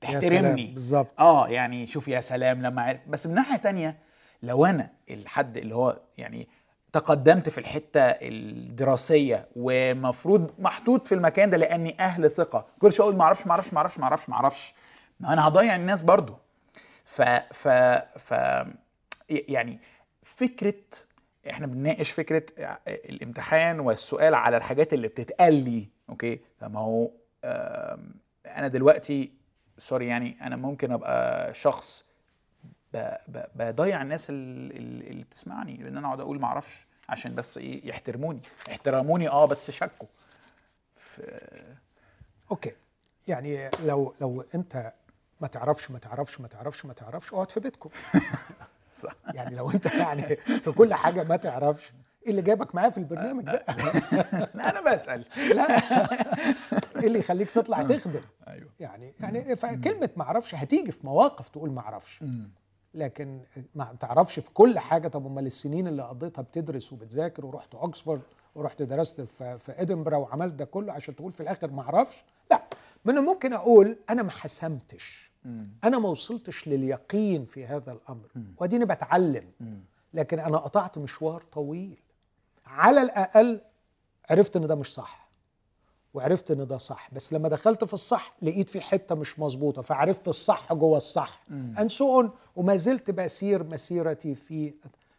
تحترمني. 0.00 0.66
بالظبط. 0.66 1.20
آه 1.20 1.48
يعني 1.48 1.86
شوف 1.86 2.08
يا 2.08 2.20
سلام 2.20 2.62
لما 2.62 2.82
عرف 2.82 3.00
بس 3.06 3.26
من 3.26 3.34
ناحية 3.34 3.56
تانية 3.56 3.98
لو 4.42 4.66
أنا 4.66 4.90
الحد 5.10 5.56
اللي 5.56 5.76
هو 5.76 5.98
يعني 6.18 6.48
تقدمت 6.92 7.48
في 7.48 7.58
الحتة 7.58 8.00
الدراسية 8.00 9.48
ومفروض 9.56 10.50
محطوط 10.58 11.06
في 11.06 11.14
المكان 11.14 11.50
ده 11.50 11.56
لأني 11.56 11.96
أهل 12.00 12.30
ثقة 12.30 12.66
كل 12.78 12.92
شوية 12.92 13.06
أقول 13.06 13.16
ما 13.16 13.24
أعرفش 13.24 13.46
ما 13.46 13.52
أعرفش 13.52 13.72
ما 13.72 13.78
أعرفش 13.78 13.98
ما 13.98 14.04
أعرفش 14.04 14.28
ما 14.28 14.34
أعرفش. 14.34 14.74
ما 15.20 15.32
أنا 15.32 15.48
هضيع 15.48 15.76
الناس 15.76 16.02
برضو. 16.02 16.34
ف 17.04 17.22
ف 17.52 17.68
ف 18.18 18.34
يعني 19.30 19.78
فكرة 20.22 20.74
إحنا 21.50 21.66
بنناقش 21.66 22.10
فكرة 22.10 22.46
الامتحان 22.88 23.80
والسؤال 23.80 24.34
على 24.34 24.56
الحاجات 24.56 24.92
اللي 24.92 25.08
بتتقال 25.08 25.54
لي 25.54 25.88
okay؟ 26.08 26.40
فما 26.60 26.80
هو 26.80 27.10
أنا 28.46 28.68
دلوقتي 28.68 29.32
sorry 29.78 30.06
يعني 30.06 30.36
أنا 30.42 30.56
ممكن 30.56 30.92
أبقى 30.92 31.54
شخص 31.54 32.04
بضيع 33.54 34.02
الناس 34.02 34.30
ال- 34.30 34.76
ال- 34.76 35.06
اللي 35.10 35.24
بتسمعني 35.24 35.76
لأن 35.76 35.96
أنا 35.96 36.06
أقعد 36.06 36.20
أقول 36.20 36.40
ما 36.40 36.46
أعرفش 36.46 36.86
عشان 37.08 37.34
بس 37.34 37.58
إيه 37.58 37.88
يحترموني 37.88 38.40
احترموني 38.70 39.28
آه 39.28 39.44
بس 39.46 39.70
شكوا. 39.70 40.08
okay. 42.50 42.72
يعني 43.28 43.70
لو 43.80 44.14
لو 44.20 44.44
أنت 44.54 44.92
ما 45.40 45.48
تعرفش 45.48 45.90
ما 45.90 45.98
تعرفش 45.98 46.40
ما 46.40 46.48
تعرفش 46.48 46.84
ما 46.86 46.92
تعرفش 46.92 47.32
اقعد 47.32 47.50
في 47.50 47.60
بيتكم. 47.60 47.90
صح. 49.00 49.12
يعني 49.36 49.56
لو 49.56 49.70
انت 49.70 49.86
يعني 49.86 50.36
في 50.36 50.72
كل 50.72 50.94
حاجة 50.94 51.22
ما 51.22 51.36
تعرفش 51.36 51.92
إيه 52.22 52.30
اللي 52.30 52.42
جايبك 52.42 52.74
معايا 52.74 52.90
في 52.90 52.98
البرنامج 52.98 53.44
ده؟ 53.44 53.64
لا 54.54 54.70
أنا 54.70 54.92
بسأل. 54.92 55.24
لا 55.56 55.76
إيه 56.96 57.06
اللي 57.06 57.18
يخليك 57.18 57.50
تطلع 57.50 57.82
تخدم؟ 57.82 58.20
أيوه. 58.48 58.68
يعني 58.80 59.14
يعني 59.20 59.56
فكلمه 59.56 60.10
ما 60.16 60.22
أعرفش 60.22 60.54
هتيجي 60.54 60.92
في 60.92 61.06
مواقف 61.06 61.48
تقول 61.48 61.70
ما 61.70 61.80
أعرفش. 61.80 62.24
لكن 62.94 63.40
ما 63.74 63.96
تعرفش 64.00 64.38
في 64.38 64.50
كل 64.50 64.78
حاجة 64.78 65.08
طب 65.08 65.26
أمال 65.26 65.46
السنين 65.46 65.88
اللي 65.88 66.02
قضيتها 66.02 66.42
بتدرس 66.42 66.92
وبتذاكر 66.92 67.46
ورحت 67.46 67.74
أوكسفورد 67.74 68.20
ورحت 68.54 68.82
درست 68.82 69.20
في 69.20 69.58
في 69.58 69.72
إدنبرا 69.82 70.16
وعملت 70.16 70.54
ده 70.54 70.64
كله 70.64 70.92
عشان 70.92 71.16
تقول 71.16 71.32
في 71.32 71.40
الآخر 71.40 71.70
ما 71.70 71.82
أعرفش؟ 71.82 72.24
لا. 72.50 72.62
من 73.04 73.18
الممكن 73.18 73.52
أقول 73.52 73.96
أنا 74.10 74.22
ما 74.22 74.30
حسمتش. 74.30 75.29
أنا 75.84 75.98
ما 75.98 76.08
وصلتش 76.08 76.68
لليقين 76.68 77.44
في 77.44 77.66
هذا 77.66 77.92
الأمر. 77.92 78.28
وأديني 78.58 78.84
بتعلم. 78.84 79.44
لكن 80.14 80.38
أنا 80.40 80.58
قطعت 80.58 80.98
مشوار 80.98 81.42
طويل. 81.52 81.98
على 82.66 83.02
الأقل 83.02 83.60
عرفت 84.30 84.56
إن 84.56 84.66
ده 84.66 84.74
مش 84.74 84.94
صح. 84.94 85.30
وعرفت 86.14 86.50
إن 86.50 86.66
ده 86.66 86.78
صح. 86.78 87.08
بس 87.14 87.32
لما 87.32 87.48
دخلت 87.48 87.84
في 87.84 87.92
الصح 87.94 88.34
لقيت 88.42 88.68
في 88.68 88.80
حتة 88.80 89.14
مش 89.14 89.38
مظبوطة. 89.38 89.82
فعرفت 89.82 90.28
الصح 90.28 90.72
جوه 90.72 90.96
الصح. 90.96 91.42
انسون 91.78 92.30
وما 92.56 92.76
زلت 92.76 93.10
بسير 93.10 93.64
مسيرتي 93.64 94.34
في 94.34 94.74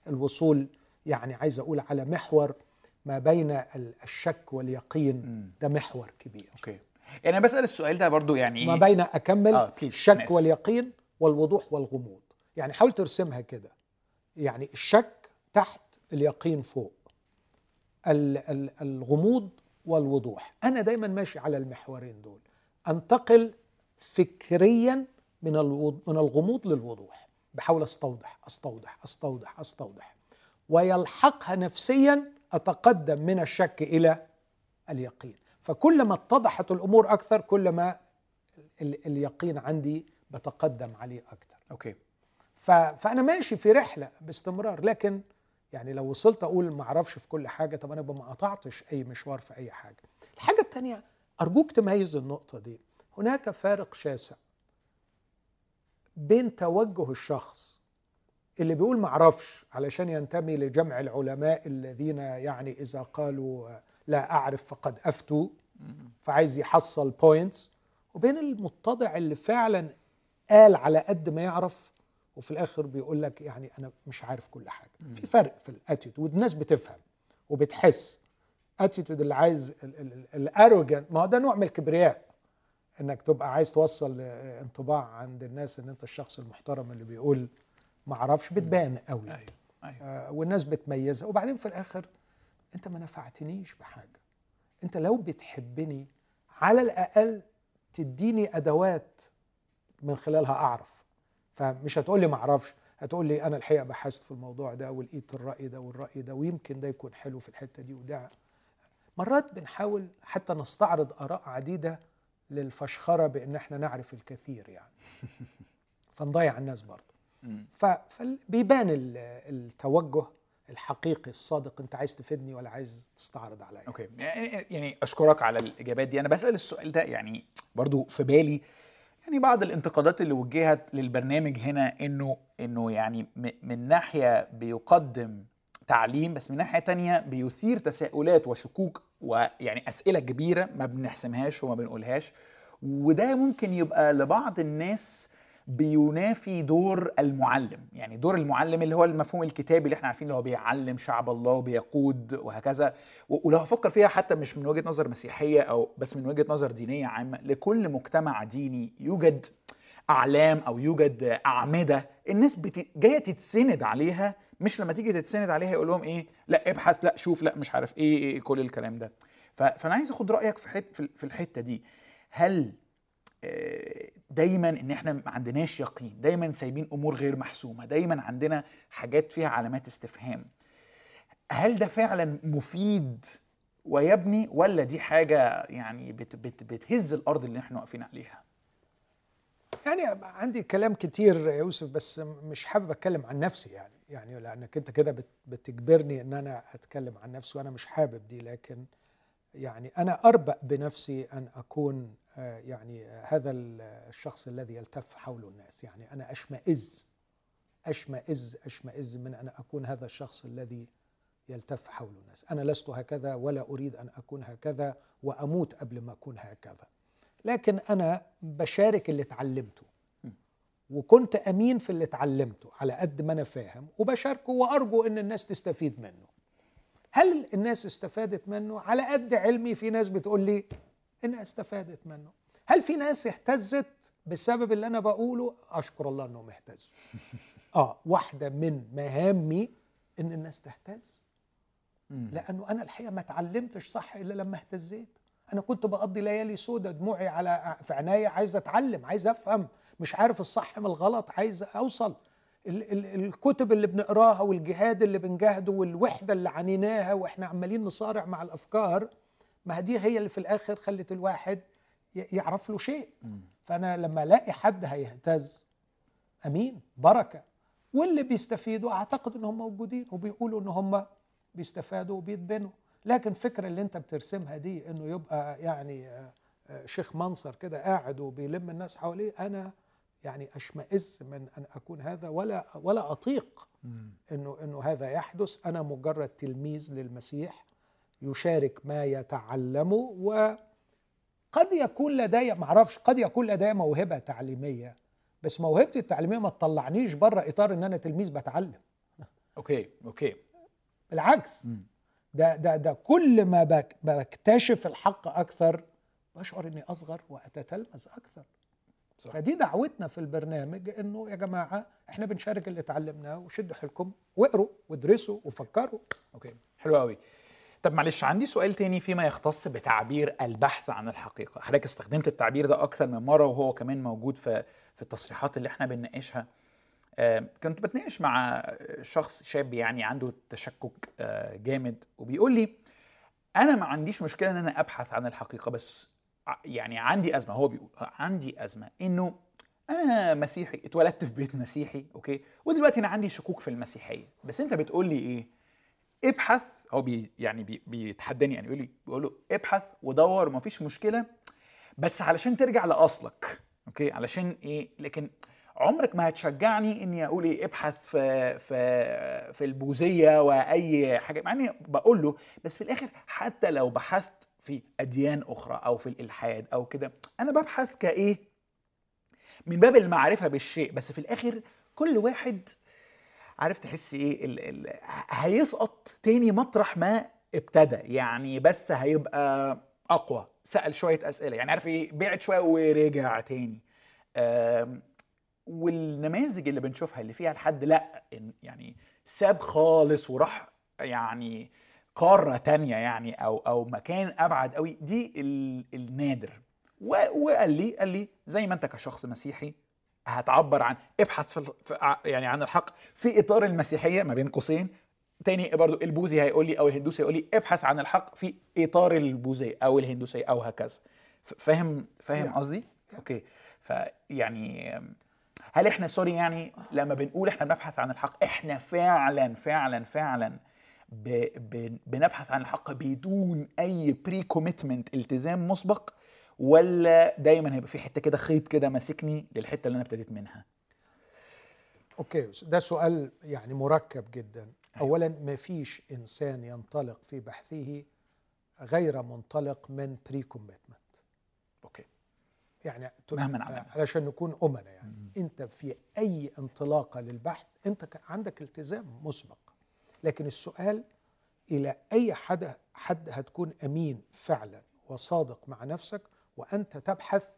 الوصول. 0.07 0.67
يعني 1.05 1.34
عايز 1.34 1.59
أقول 1.59 1.80
على 1.89 2.05
محور 2.05 2.53
ما 3.05 3.19
بين 3.19 3.51
ال- 3.51 3.93
الشك 4.03 4.53
واليقين. 4.53 5.51
ده 5.61 5.67
محور 5.67 6.11
كبير. 6.19 6.49
أوكي. 6.55 6.80
يعني 7.24 7.38
أنا 7.38 7.45
بسأل 7.45 7.64
السؤال 7.64 7.97
ده 7.97 8.09
برضو 8.09 8.36
يعني 8.36 8.66
ما 8.66 8.74
إيه؟ 8.74 8.80
بين 8.80 9.01
أكمل 9.01 9.55
آه، 9.55 9.74
الشك. 9.84 10.26
واليقين 10.32 10.91
والوضوح 11.20 11.74
والغموض. 11.74 12.20
يعني 12.57 12.74
حاول 12.74 12.91
ترسمها 12.91 13.41
كده. 13.41 13.72
يعني 14.38 14.70
الشك 14.74 15.30
تحت 15.53 15.82
اليقين 16.14 16.62
فوق. 16.62 16.93
ال- 18.07 18.38
ال- 18.38 18.70
الغموض 18.82 19.49
والوضوح. 19.86 20.53
أنا 20.64 20.82
دايما 20.82 21.07
ماشي 21.07 21.39
على 21.39 21.57
المحورين 21.57 22.22
دول. 22.22 22.39
أنتقل 22.88 23.53
فكريا 23.97 25.05
من. 25.41 25.51
من 26.07 26.18
الغموض 26.18 26.68
للوضوح. 26.68 27.30
بحاول 27.53 27.84
أستوضح 27.84 28.39
أستوضح 28.47 28.97
أستوضح 29.03 29.59
أستوضح. 29.59 30.16
ويلحقها 30.70 31.55
نفسيا 31.55 32.32
أتقدم 32.53 33.20
من 33.20 33.39
الشك 33.39 33.82
إلى 33.82 34.26
اليقين. 34.89 35.36
فكل 35.62 36.03
ما 36.03 36.14
اتضحت 36.14 36.72
الأمور 36.72 37.14
أكثر 37.14 37.41
كل 37.41 37.70
ما 37.70 37.99
ال- 38.82 39.07
اليقين 39.07 39.57
عندي 39.57 40.05
بتقدم 40.32 40.95
عليه 40.95 41.24
أكثر. 41.32 41.57
أوكي. 41.72 41.95
فأنا 42.97 43.22
ماشي 43.22 43.57
في 43.57 43.72
رحلة 43.72 44.12
باستمرار 44.22 44.82
لكن 44.86 45.22
يعني 45.74 45.93
لو 45.93 46.05
وصلت 46.05 46.43
أقول 46.43 46.72
ما 46.72 46.84
أعرفش 46.84 47.20
في 47.20 47.28
كل 47.28 47.47
حاجة 47.47 47.76
طب 47.76 47.91
أنا 47.91 48.01
ما 48.01 48.24
قطعتش 48.30 48.84
أي 48.93 49.03
مشوار 49.03 49.39
في 49.39 49.57
أي 49.57 49.72
حاجة. 49.72 50.03
الحاجة 50.34 50.62
الثانية 50.62 51.03
أرجوك 51.41 51.72
تميز 51.72 52.16
النقطة 52.16 52.59
دي. 52.59 52.80
هناك 53.18 53.49
فارق 53.49 53.93
شاسع 53.93 54.36
بين 56.18 56.55
توجه 56.55 57.12
الشخص 57.12 57.80
اللي 58.59 58.76
بيقول 58.76 58.99
ما 58.99 59.07
أعرفش 59.07 59.66
علشان 59.74 60.09
ينتمي 60.09 60.57
لجمع 60.57 60.99
العلماء 60.99 61.68
الذين 61.68 62.18
يعني 62.20 62.82
إذا 62.82 63.01
قالوا 63.01 63.70
لا 64.08 64.32
أعرف 64.32 64.64
فقد 64.64 64.99
افتوا 65.06 65.47
فعايز 66.22 66.58
يحصل 66.58 67.12
points 67.11 67.69
وبين 68.14 68.38
المتضع 68.38 69.18
اللي 69.18 69.36
فعلا 69.36 69.89
قال 70.49 70.76
على 70.76 70.99
قد 70.99 71.30
ما 71.30 71.41
يعرف 71.41 71.91
وفي 72.36 72.52
الآخر 72.52 72.86
بيقول 72.86 73.22
لك 73.22 73.41
يعني 73.41 73.72
أنا 73.80 73.91
مش 74.08 74.24
عارف 74.24 74.47
كل 74.47 74.70
حاجة. 74.70 74.89
في 75.16 75.28
فرق 75.28 75.58
في 75.64 75.70
ال 75.69 75.77
attitude 75.77 76.34
الناس 76.34 76.54
بتفهم 76.54 76.97
وبتحس. 77.49 78.20
attitude 78.80 79.22
اللي 79.22 79.36
عايز 79.36 79.74
ال 80.34 80.42
arrogant 80.42 81.11
ما 81.12 81.22
هو 81.22 81.26
ده 81.26 81.39
نوع 81.39 81.56
من 81.56 81.64
الكبرياء. 81.64 82.22
إنك 83.02 83.22
تبقى 83.22 83.54
عايز 83.54 83.72
توصل 83.72 84.20
انطباع 84.22 85.06
عند 85.06 85.43
الناس 85.43 85.80
إن 85.80 85.89
أنت 85.89 86.04
الشخص 86.04 86.39
المحترم 86.39 86.91
اللي 86.91 87.04
بيقول 87.04 87.47
ما 88.08 88.16
أعرفش 88.16 88.54
بتبان 88.54 88.97
قوي. 88.97 89.22
أيوه 89.32 89.45
أيوه. 89.84 89.97
آه 90.02 90.32
والناس 90.32 90.64
بتميزها. 90.64 91.28
وبعدين 91.28 91.56
في 91.58 91.66
الآخر 91.66 92.06
انت 92.76 92.88
ما 92.88 92.99
نفعتنيش 92.99 93.74
بحاجة. 93.76 94.19
انت 94.84 94.97
لو 94.97 95.17
بتحبني 95.17 96.07
على 96.61 96.82
الأقل 96.82 97.41
تديني 97.93 98.57
أدوات 98.57 99.22
من 100.01 100.15
خلالها 100.15 100.51
أعرف. 100.53 101.03
فمش 101.55 101.97
هتقول 101.97 102.19
لي 102.22 102.28
ما 102.28 102.36
أعرفش 102.36 102.74
هتقول 102.99 103.26
لي 103.26 103.43
أنا 103.43 103.57
الحقيقة 103.57 103.84
بحثت 103.84 104.24
في 104.24 104.32
الموضوع 104.32 104.74
ده 104.74 104.91
ولقيت 104.91 105.34
الرأي 105.34 105.67
ده 105.67 105.80
والرأي 105.80 106.22
ده 106.22 106.34
ويمكن 106.34 106.80
ده 106.80 106.88
يكون 106.88 107.13
حلو 107.13 107.39
في 107.39 107.49
الحتة 107.49 107.84
دي 107.84 107.93
وده. 107.93 108.30
مرات 109.17 109.53
بنحاول 109.53 110.07
حتى 110.24 110.53
نستعرض 110.53 111.13
آراء 111.22 111.41
عديدة 111.49 111.99
للفشخرة 112.49 113.28
بإن 113.28 113.55
إحنا 113.55 113.78
نعرف 113.78 114.13
الكثير 114.13 114.69
يعني. 114.69 114.91
فنضيع 116.15 116.57
الناس 116.57 116.82
برضه. 116.82 117.03
فبيبان 117.72 118.89
ال- 118.89 119.17
التوجه 119.49 120.26
الحقيقي 120.70 121.32
الصادق 121.32 121.82
انت 121.82 121.95
عايز 121.95 122.16
تفيدني 122.16 122.55
ولا 122.55 122.70
عايز 122.70 123.09
تستعرض 123.16 123.64
عليا؟ 123.64 123.82
أوكي. 123.88 124.07
يعني 124.18 124.66
يعني 124.72 124.97
أشكرك 125.03 125.41
على 125.41 125.59
الإجابات 125.59 126.07
دي. 126.07 126.20
أنا 126.20 126.30
بسأل 126.30 126.53
السؤال 126.53 126.91
ده 126.91 127.01
يعني 127.01 127.45
برضو 127.76 128.03
في 128.03 128.24
بالي. 128.24 128.62
يعني 129.28 129.39
بعض 129.39 129.64
الانتقادات 129.64 130.22
اللي 130.22 130.34
وجهت 130.34 130.89
للبرنامج 130.93 131.57
هنا 131.59 131.93
إنه 132.01 132.38
إنه 132.59 132.91
يعني 132.91 133.26
من 133.64 133.88
ناحية 133.88 134.47
بيقدم 134.53 135.43
تعليم 135.88 136.34
بس 136.34 136.51
من 136.51 136.57
ناحية 136.57 136.80
تانية 136.80 137.20
بيثير 137.20 137.78
تساؤلات 137.78 138.47
وشكوك 138.47 139.03
ويعني 139.22 139.88
أسئلة 139.88 140.20
كبيرة 140.20 140.70
ما 140.76 140.86
بنحسمهاش 140.86 141.64
وما 141.64 141.76
بنقولهاش. 141.76 142.34
وده 142.84 143.36
ممكن 143.36 143.74
يبقى 143.74 144.14
لبعض 144.14 144.59
الناس 144.59 145.30
بينافي 145.68 146.62
دور 146.62 147.12
المعلم. 147.20 147.80
يعني 147.93 148.18
دور 148.18 148.36
المعلم 148.36 148.82
اللي 148.82 148.95
هو 148.95 149.05
المفهوم 149.05 149.43
الكتابي 149.43 149.86
اللي 149.86 149.95
إحنا 149.95 150.07
عارفين 150.07 150.28
اللي 150.28 150.38
هو 150.38 150.41
بيعلم 150.41 150.97
شعب 150.97 151.30
الله 151.30 151.51
وبيقود 151.51 152.34
وهكذا. 152.34 152.93
ولو 153.30 153.57
هفكر 153.57 153.89
فيها 153.89 154.07
حتى 154.07 154.36
مش 154.36 154.57
من 154.57 154.66
وجهة 154.66 154.84
نظر 154.86 155.07
مسيحية 155.07 155.62
أو 155.62 155.89
بس 155.97 156.18
من 156.18 156.28
وجهة 156.28 156.45
نظر 156.49 156.72
دينية 156.72 157.07
عامة 157.07 157.39
لكل 157.43 157.89
مجتمع 157.89 158.43
ديني 158.43 158.93
يوجد 158.99 159.45
أعلام 160.09 160.57
أو 160.68 160.80
يوجد 160.80 161.39
أعمدة 161.45 162.09
الناس 162.30 162.55
بت... 162.55 162.88
جاية 162.95 163.20
تتسند 163.20 163.84
عليها 163.84 164.36
مش 164.59 164.82
لما 164.82 164.93
تيجي 164.93 165.14
تتسند 165.14 165.49
عليها 165.49 165.72
يقول 165.72 165.88
لهم 165.88 166.03
إيه 166.03 166.28
لا 166.47 166.70
ابحث 166.72 167.05
لا 167.05 167.16
شوف 167.16 167.43
لا 167.43 167.53
مش 167.57 167.76
عارف 167.76 167.97
إيه, 167.97 168.18
إيه 168.18 168.41
كل 168.41 168.59
الكلام 168.59 168.97
ده. 168.97 169.12
ف... 169.55 169.64
فأنا 169.64 169.93
عايز 169.95 170.12
أخد 170.12 170.32
رأيك 170.32 170.57
في 170.57 170.70
حت... 170.70 170.95
في 170.95 171.24
الحتة 171.24 171.62
دي. 171.62 171.84
هل 172.30 172.74
دايما 174.29 174.69
إن 174.69 174.91
إحنا 174.91 175.13
ما 175.13 175.21
عندناش 175.25 175.79
يقين 175.79 176.21
دايما 176.21 176.51
سايبين 176.51 176.89
أمور 176.93 177.15
غير 177.15 177.35
محسومة 177.35 177.85
دايما 177.85 178.21
عندنا 178.21 178.63
حاجات 178.89 179.31
فيها 179.31 179.47
علامات 179.47 179.87
استفهام. 179.87 180.45
هل 181.51 181.75
ده 181.75 181.85
فعلا 181.85 182.39
مفيد 182.43 183.25
ويبني 183.85 184.49
ولا 184.51 184.83
دي 184.83 184.99
حاجة 184.99 185.65
يعني 185.69 186.11
بت 186.11 186.35
بت 186.35 186.63
بتهز 186.63 187.13
الأرض 187.13 187.43
اللي 187.45 187.59
إحنا 187.59 187.77
واقفين 187.77 188.03
عليها؟ 188.03 188.41
يعني 189.85 190.01
عندي 190.23 190.63
كلام 190.63 190.93
كتير 190.93 191.47
يا 191.47 191.53
يوسف 191.53 191.87
بس 191.87 192.19
مش 192.19 192.65
حابب 192.65 192.91
أتكلم 192.91 193.25
عن 193.25 193.39
نفسي 193.39 193.69
يعني 193.69 193.93
يعني 194.09 194.39
لأنك 194.39 194.77
أنت 194.77 194.91
كده 194.91 195.11
بت- 195.11 195.25
بتجبرني 195.47 196.21
إن 196.21 196.33
أنا 196.33 196.63
أتكلم 196.73 197.17
عن 197.17 197.31
نفسي 197.31 197.57
وأنا 197.57 197.69
مش 197.69 197.85
حابب 197.85 198.27
دي 198.27 198.41
لكن 198.41 198.85
يعني 199.53 199.91
أنا 199.97 200.19
اربأ 200.25 200.55
بنفسي 200.63 201.23
أن 201.33 201.49
أكون 201.55 202.15
يعني 202.38 203.05
آه، 203.05 203.23
هذا 203.27 203.51
ال- 203.51 203.82
الشخص 203.82 204.47
الذي 204.47 204.75
يلتف 204.75 205.15
حول 205.15 205.45
الناس. 205.45 205.84
يعني 205.84 206.11
أنا 206.13 206.32
أشمئز 206.32 207.09
أشمئز 207.86 208.57
أشمئز 208.65 209.17
من 209.17 209.34
أن 209.36 209.47
أكون 209.47 209.86
هذا 209.86 210.05
الشخص 210.05 210.45
الذي 210.45 210.88
يلتف 211.49 211.88
حول 211.88 212.17
الناس. 212.17 212.45
أنا 212.51 212.61
لست 212.61 212.89
هكذا 212.89 213.36
ولا 213.36 213.61
أريد 213.69 213.95
أن 213.95 214.09
أكون 214.17 214.43
هكذا 214.43 214.97
وأموت 215.23 215.73
قبل 215.73 216.01
ما 216.01 216.11
أكون 216.11 216.36
هكذا. 216.39 216.88
لكن 217.45 217.79
أنا 217.89 218.25
بشارك 218.41 219.09
اللي 219.09 219.21
اتعلمته. 219.21 219.84
وكنت 220.89 221.36
أمين 221.36 221.77
في 221.77 221.89
اللي 221.89 222.03
اتعلمته 222.03 222.69
على 222.79 222.93
قد 222.93 223.21
ما 223.21 223.34
أنا 223.34 223.43
فاهم 223.43 223.88
وبشاركه 223.97 224.53
وأرجو 224.53 225.03
إن 225.03 225.17
الناس 225.17 225.45
تستفيد 225.45 225.99
منه. 225.99 226.25
هل 227.11 227.47
الناس 227.53 227.86
استفادت 227.86 228.47
منه؟ 228.47 228.79
على 228.79 229.05
قد 229.13 229.34
علمي 229.34 229.75
في 229.75 229.89
ناس 229.89 230.09
بتقول 230.09 230.41
لي 230.41 230.63
انها 231.26 231.41
استفادت 231.41 232.07
منه. 232.07 232.32
هل 232.67 232.82
في 232.82 232.95
ناس 232.95 233.28
اهتزت 233.28 234.11
بسبب 234.26 234.72
اللي 234.72 234.88
أنا 234.88 234.99
بقوله؟ 234.99 235.55
أشكر 235.72 236.09
الله 236.09 236.26
إنهم 236.26 236.49
اهتزوا. 236.49 236.91
آه 237.76 237.97
واحدة 238.05 238.49
من 238.49 238.84
مهامي 238.93 239.69
إن 240.19 240.32
الناس 240.32 240.61
تهتز 240.61 241.24
لأنه 242.09 242.69
أنا 242.69 242.84
الحقيقة 242.84 243.11
ما 243.11 243.22
اتعلمتش 243.22 243.88
صح 243.88 244.15
إلا 244.15 244.34
لما 244.34 244.57
اهتزيت. 244.57 245.19
أنا 245.53 245.61
كنت 245.61 245.86
بقضي 245.86 246.22
ليالي 246.22 246.55
سودة 246.55 246.91
دموعي 246.91 247.28
على 247.28 247.78
في 247.84 247.93
عينيا 247.93 248.30
عايز 248.30 248.55
أتعلم 248.55 249.05
عايز 249.05 249.28
أفهم. 249.28 249.67
مش 249.99 250.15
عارف 250.15 250.39
الصح 250.39 250.80
من 250.80 250.86
الغلط 250.86 251.30
عايز 251.38 251.63
أوصل. 251.63 252.15
ال 252.67 252.91
ال 252.91 253.26
الكتب 253.26 253.72
اللي 253.72 253.88
بنقراها 253.88 254.41
والجهاد 254.41 255.03
اللي 255.03 255.17
بنجاهده 255.17 255.72
والوحدة 255.72 256.34
اللي 256.34 256.49
عانيناها 256.49 257.13
وإحنا 257.13 257.45
عمالين 257.45 257.84
نصارع 257.84 258.26
مع 258.26 258.41
الأفكار 258.41 259.09
ما 259.66 259.80
دي 259.80 259.99
هي 259.99 260.18
اللي 260.18 260.30
في 260.30 260.38
الآخر 260.38 260.76
خلت 260.76 261.12
الواحد 261.12 261.62
يعرف 262.16 262.70
له 262.70 262.78
شيء. 262.78 263.09
فأنا 263.66 263.97
لما 263.97 264.24
ألاقي 264.24 264.51
حد 264.51 264.86
هيهتز 264.86 265.64
أمين 266.45 266.82
بركة 266.97 267.43
واللي 267.93 268.24
بيستفيدوا 268.24 268.91
أعتقد 268.91 269.36
انهم 269.36 269.57
موجودين 269.57 270.05
وبيقولوا 270.12 270.62
إن 270.62 270.68
هم 270.68 271.05
بيستفادوا 271.55 272.18
وبيتبنوا. 272.18 272.70
لكن 273.05 273.30
الفكرة 273.30 273.68
اللي 273.68 273.82
أنت 273.82 273.97
بترسمها 273.97 274.57
دي 274.57 274.89
إنه 274.89 275.05
يبقى 275.05 275.62
يعني 275.62 276.09
آه، 276.09 276.34
آه، 276.70 276.86
شيخ 276.86 277.16
منصر 277.16 277.55
كده 277.55 277.84
قاعد 277.84 278.20
وبيلم 278.20 278.70
الناس 278.70 278.97
حواليه 278.97 279.34
أنا 279.39 279.72
يعني 280.24 280.49
أشمئز 280.55 281.20
من 281.22 281.47
أن 281.57 281.66
أكون 281.76 282.01
هذا 282.01 282.30
ولا 282.30 282.66
ولا 282.84 283.12
أطيق 283.12 283.68
إنه 284.32 284.57
إنه 284.64 284.84
هذا 284.84 285.09
يحدث. 285.09 285.57
أنا 285.66 285.82
مجرد 285.82 286.30
تلميذ 286.30 286.93
للمسيح. 286.93 287.66
يشارك 288.22 288.86
ما 288.86 289.05
يتعلمه 289.05 289.95
وقد 289.95 291.72
يكون 291.72 292.17
لدي 292.17 292.53
معرفش 292.53 292.97
قد 292.97 293.19
يكون 293.19 293.47
لدي 293.47 293.74
موهبة 293.74 294.17
تعليمية 294.17 294.97
بس 295.43 295.61
موهبتي 295.61 295.99
التعليمية 295.99 296.38
ما 296.38 296.49
تطلعنيش 296.49 297.13
بره 297.13 297.49
إطار 297.49 297.74
إن 297.74 297.84
أنا 297.84 297.97
تلميذ 297.97 298.30
بتعلم. 298.32 298.82
okay 299.57 299.89
okay. 300.05 300.36
بالعكس. 301.09 301.67
ده 302.34 302.55
ده 302.55 302.76
ده 302.76 302.93
كل 302.93 303.45
ما 303.45 303.63
بك 303.63 303.95
بكتشف 304.03 304.88
الحق 304.88 305.28
أكثر 305.28 305.84
بشعر 306.36 306.67
إني 306.67 306.84
أصغر 306.84 307.22
وأتتلمذ 307.30 308.05
أكثر. 308.17 308.43
صح. 309.17 309.32
فدي 309.32 309.55
دعوتنا 309.55 310.07
في 310.07 310.17
البرنامج 310.17 310.89
إنه 310.89 311.30
يا 311.30 311.36
جماعة 311.36 311.88
إحنا 312.09 312.26
بنشارك 312.26 312.67
اللي 312.67 312.80
اتعلمناه 312.80 313.38
وشدوا 313.39 313.76
حيلكم 313.76 314.11
واقروا 314.36 314.67
وادرسوا 314.89 315.39
وفكروا. 315.45 315.99
okay 316.34 316.55
حلو 316.78 316.97
قوي 316.97 317.17
طب 317.82 317.93
معلش 317.93 318.23
عندي 318.23 318.45
سؤال 318.45 318.73
تاني 318.73 318.99
فيما 318.99 319.25
يختص 319.25 319.67
بتعبير 319.67 320.36
البحث 320.41 320.89
عن 320.89 321.07
الحقيقة. 321.07 321.61
حضرتك 321.61 321.86
استخدمت 321.86 322.27
التعبير 322.27 322.65
ده 322.65 322.84
أكثر 322.84 323.07
من 323.07 323.17
مرة 323.25 323.45
وهو 323.45 323.73
كمان 323.73 324.03
موجود 324.03 324.38
في 324.38 324.63
في 324.95 325.01
التصريحات 325.01 325.57
اللي 325.57 325.67
إحنا 325.67 325.86
بنناقشها. 325.86 326.47
كنت 327.63 327.82
بتناقش 327.82 328.21
مع 328.21 328.63
شخص 329.01 329.43
شاب 329.43 329.73
يعني 329.73 330.03
عنده 330.03 330.34
تشكك 330.49 331.09
آه، 331.19 331.55
جامد 331.55 332.03
وبيقول 332.17 332.51
لي 332.55 332.75
أنا 333.55 333.75
ما 333.75 333.86
عنديش 333.86 334.21
مشكلة 334.21 334.51
إن 334.51 334.57
أنا 334.57 334.79
أبحث 334.79 335.13
عن 335.13 335.25
الحقيقة 335.27 335.71
بس 335.71 336.09
يعني 336.65 336.99
عندي 336.99 337.38
أزمة. 337.38 337.53
هو 337.53 337.67
بيقول 337.67 337.89
عندي 337.99 338.63
أزمة 338.63 338.89
إنه 339.01 339.36
أنا 339.89 340.34
مسيحي 340.34 340.82
اتولدت 340.86 341.23
في 341.25 341.34
بيت 341.34 341.55
مسيحي 341.55 342.05
okay؟ 342.15 342.41
ودلوقتي 342.65 342.99
أنا 342.99 343.07
عندي 343.07 343.29
شكوك 343.29 343.59
في 343.59 343.67
المسيحية. 343.67 344.27
بس 344.43 344.61
أنت 344.61 344.73
بتقول 344.73 345.09
لي 345.09 345.19
إيه؟ 345.19 345.61
ابحث 346.26 346.63
هو 346.93 347.01
بي 347.01 347.32
يعني 347.39 347.63
بي 347.63 347.82
بيتحداني 347.88 348.55
يعني 348.55 348.67
يقول 348.67 348.80
لي 348.80 348.89
بيقول 349.05 349.24
له 349.24 349.32
ابحث 349.51 349.84
ودور 350.03 350.47
ومفيش 350.47 350.82
مشكلة 350.82 351.26
بس 351.97 352.22
علشان 352.22 352.57
ترجع 352.57 352.86
لأصلك 352.86 353.59
أوكي؟ 353.88 354.11
علشان 354.11 354.57
إيه؟ 354.63 354.89
لكن 354.99 355.30
عمرك 355.78 356.15
ما 356.15 356.30
هتشجعني 356.30 357.03
إني 357.03 357.26
أقول 357.26 357.43
إيه 357.43 357.65
ابحث 357.65 358.07
في 358.07 358.59
في 358.59 359.53
في 359.53 359.65
البوذية 359.65 360.41
وأي 360.41 361.19
حاجة 361.19 361.41
مع 361.41 361.51
إني 361.51 361.69
بقول 361.88 362.22
له 362.22 362.36
بس 362.63 362.78
في 362.78 362.84
الآخر 362.84 363.07
حتى 363.28 363.72
لو 363.72 363.89
بحثت 363.89 364.47
في 364.59 364.82
أديان 364.99 365.43
أخرى 365.47 365.82
أو 365.86 365.97
في 365.97 366.07
الإلحاد 366.07 366.67
أو 366.74 366.86
كده 366.86 367.11
أنا 367.39 367.51
ببحث 367.51 367.95
كإيه؟ 367.95 368.38
من 369.65 369.80
باب 369.80 369.95
المعرفة 369.95 370.47
بالشيء 370.47 370.91
بس 370.91 371.11
في 371.11 371.17
الآخر 371.19 371.61
كل 371.95 372.17
واحد 372.17 372.69
عارف 373.62 373.78
تحس 373.78 374.14
إيه؟ 374.14 374.45
ال 374.45 374.59
ال 374.59 374.93
هيسقط 375.30 376.18
تاني 376.24 376.51
مطرح 376.51 376.97
ما 376.97 377.26
ابتدى. 377.55 377.95
يعني 377.95 378.59
بس 378.59 378.91
هيبقى 378.91 379.78
أقوى. 380.09 380.47
سأل 380.64 380.95
شوية 380.95 381.20
أسئلة. 381.30 381.57
يعني 381.57 381.72
عارف 381.72 381.88
إيه؟ 381.88 382.12
بعد 382.12 382.41
شوية 382.41 382.59
ورجع 382.59 383.39
تاني. 383.39 383.80
والنماذج 385.68 386.68
اللي 386.68 386.82
بنشوفها 386.82 387.22
اللي 387.22 387.34
فيها 387.34 387.51
الحد 387.51 387.84
لأ 387.84 388.24
يعني 388.64 388.95
ساب 389.26 389.59
خالص 389.59 390.30
وراح 390.30 390.68
يعني 390.99 391.72
قارة 392.16 392.57
تانية 392.57 392.95
يعني 392.95 393.34
أو 393.34 393.57
أو 393.57 393.86
مكان 393.86 394.36
أبعد 394.39 394.76
قوي 394.76 394.97
دي 395.01 395.34
ال- 395.36 395.86
النادر. 395.93 396.62
وقال 397.01 397.70
لي 397.74 397.95
قال 397.97 398.07
لي 398.07 398.30
زي 398.47 398.68
ما 398.68 398.74
أنت 398.74 398.86
كشخص 398.86 399.26
مسيحي 399.26 399.74
هتعبر 400.28 400.84
عن 400.84 400.95
ابحث 401.19 401.59
في 401.59 402.17
يعني 402.26 402.45
عن 402.47 402.63
الحق 402.63 402.89
في 403.15 403.39
إطار 403.39 403.65
المسيحية 403.65 404.24
ما 404.24 404.34
بين 404.34 404.47
قوسين. 404.47 404.88
تاني 405.45 405.69
برضو 405.69 405.99
البوذي 406.01 406.41
هيقول 406.41 406.65
لي 406.65 406.80
أو 406.80 406.88
الهندوسي 406.88 407.22
هيقول 407.22 407.34
لي 407.34 407.45
ابحث 407.53 407.86
عن 407.86 407.99
الحق 407.99 408.36
في 408.36 408.53
إطار 408.78 409.17
البوذيه 409.17 409.78
أو 409.84 409.99
الهندوسيه 409.99 410.45
أو 410.45 410.61
هكذا. 410.61 410.99
فاهم 411.43 412.05
فاهم. 412.19 412.53
قصدي؟ 412.53 412.84
okay. 413.17 413.43
فيعني 413.84 415.01
هل 415.74 415.88
إحنا 415.88 416.07
sorry 416.07 416.32
يعني 416.32 416.74
لما 416.91 417.13
بنقول 417.13 417.47
إحنا 417.47 417.65
بنبحث 417.65 417.99
عن 417.99 418.11
الحق 418.11 418.43
إحنا 418.43 418.78
فعلا 418.78 419.53
فعلا 419.55 420.03
فعلا 420.03 420.59
ب 421.09 421.47
ب 421.55 421.97
بنبحث 422.07 422.51
عن 422.51 422.61
الحق 422.61 422.91
بدون 422.91 423.67
أي 423.80 424.15
pre-commitment 424.26 425.13
التزام 425.13 425.67
مسبق؟ 425.67 426.09
ولا 426.62 427.36
دايما 427.39 427.76
هيبقى 427.76 427.88
في 427.88 427.99
حتة 427.99 428.22
كده 428.22 428.38
خيط 428.38 428.68
كده 428.68 428.89
ماسكني 428.89 429.45
للحتة 429.55 429.88
اللي 429.88 429.95
أنا 429.95 430.03
ابتديت 430.03 430.32
منها؟ 430.32 430.66
okay 432.19 432.51
ده 432.64 432.80
سؤال 432.80 433.32
يعني 433.43 433.74
مركب 433.74 434.26
جدا. 434.32 434.74
اولا 434.99 435.28
ما 435.30 435.55
فيش 435.55 436.01
إنسان 436.12 436.64
ينطلق 436.64 437.24
في 437.24 437.39
بحثه 437.39 438.03
غير 438.82 439.22
منطلق 439.22 439.86
من 439.89 440.18
pre-commitment 440.30 440.99
okay. 441.84 442.03
يعني 442.86 443.12
مهما. 443.32 443.86
علشان 443.95 444.26
نكون 444.26 444.57
أمنا 444.64 444.91
يعني. 444.91 445.32
أنت 445.38 445.64
في 445.64 445.95
أي 446.18 446.51
انطلاقة 446.59 447.22
للبحث 447.22 447.68
أنت 447.86 448.20
عندك 448.28 448.62
التزام 448.62 449.20
مسبق. 449.24 449.57
لكن 450.24 450.45
السؤال 450.45 451.03
إلى 451.72 451.95
أي 452.14 452.34
حد 452.34 452.76
حد 452.93 453.30
هتكون 453.30 453.74
أمين 453.84 454.22
فعلا 454.32 454.82
وصادق 455.09 455.59
مع 455.70 455.84
نفسك 455.84 456.22
وأنت 456.58 456.97
تبحث 456.97 457.54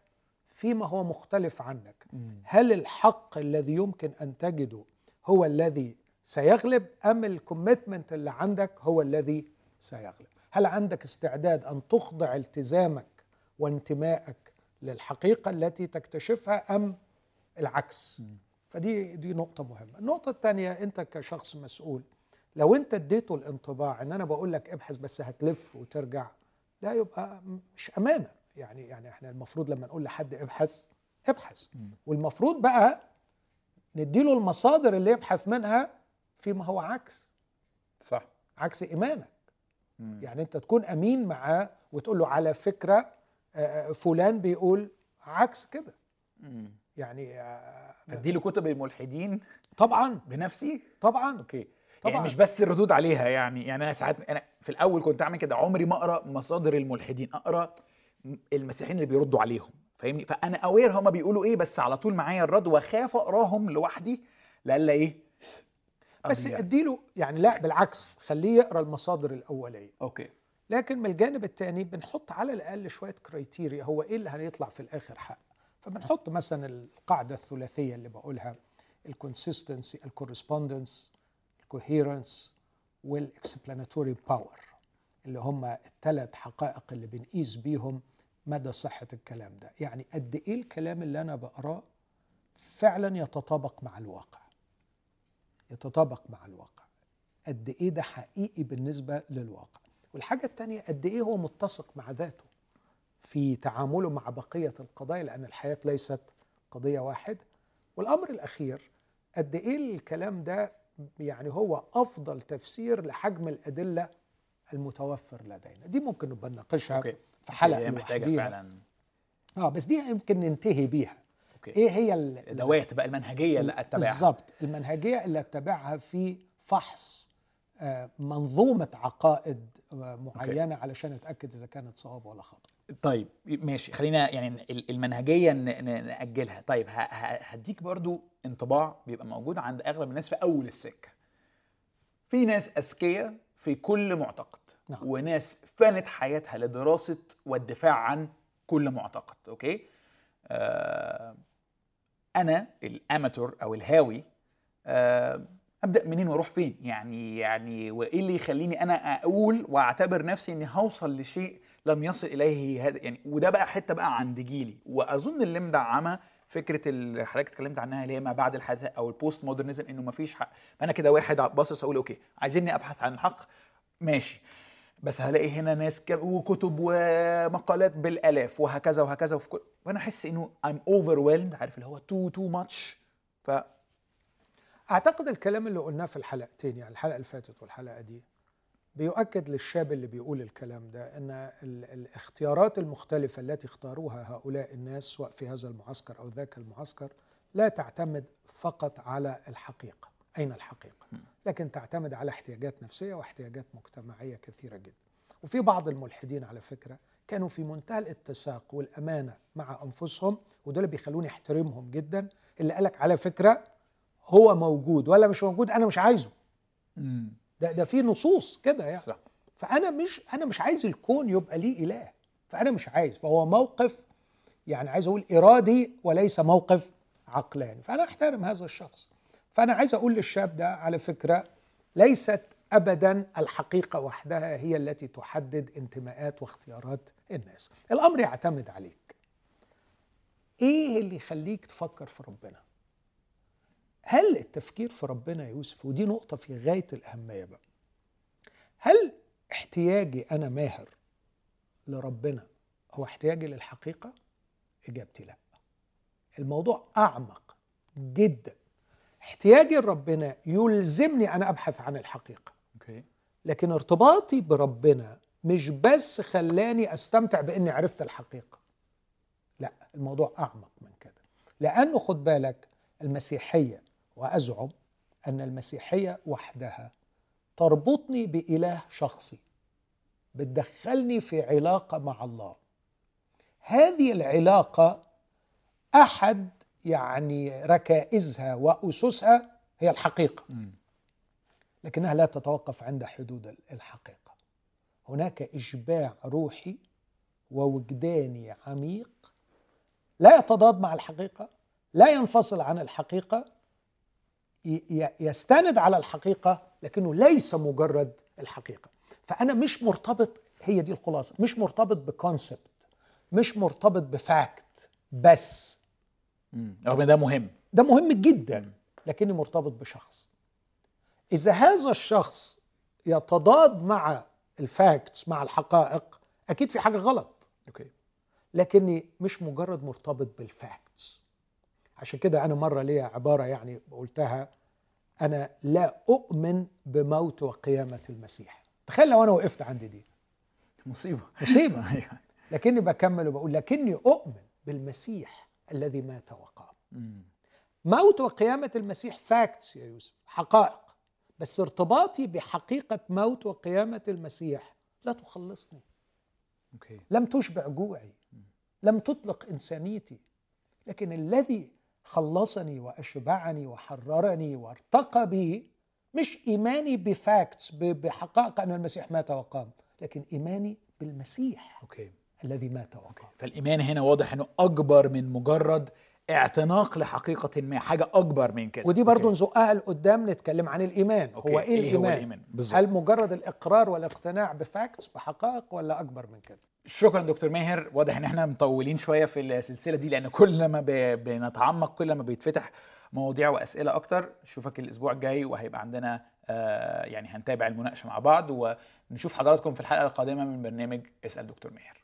فيما 0.48 0.86
هو 0.86 1.04
مختلف 1.04 1.62
عنك. 1.62 2.06
هل 2.44 2.74
الحق 2.74 3.38
الذي 3.38 3.74
يمكن 3.74 4.12
أن 4.22 4.38
تجده 4.38 4.84
هو 5.26 5.46
الذي 5.46 5.96
سيغلب 6.24 6.86
أم 7.06 7.24
الكوميتمنت 7.26 8.14
اللي 8.14 8.32
عندك 8.32 8.72
هو 8.82 9.02
الذي 9.02 9.46
سيغلب؟ 9.80 10.28
هل 10.52 10.66
عندك 10.66 11.04
استعداد 11.04 11.66
أن 11.66 11.88
تخضع 11.88 12.36
التزامك 12.36 13.06
وانتمائك 13.60 14.54
للحقيقة 14.82 15.50
التي 15.50 15.88
تكتشفها 15.88 16.76
أم 16.76 16.98
العكس؟ 17.60 18.22
فدي 18.70 19.16
دي 19.16 19.34
نقطة 19.34 19.64
مهمة. 19.64 20.00
النقطة 20.00 20.30
الثانية 20.30 20.72
أنت 20.72 21.02
كشخص 21.02 21.56
مسؤول 21.56 22.04
لو 22.56 22.76
أنت 22.76 22.94
اديته 22.94 23.36
الانطباع 23.36 24.02
إن 24.02 24.12
أنا 24.12 24.26
بقول 24.26 24.54
لك 24.54 24.70
ابحث 24.70 24.96
بس 24.98 25.22
هتلف 25.22 25.76
وترجع 25.76 26.28
ده 26.82 26.94
يبقى 26.94 27.42
مش 27.76 27.92
أمانة. 27.98 28.32
يعني 28.56 28.88
يعني 28.88 29.10
إحنا 29.10 29.30
المفروض 29.30 29.70
لما 29.70 29.88
نقول 29.88 30.04
لحد 30.04 30.34
ابحث 30.34 30.84
ابحث. 31.28 31.66
والمفروض 32.06 32.62
بقى 32.62 33.02
نديله 33.96 34.38
المصادر 34.38 34.94
اللي 34.98 35.12
يبحث 35.12 35.48
منها 35.48 35.90
فيما 36.40 36.66
هو 36.66 36.80
عكس. 36.80 37.26
صح. 38.02 38.24
عكس 38.58 38.84
إيمانك. 38.84 39.28
يعني 40.00 40.42
أنت 40.42 40.58
تكون 40.58 40.86
أمين 40.86 41.26
معاه 41.28 41.70
وتقول 41.92 42.18
له 42.20 42.28
على 42.28 42.54
فكرة 42.54 43.14
آه، 43.56 43.92
فلان 43.92 44.40
بيقول 44.40 44.90
عكس 45.22 45.66
كده. 45.66 45.94
يعني 46.98 47.42
آه، 47.42 47.94
اديله 48.10 48.40
كتب 48.40 48.68
الملحدين؟ 48.68 49.40
طبعا. 49.78 50.20
بنفسي؟ 50.28 50.82
طبعا. 51.02 51.38
أوكي. 51.38 51.68
طبعاً. 52.02 52.14
يعني 52.14 52.26
مش 52.26 52.36
بس 52.36 52.62
الردود 52.62 52.92
عليها 52.92 53.28
يعني 53.28 53.66
يعني 53.66 53.84
أنا 53.84 53.94
ساعات 53.94 54.30
أنا 54.30 54.42
في 54.62 54.70
الأول 54.70 55.02
كنت 55.04 55.22
أعمل 55.22 55.38
كده 55.38 55.56
عمري 55.56 55.86
ما 55.86 55.96
أقرأ 55.96 56.28
مصادر 56.28 56.74
الملحدين 56.78 57.30
أقرأ 57.34 57.74
المسيحيين 58.54 58.98
اللي 58.98 59.06
بيردوا 59.06 59.42
عليهم 59.42 59.70
فاهمني؟ 60.00 60.26
فأنا 60.26 60.58
aware 60.58 60.92
هما 61.00 61.10
بيقولوا 61.10 61.46
إيه 61.46 61.56
بس 61.56 61.80
على 61.80 61.98
طول 61.98 62.14
معايا 62.14 62.44
الرد 62.44 62.68
وأخاف 62.68 63.16
أقراهم 63.16 63.70
لوحدي 63.70 64.24
لألا 64.66 64.94
إيه؟ 64.94 65.18
بس 66.30 66.46
أضيع. 66.46 66.60
اديله 66.60 67.00
يعني 67.16 67.40
لا 67.42 67.60
بالعكس 67.60 68.08
خليه 68.20 68.58
يقرأ 68.58 68.80
المصادر 68.80 69.32
الأولية. 69.32 69.92
okay. 70.02 70.30
لكن 70.70 71.00
من 71.00 71.06
الجانب 71.12 71.44
الثاني 71.44 71.84
بنحط 71.84 72.32
على 72.32 72.54
الأقل 72.54 72.90
شوية 72.90 73.16
criteria 73.26 73.84
هو 73.84 74.02
إيه 74.02 74.16
اللي 74.16 74.30
هيطلع 74.30 74.70
في 74.70 74.80
الآخر 74.80 75.16
حق؟ 75.20 75.40
فبنحط 75.82 76.30
مثلا 76.30 76.66
القاعدة 76.66 77.36
الثلاثية 77.36 77.96
اللي 77.96 78.10
بقولها 78.10 78.56
الكونسيستنسي 79.06 80.00
الكورسبوندنس 80.06 81.12
الكوهيرنس 81.64 82.54
والاكسبلاناتوري 83.04 84.16
باور 84.30 84.60
اللي 85.26 85.40
هم 85.40 85.66
الثلاث 85.66 86.36
حقائق 86.36 86.84
اللي 86.92 87.08
بنقيس 87.08 87.56
بيهم 87.56 88.02
مدى 88.48 88.72
صحة 88.72 89.08
الكلام 89.14 89.60
ده. 89.60 89.72
يعني 89.80 90.06
قد 90.14 90.42
إيه 90.48 90.56
الكلام 90.56 91.04
اللي 91.04 91.22
أنا 91.22 91.36
بقراه 91.36 91.84
فعلا 92.56 93.18
يتطابق 93.18 93.84
مع 93.84 93.98
الواقع؟ 93.98 94.40
يتطابق 95.72 96.22
مع 96.30 96.46
الواقع. 96.46 96.84
قد 97.48 97.76
إيه 97.82 97.90
ده 97.90 98.02
حقيقي 98.02 98.64
بالنسبة 98.64 99.22
للواقع؟ 99.30 99.80
والحاجة 100.14 100.46
الثانية 100.46 100.82
قد 100.82 101.06
إيه 101.06 101.22
هو 101.22 101.38
متسق 101.38 101.88
مع 101.96 102.12
ذاته 102.12 102.44
في 103.20 103.56
تعامله 103.56 104.10
مع 104.10 104.30
بقية 104.30 104.74
القضايا 104.80 105.24
لأن 105.24 105.46
الحياة 105.46 105.78
ليست 105.86 106.20
قضية 106.72 107.00
واحدة. 107.00 107.46
والأمر 107.98 108.30
الأخير 108.30 108.92
قد 109.38 109.56
إيه 109.56 109.76
الكلام 109.96 110.44
ده 110.44 110.72
يعني 111.20 111.50
هو 111.50 111.84
أفضل 111.94 112.42
تفسير 112.42 113.06
لحجم 113.06 113.48
الأدلة 113.48 114.10
المتوفر 114.74 115.42
لدينا؟ 115.44 115.88
دي 115.88 116.00
ممكن 116.00 116.30
نبقى 116.30 116.50
نناقشها 116.50 117.00
في 117.46 117.52
حلقة 117.52 117.92
محتاجة. 117.92 118.36
فعلا. 118.36 118.78
آه 119.58 119.70
بس 119.70 119.86
دي 119.86 119.96
يمكن 120.10 120.40
ننتهي 120.40 120.88
بيها. 120.88 121.18
أوكي. 121.56 121.72
إيه 121.72 121.90
هي 121.90 122.14
ال- 122.14 122.38
الادوات 122.40 122.94
بقى 122.94 123.06
المنهجية 123.06 123.60
اللي 123.60 123.80
أتبعها؟ 123.80 124.12
بالظبط 124.12 124.44
المنهجية 124.64 125.26
اللي 125.26 125.40
أتبعها 125.40 125.98
في 125.98 126.38
فحص 126.60 127.30
آه، 127.82 128.10
منظومة 128.20 128.88
عقائد 128.94 129.70
آه، 129.94 130.16
معينة 130.16 130.76
علشان 130.76 131.14
اتاكد 131.14 131.56
إذا 131.56 131.66
كانت 131.66 131.98
صواب 131.98 132.26
ولا 132.26 132.42
خطأ. 132.42 132.70
طيب 133.02 133.28
ماشي. 133.46 133.92
خلينا 133.92 134.30
يعني 134.32 134.48
ال- 134.48 134.90
المنهجية 134.92 135.52
نأجلها. 135.52 136.62
طيب 136.62 136.86
هديك 136.90 137.84
برضو 137.84 138.22
انطباع 138.46 138.96
بيبقى 139.08 139.26
موجود 139.26 139.58
عند 139.58 139.82
أغلب 139.82 140.10
الناس 140.10 140.30
في 140.30 140.36
أول 140.36 140.68
السكة. 140.68 141.10
في 142.28 142.46
ناس 142.46 142.78
أذكياء 142.78 143.34
في 143.64 143.76
كل 143.76 144.16
معتقد. 144.16 144.60
نعم. 144.90 145.00
وناس 145.04 145.66
فانية 145.78 146.08
حياتها 146.08 146.58
لدراسة 146.58 147.18
والدفاع 147.46 147.94
عن 147.94 148.28
كل 148.68 148.90
معتقد 148.92 149.36
okay؟ 149.48 149.82
آه 150.48 151.36
أنا 152.36 152.68
ال 152.84 152.93
amateur 152.93 153.56
أو 153.62 153.74
الهاوي 153.74 154.24
آه 154.86 155.46
أبدأ 155.84 156.08
منين 156.08 156.28
وأروح 156.28 156.50
فين؟ 156.50 156.78
يعني 156.82 157.38
يعني 157.38 157.92
وإيه 157.92 158.20
اللي 158.20 158.36
يخليني 158.36 158.84
أنا 158.84 158.94
أقول 158.94 159.66
وأعتبر 159.70 160.26
نفسي 160.26 160.52
إني 160.54 160.68
هوصل 160.72 161.18
لشيء 161.18 161.62
لم 161.86 162.04
يصل 162.04 162.28
إليه 162.28 162.88
هذا؟ 162.88 162.98
يعني 162.98 163.22
وده 163.26 163.50
بقى 163.50 163.68
حتة 163.68 163.94
بقى 163.94 164.18
عند 164.20 164.40
جيلي. 164.40 164.78
وأظن 164.86 165.42
اللي 165.42 165.60
مدعمة 165.60 166.20
فكرة 166.54 166.90
اللي 166.90 167.26
حضرتك 167.26 167.50
اتكلمت 167.52 167.80
عنها 167.80 168.04
اللي 168.04 168.14
هي 168.14 168.20
ما 168.20 168.32
بعد 168.32 168.56
الحداثه 168.56 168.88
أو 168.88 169.10
ال 169.10 169.44
postmodernism 169.46 169.86
إنه 169.90 170.02
ما 170.02 170.12
فيش 170.12 170.36
حق. 170.36 170.52
فأنا 170.80 170.92
كده 170.92 171.12
واحد 171.12 171.36
باصص 171.42 171.84
أقول 171.84 171.96
okay 171.96 172.18
عايزيني 172.38 172.76
أبحث 172.76 173.04
عن 173.04 173.14
الحق 173.14 173.42
ماشي. 174.02 174.42
بس 175.04 175.22
هلاقي 175.22 175.50
هنا 175.50 175.76
ناس 175.76 176.02
وكتب 176.12 176.76
ومقالات 176.80 177.96
بالآلاف 177.98 178.60
وهكذا 178.60 179.02
وهكذا 179.02 179.36
وفي 179.36 179.50
كل 179.50 179.62
وأنا 179.86 180.00
أحس 180.00 180.26
إنه 180.26 180.50
I'm 180.68 180.90
overwhelmed 180.90 181.60
عارف 181.62 181.78
اللي 181.78 181.86
هو 181.86 181.98
too 182.00 182.32
too 182.38 182.64
much. 182.64 182.76
ف 183.44 183.52
أعتقد 184.92 185.28
الكلام 185.28 185.68
اللي 185.68 185.80
قلناه 185.80 186.06
في 186.06 186.16
الحلقتين 186.18 186.78
يعني 186.78 186.92
الحلقة 186.92 187.16
اللي 187.16 187.26
فاتت 187.26 187.62
والحلقة 187.62 188.02
دي 188.02 188.24
بيؤكد 188.96 189.50
للشاب 189.50 189.92
اللي 189.92 190.08
بيقول 190.08 190.42
الكلام 190.42 190.90
ده 190.92 191.18
إن 191.18 191.32
ال- 191.32 191.86
الاختيارات 191.94 192.78
المختلفة 192.78 193.40
التي 193.40 193.68
اختاروها 193.68 194.32
هؤلاء 194.34 194.74
الناس 194.74 195.04
سواء 195.04 195.30
في 195.32 195.48
هذا 195.48 195.68
المعسكر 195.68 196.20
أو 196.20 196.28
ذاك 196.28 196.58
المعسكر 196.58 197.12
لا 197.54 197.68
تعتمد 197.68 198.26
فقط 198.54 199.00
على 199.00 199.40
الحقيقة. 199.48 200.10
أين 200.38 200.52
الحقيقة؟ 200.52 201.08
لكن 201.46 201.72
تعتمد 201.72 202.14
على 202.14 202.30
احتياجات 202.30 202.84
نفسية 202.84 203.14
واحتياجات 203.14 203.66
مجتمعية 203.74 204.36
كثيرة 204.36 204.78
جدا. 204.78 204.94
وفي 205.44 205.60
بعض 205.62 205.88
الملحدين 205.90 206.44
على 206.44 206.62
فكرة 206.62 206.98
كانوا 207.28 207.48
في 207.50 207.64
منتهى 207.64 207.98
الاتساق 208.00 208.64
والأمانة 208.76 209.38
مع 209.56 209.80
أنفسهم 209.84 210.38
وده 210.66 210.78
اللي 210.80 210.88
بيخلوني 210.92 211.28
أحترمهم 211.28 211.92
جدا 211.92 212.30
اللي 212.60 212.74
قالك 212.74 213.02
على 213.02 213.18
فكرة 213.18 213.64
هو 214.26 214.56
موجود 214.56 215.08
ولا 215.08 215.28
مش 215.28 215.44
موجود 215.44 215.72
أنا 215.72 215.86
مش 215.86 215.98
عايزه. 215.98 216.30
ده 217.64 217.72
ده 217.72 217.86
في 217.86 218.02
نصوص 218.02 218.58
كده 218.64 218.86
يعني. 218.86 218.98
صح. 219.00 219.18
فأنا 219.56 219.92
مش 219.92 220.22
أنا 220.34 220.46
مش 220.46 220.62
عايز 220.62 220.86
الكون 220.86 221.30
يبقى 221.30 221.58
ليه 221.58 221.84
إله. 221.84 222.12
فأنا 222.48 222.72
مش 222.72 222.90
عايز. 222.90 223.18
فهو 223.18 223.46
موقف 223.46 224.00
يعني 224.68 224.90
عايز 224.90 225.08
أقول 225.08 225.26
إرادي 225.32 225.92
وليس 226.04 226.40
موقف 226.40 226.92
عقلاني. 227.28 227.82
فأنا 227.82 228.04
أحترم 228.04 228.46
هذا 228.46 228.66
الشخص. 228.66 229.08
فأنا 229.54 229.74
عايز 229.74 229.94
أقول 229.96 230.14
للشاب 230.14 230.56
ده 230.58 230.68
على 230.68 231.00
فكرة 231.00 231.44
ليست 231.96 232.42
ابدا 232.74 233.26
الحقيقة 233.38 234.00
وحدها 234.00 234.58
هي 234.58 234.78
التي 234.78 235.08
تحدد 235.08 235.70
انتماءات 235.78 236.42
واختيارات 236.42 237.10
الناس. 237.32 237.70
الأمر 237.92 238.20
يعتمد 238.20 238.70
عليك. 238.70 239.16
إيه 240.62 241.00
اللي 241.00 241.16
يخليك 241.16 241.66
تفكر 241.66 242.06
في 242.06 242.24
ربنا؟ 242.28 242.60
هل 244.04 244.38
التفكير 244.38 244.90
في 244.90 245.06
ربنا 245.06 245.44
يا 245.44 245.50
يوسف 245.50 245.86
ودي 245.86 246.06
نقطة 246.06 246.38
في 246.38 246.58
غاية 246.58 246.88
الأهمية 246.94 247.46
بقى. 247.46 247.60
هل 248.78 249.14
احتياجي 249.52 250.22
أنا 250.32 250.50
ماهر 250.50 250.90
لربنا 251.88 252.48
هو 252.94 253.04
احتياجي 253.04 253.48
للحقيقة؟ 253.48 254.14
إجابتي 254.90 255.24
لأ. 255.24 255.36
الموضوع 256.40 256.88
أعمق 256.98 257.56
جدا. 257.98 258.56
احتياجي 259.22 259.76
لربنا 259.76 260.36
يلزمني 260.46 261.36
أنا 261.36 261.50
أبحث 261.50 261.82
عن 261.82 261.98
الحقيقة. 261.98 262.54
أوكي. 262.76 263.04
لكن 263.46 263.72
ارتباطي 263.72 264.42
بربنا 264.42 265.20
مش 265.44 265.70
بس 265.70 266.22
خلاني 266.22 266.94
أستمتع 266.94 267.42
بإني 267.42 267.70
عرفت 267.70 268.02
الحقيقة. 268.02 268.60
لأ 269.60 269.74
الموضوع 269.96 270.34
أعمق 270.40 270.72
من 270.82 270.92
كده. 271.00 271.14
لأنه 271.60 272.00
خد 272.00 272.24
بالك 272.24 272.68
المسيحية 273.02 273.82
وأزعم 274.16 274.70
أن 275.28 275.42
المسيحية 275.42 276.20
وحدها 276.26 276.92
تربطني 277.58 278.26
بإله 278.26 278.84
شخصي 278.90 279.40
بتدخلني 280.36 281.22
في 281.22 281.42
علاقة 281.42 281.98
مع 281.98 282.24
الله. 282.24 282.56
هذه 283.60 284.12
العلاقة 284.12 285.04
أحد 285.96 286.50
يعني 286.86 287.64
ركائزها 287.66 288.56
وأسسها 288.56 289.60
هي 289.80 289.90
الحقيقة. 289.90 290.44
لكنها 291.84 292.14
لا 292.14 292.26
تتوقف 292.26 292.84
عند 292.84 293.04
حدود 293.04 293.56
الحقيقة. 293.72 294.36
هناك 295.10 295.42
إشباع 295.42 296.14
روحي 296.26 296.78
ووجداني 297.52 298.56
عميق 298.68 299.34
لا 300.20 300.38
يتضاد 300.38 300.80
مع 300.80 300.94
الحقيقة 300.94 301.50
لا 301.94 302.10
ينفصل 302.10 302.62
عن 302.62 302.80
الحقيقة 302.80 303.46
يستند 305.20 305.78
على 305.78 305.98
الحقيقة 305.98 306.62
لكنه 306.84 307.16
ليس 307.16 307.56
مجرد 307.56 308.14
الحقيقة. 308.40 308.90
فأنا 309.24 309.54
مش 309.54 309.84
مرتبط 309.84 310.30
هي 310.62 310.82
دي 310.82 310.92
الخلاصة 310.92 311.36
مش 311.40 311.58
مرتبط 311.60 311.98
ب 311.98 312.07
concept 312.07 312.68
مش 313.32 313.58
مرتبط 313.58 314.04
ب 314.04 314.21
fact 314.21 314.90
بس. 315.12 315.80
رغم 316.88 317.04
ده 317.04 317.16
مهم. 317.16 317.48
ده 317.74 317.84
مهم 317.84 318.12
جدا 318.12 318.72
لكني 319.08 319.34
مرتبط 319.34 319.72
بشخص. 319.72 320.28
إذا 321.32 321.52
هذا 321.52 321.90
الشخص 321.90 322.58
يتضاد 323.06 323.84
مع 323.84 324.24
ال 324.60 324.71
facts 324.71 325.28
مع 325.28 325.44
الحقائق 325.44 326.20
أكيد 326.50 326.72
في 326.72 326.80
حاجة 326.80 326.98
غلط. 326.98 327.48
okay. 327.68 327.90
لكني 328.54 329.06
مش 329.20 329.42
مجرد 329.42 329.84
مرتبط 329.84 330.38
بال 330.38 330.62
facts 330.62 331.23
عشان 331.98 332.20
كده 332.20 332.46
أنا 332.46 332.56
مرة 332.56 332.82
ليا 332.82 333.04
عبارة 333.04 333.44
يعني 333.44 333.82
قلتها 333.92 334.50
أنا 335.22 335.50
لا 335.64 336.04
أؤمن 336.10 336.68
بموت 336.86 337.44
وقيامة 337.44 338.02
المسيح. 338.10 338.66
تخيل 338.88 339.10
لو 339.10 339.24
أنا 339.24 339.32
وقفت 339.32 339.62
عند 339.62 339.84
دي. 339.84 340.06
مصيبة. 340.86 341.22
مصيبة. 341.42 341.80
أيوه. 341.94 342.20
لكني 342.52 342.80
بكمل 342.82 343.28
وبقول 343.28 343.54
لكني 343.54 343.94
أؤمن 343.94 344.44
بالمسيح 344.66 345.50
الذي 345.72 346.02
مات 346.02 346.32
وقام. 346.32 346.74
موت 347.86 348.22
وقيامة 348.22 348.72
المسيح 348.76 349.18
facts 349.20 349.76
يا 349.76 349.86
يوسف 349.86 350.14
حقائق. 350.26 350.80
بس 351.40 351.60
ارتباطي 351.60 352.28
بحقيقة 352.28 353.00
موت 353.10 353.46
وقيامة 353.46 354.02
المسيح 354.08 354.76
لا 355.04 355.14
تخلصني. 355.14 355.82
okay. 356.74 357.00
لم 357.12 357.26
تشبع 357.26 357.68
جوعي. 357.68 358.14
لم 358.84 359.00
تطلق 359.00 359.46
إنسانيتي. 359.50 360.20
لكن 360.88 361.12
الذي 361.12 361.72
خلصني 362.04 362.80
وأشبعني 362.80 363.68
وحررني 363.68 364.56
وارتقى 364.56 365.30
بي 365.30 365.68
مش 366.14 366.38
إيماني 366.48 366.98
ب 366.98 367.10
facts 367.10 367.72
بحقائق 367.72 368.60
أن 368.62 368.72
المسيح 368.72 369.12
مات 369.12 369.32
وقام 369.32 369.72
لكن 370.02 370.24
إيماني 370.34 370.78
بالمسيح 371.00 371.80
okay. 371.82 372.12
الذي 372.44 372.70
مات 372.70 372.96
وقام. 372.96 373.30
فالإيمان 373.38 373.82
هنا 373.82 374.02
واضح 374.02 374.34
إنه 374.34 374.48
أكبر 374.60 375.10
من 375.10 375.30
مجرد 375.30 375.90
اعتناق 376.30 376.98
لحقيقة 376.98 377.62
ما 377.62 377.80
حاجة 377.80 378.08
أكبر 378.14 378.52
من 378.52 378.70
كده. 378.70 378.84
ودي 378.88 379.04
برضو. 379.04 379.32
نزقها 379.32 379.74
لقدام 379.74 380.30
نتكلم 380.30 380.70
عن 380.70 380.82
الإيمان. 380.82 381.30
okay. 381.34 381.50
هو 381.54 381.60
إيه 381.60 381.66
إيه 381.68 381.76
هو 381.96 382.06
الإيمان, 382.06 382.14
الإيمان؟ 382.14 382.40
هل 382.74 382.90
مجرد 382.90 383.34
الإقرار 383.34 383.90
والاقتناع 383.90 384.52
ب 384.52 384.61
facts 384.61 385.08
بحقائق 385.08 385.64
ولا 385.72 386.02
أكبر 386.02 386.26
من 386.32 386.40
كده؟ 386.40 386.60
شكرا 386.86 387.22
دكتور 387.22 387.50
ماهر. 387.50 387.90
واضح 387.94 388.18
إن 388.18 388.24
إحنا 388.24 388.46
مطولين 388.46 388.98
شوية 388.98 389.26
في 389.26 389.40
السلسلة 389.40 389.96
دي 389.98 390.10
لأن 390.10 390.28
كل 390.28 390.66
ما 390.66 390.82
بنتعمق 391.16 391.96
كل 391.96 392.12
ما 392.16 392.24
بيتفتح 392.24 392.72
مواضيع 393.14 393.50
وأسئلة 393.50 393.96
أكتر 393.96 394.30
اشوفك 394.44 394.80
الأسبوع 394.80 395.12
الجاي 395.12 395.46
وهيبقى 395.46 395.82
عندنا 395.82 396.26
آه 396.50 397.04
يعني 397.06 397.28
هنتابع 397.28 397.68
المناقشة 397.68 398.08
مع 398.08 398.20
بعض 398.20 398.76
ونشوف 399.12 399.34
حضراتكم 399.34 399.74
في 399.74 399.80
الحلقة 399.80 400.06
القادمة 400.06 400.46
من 400.46 400.62
برنامج 400.62 401.02
اسأل 401.26 401.48
دكتور 401.48 401.72
ماهر. 401.74 402.04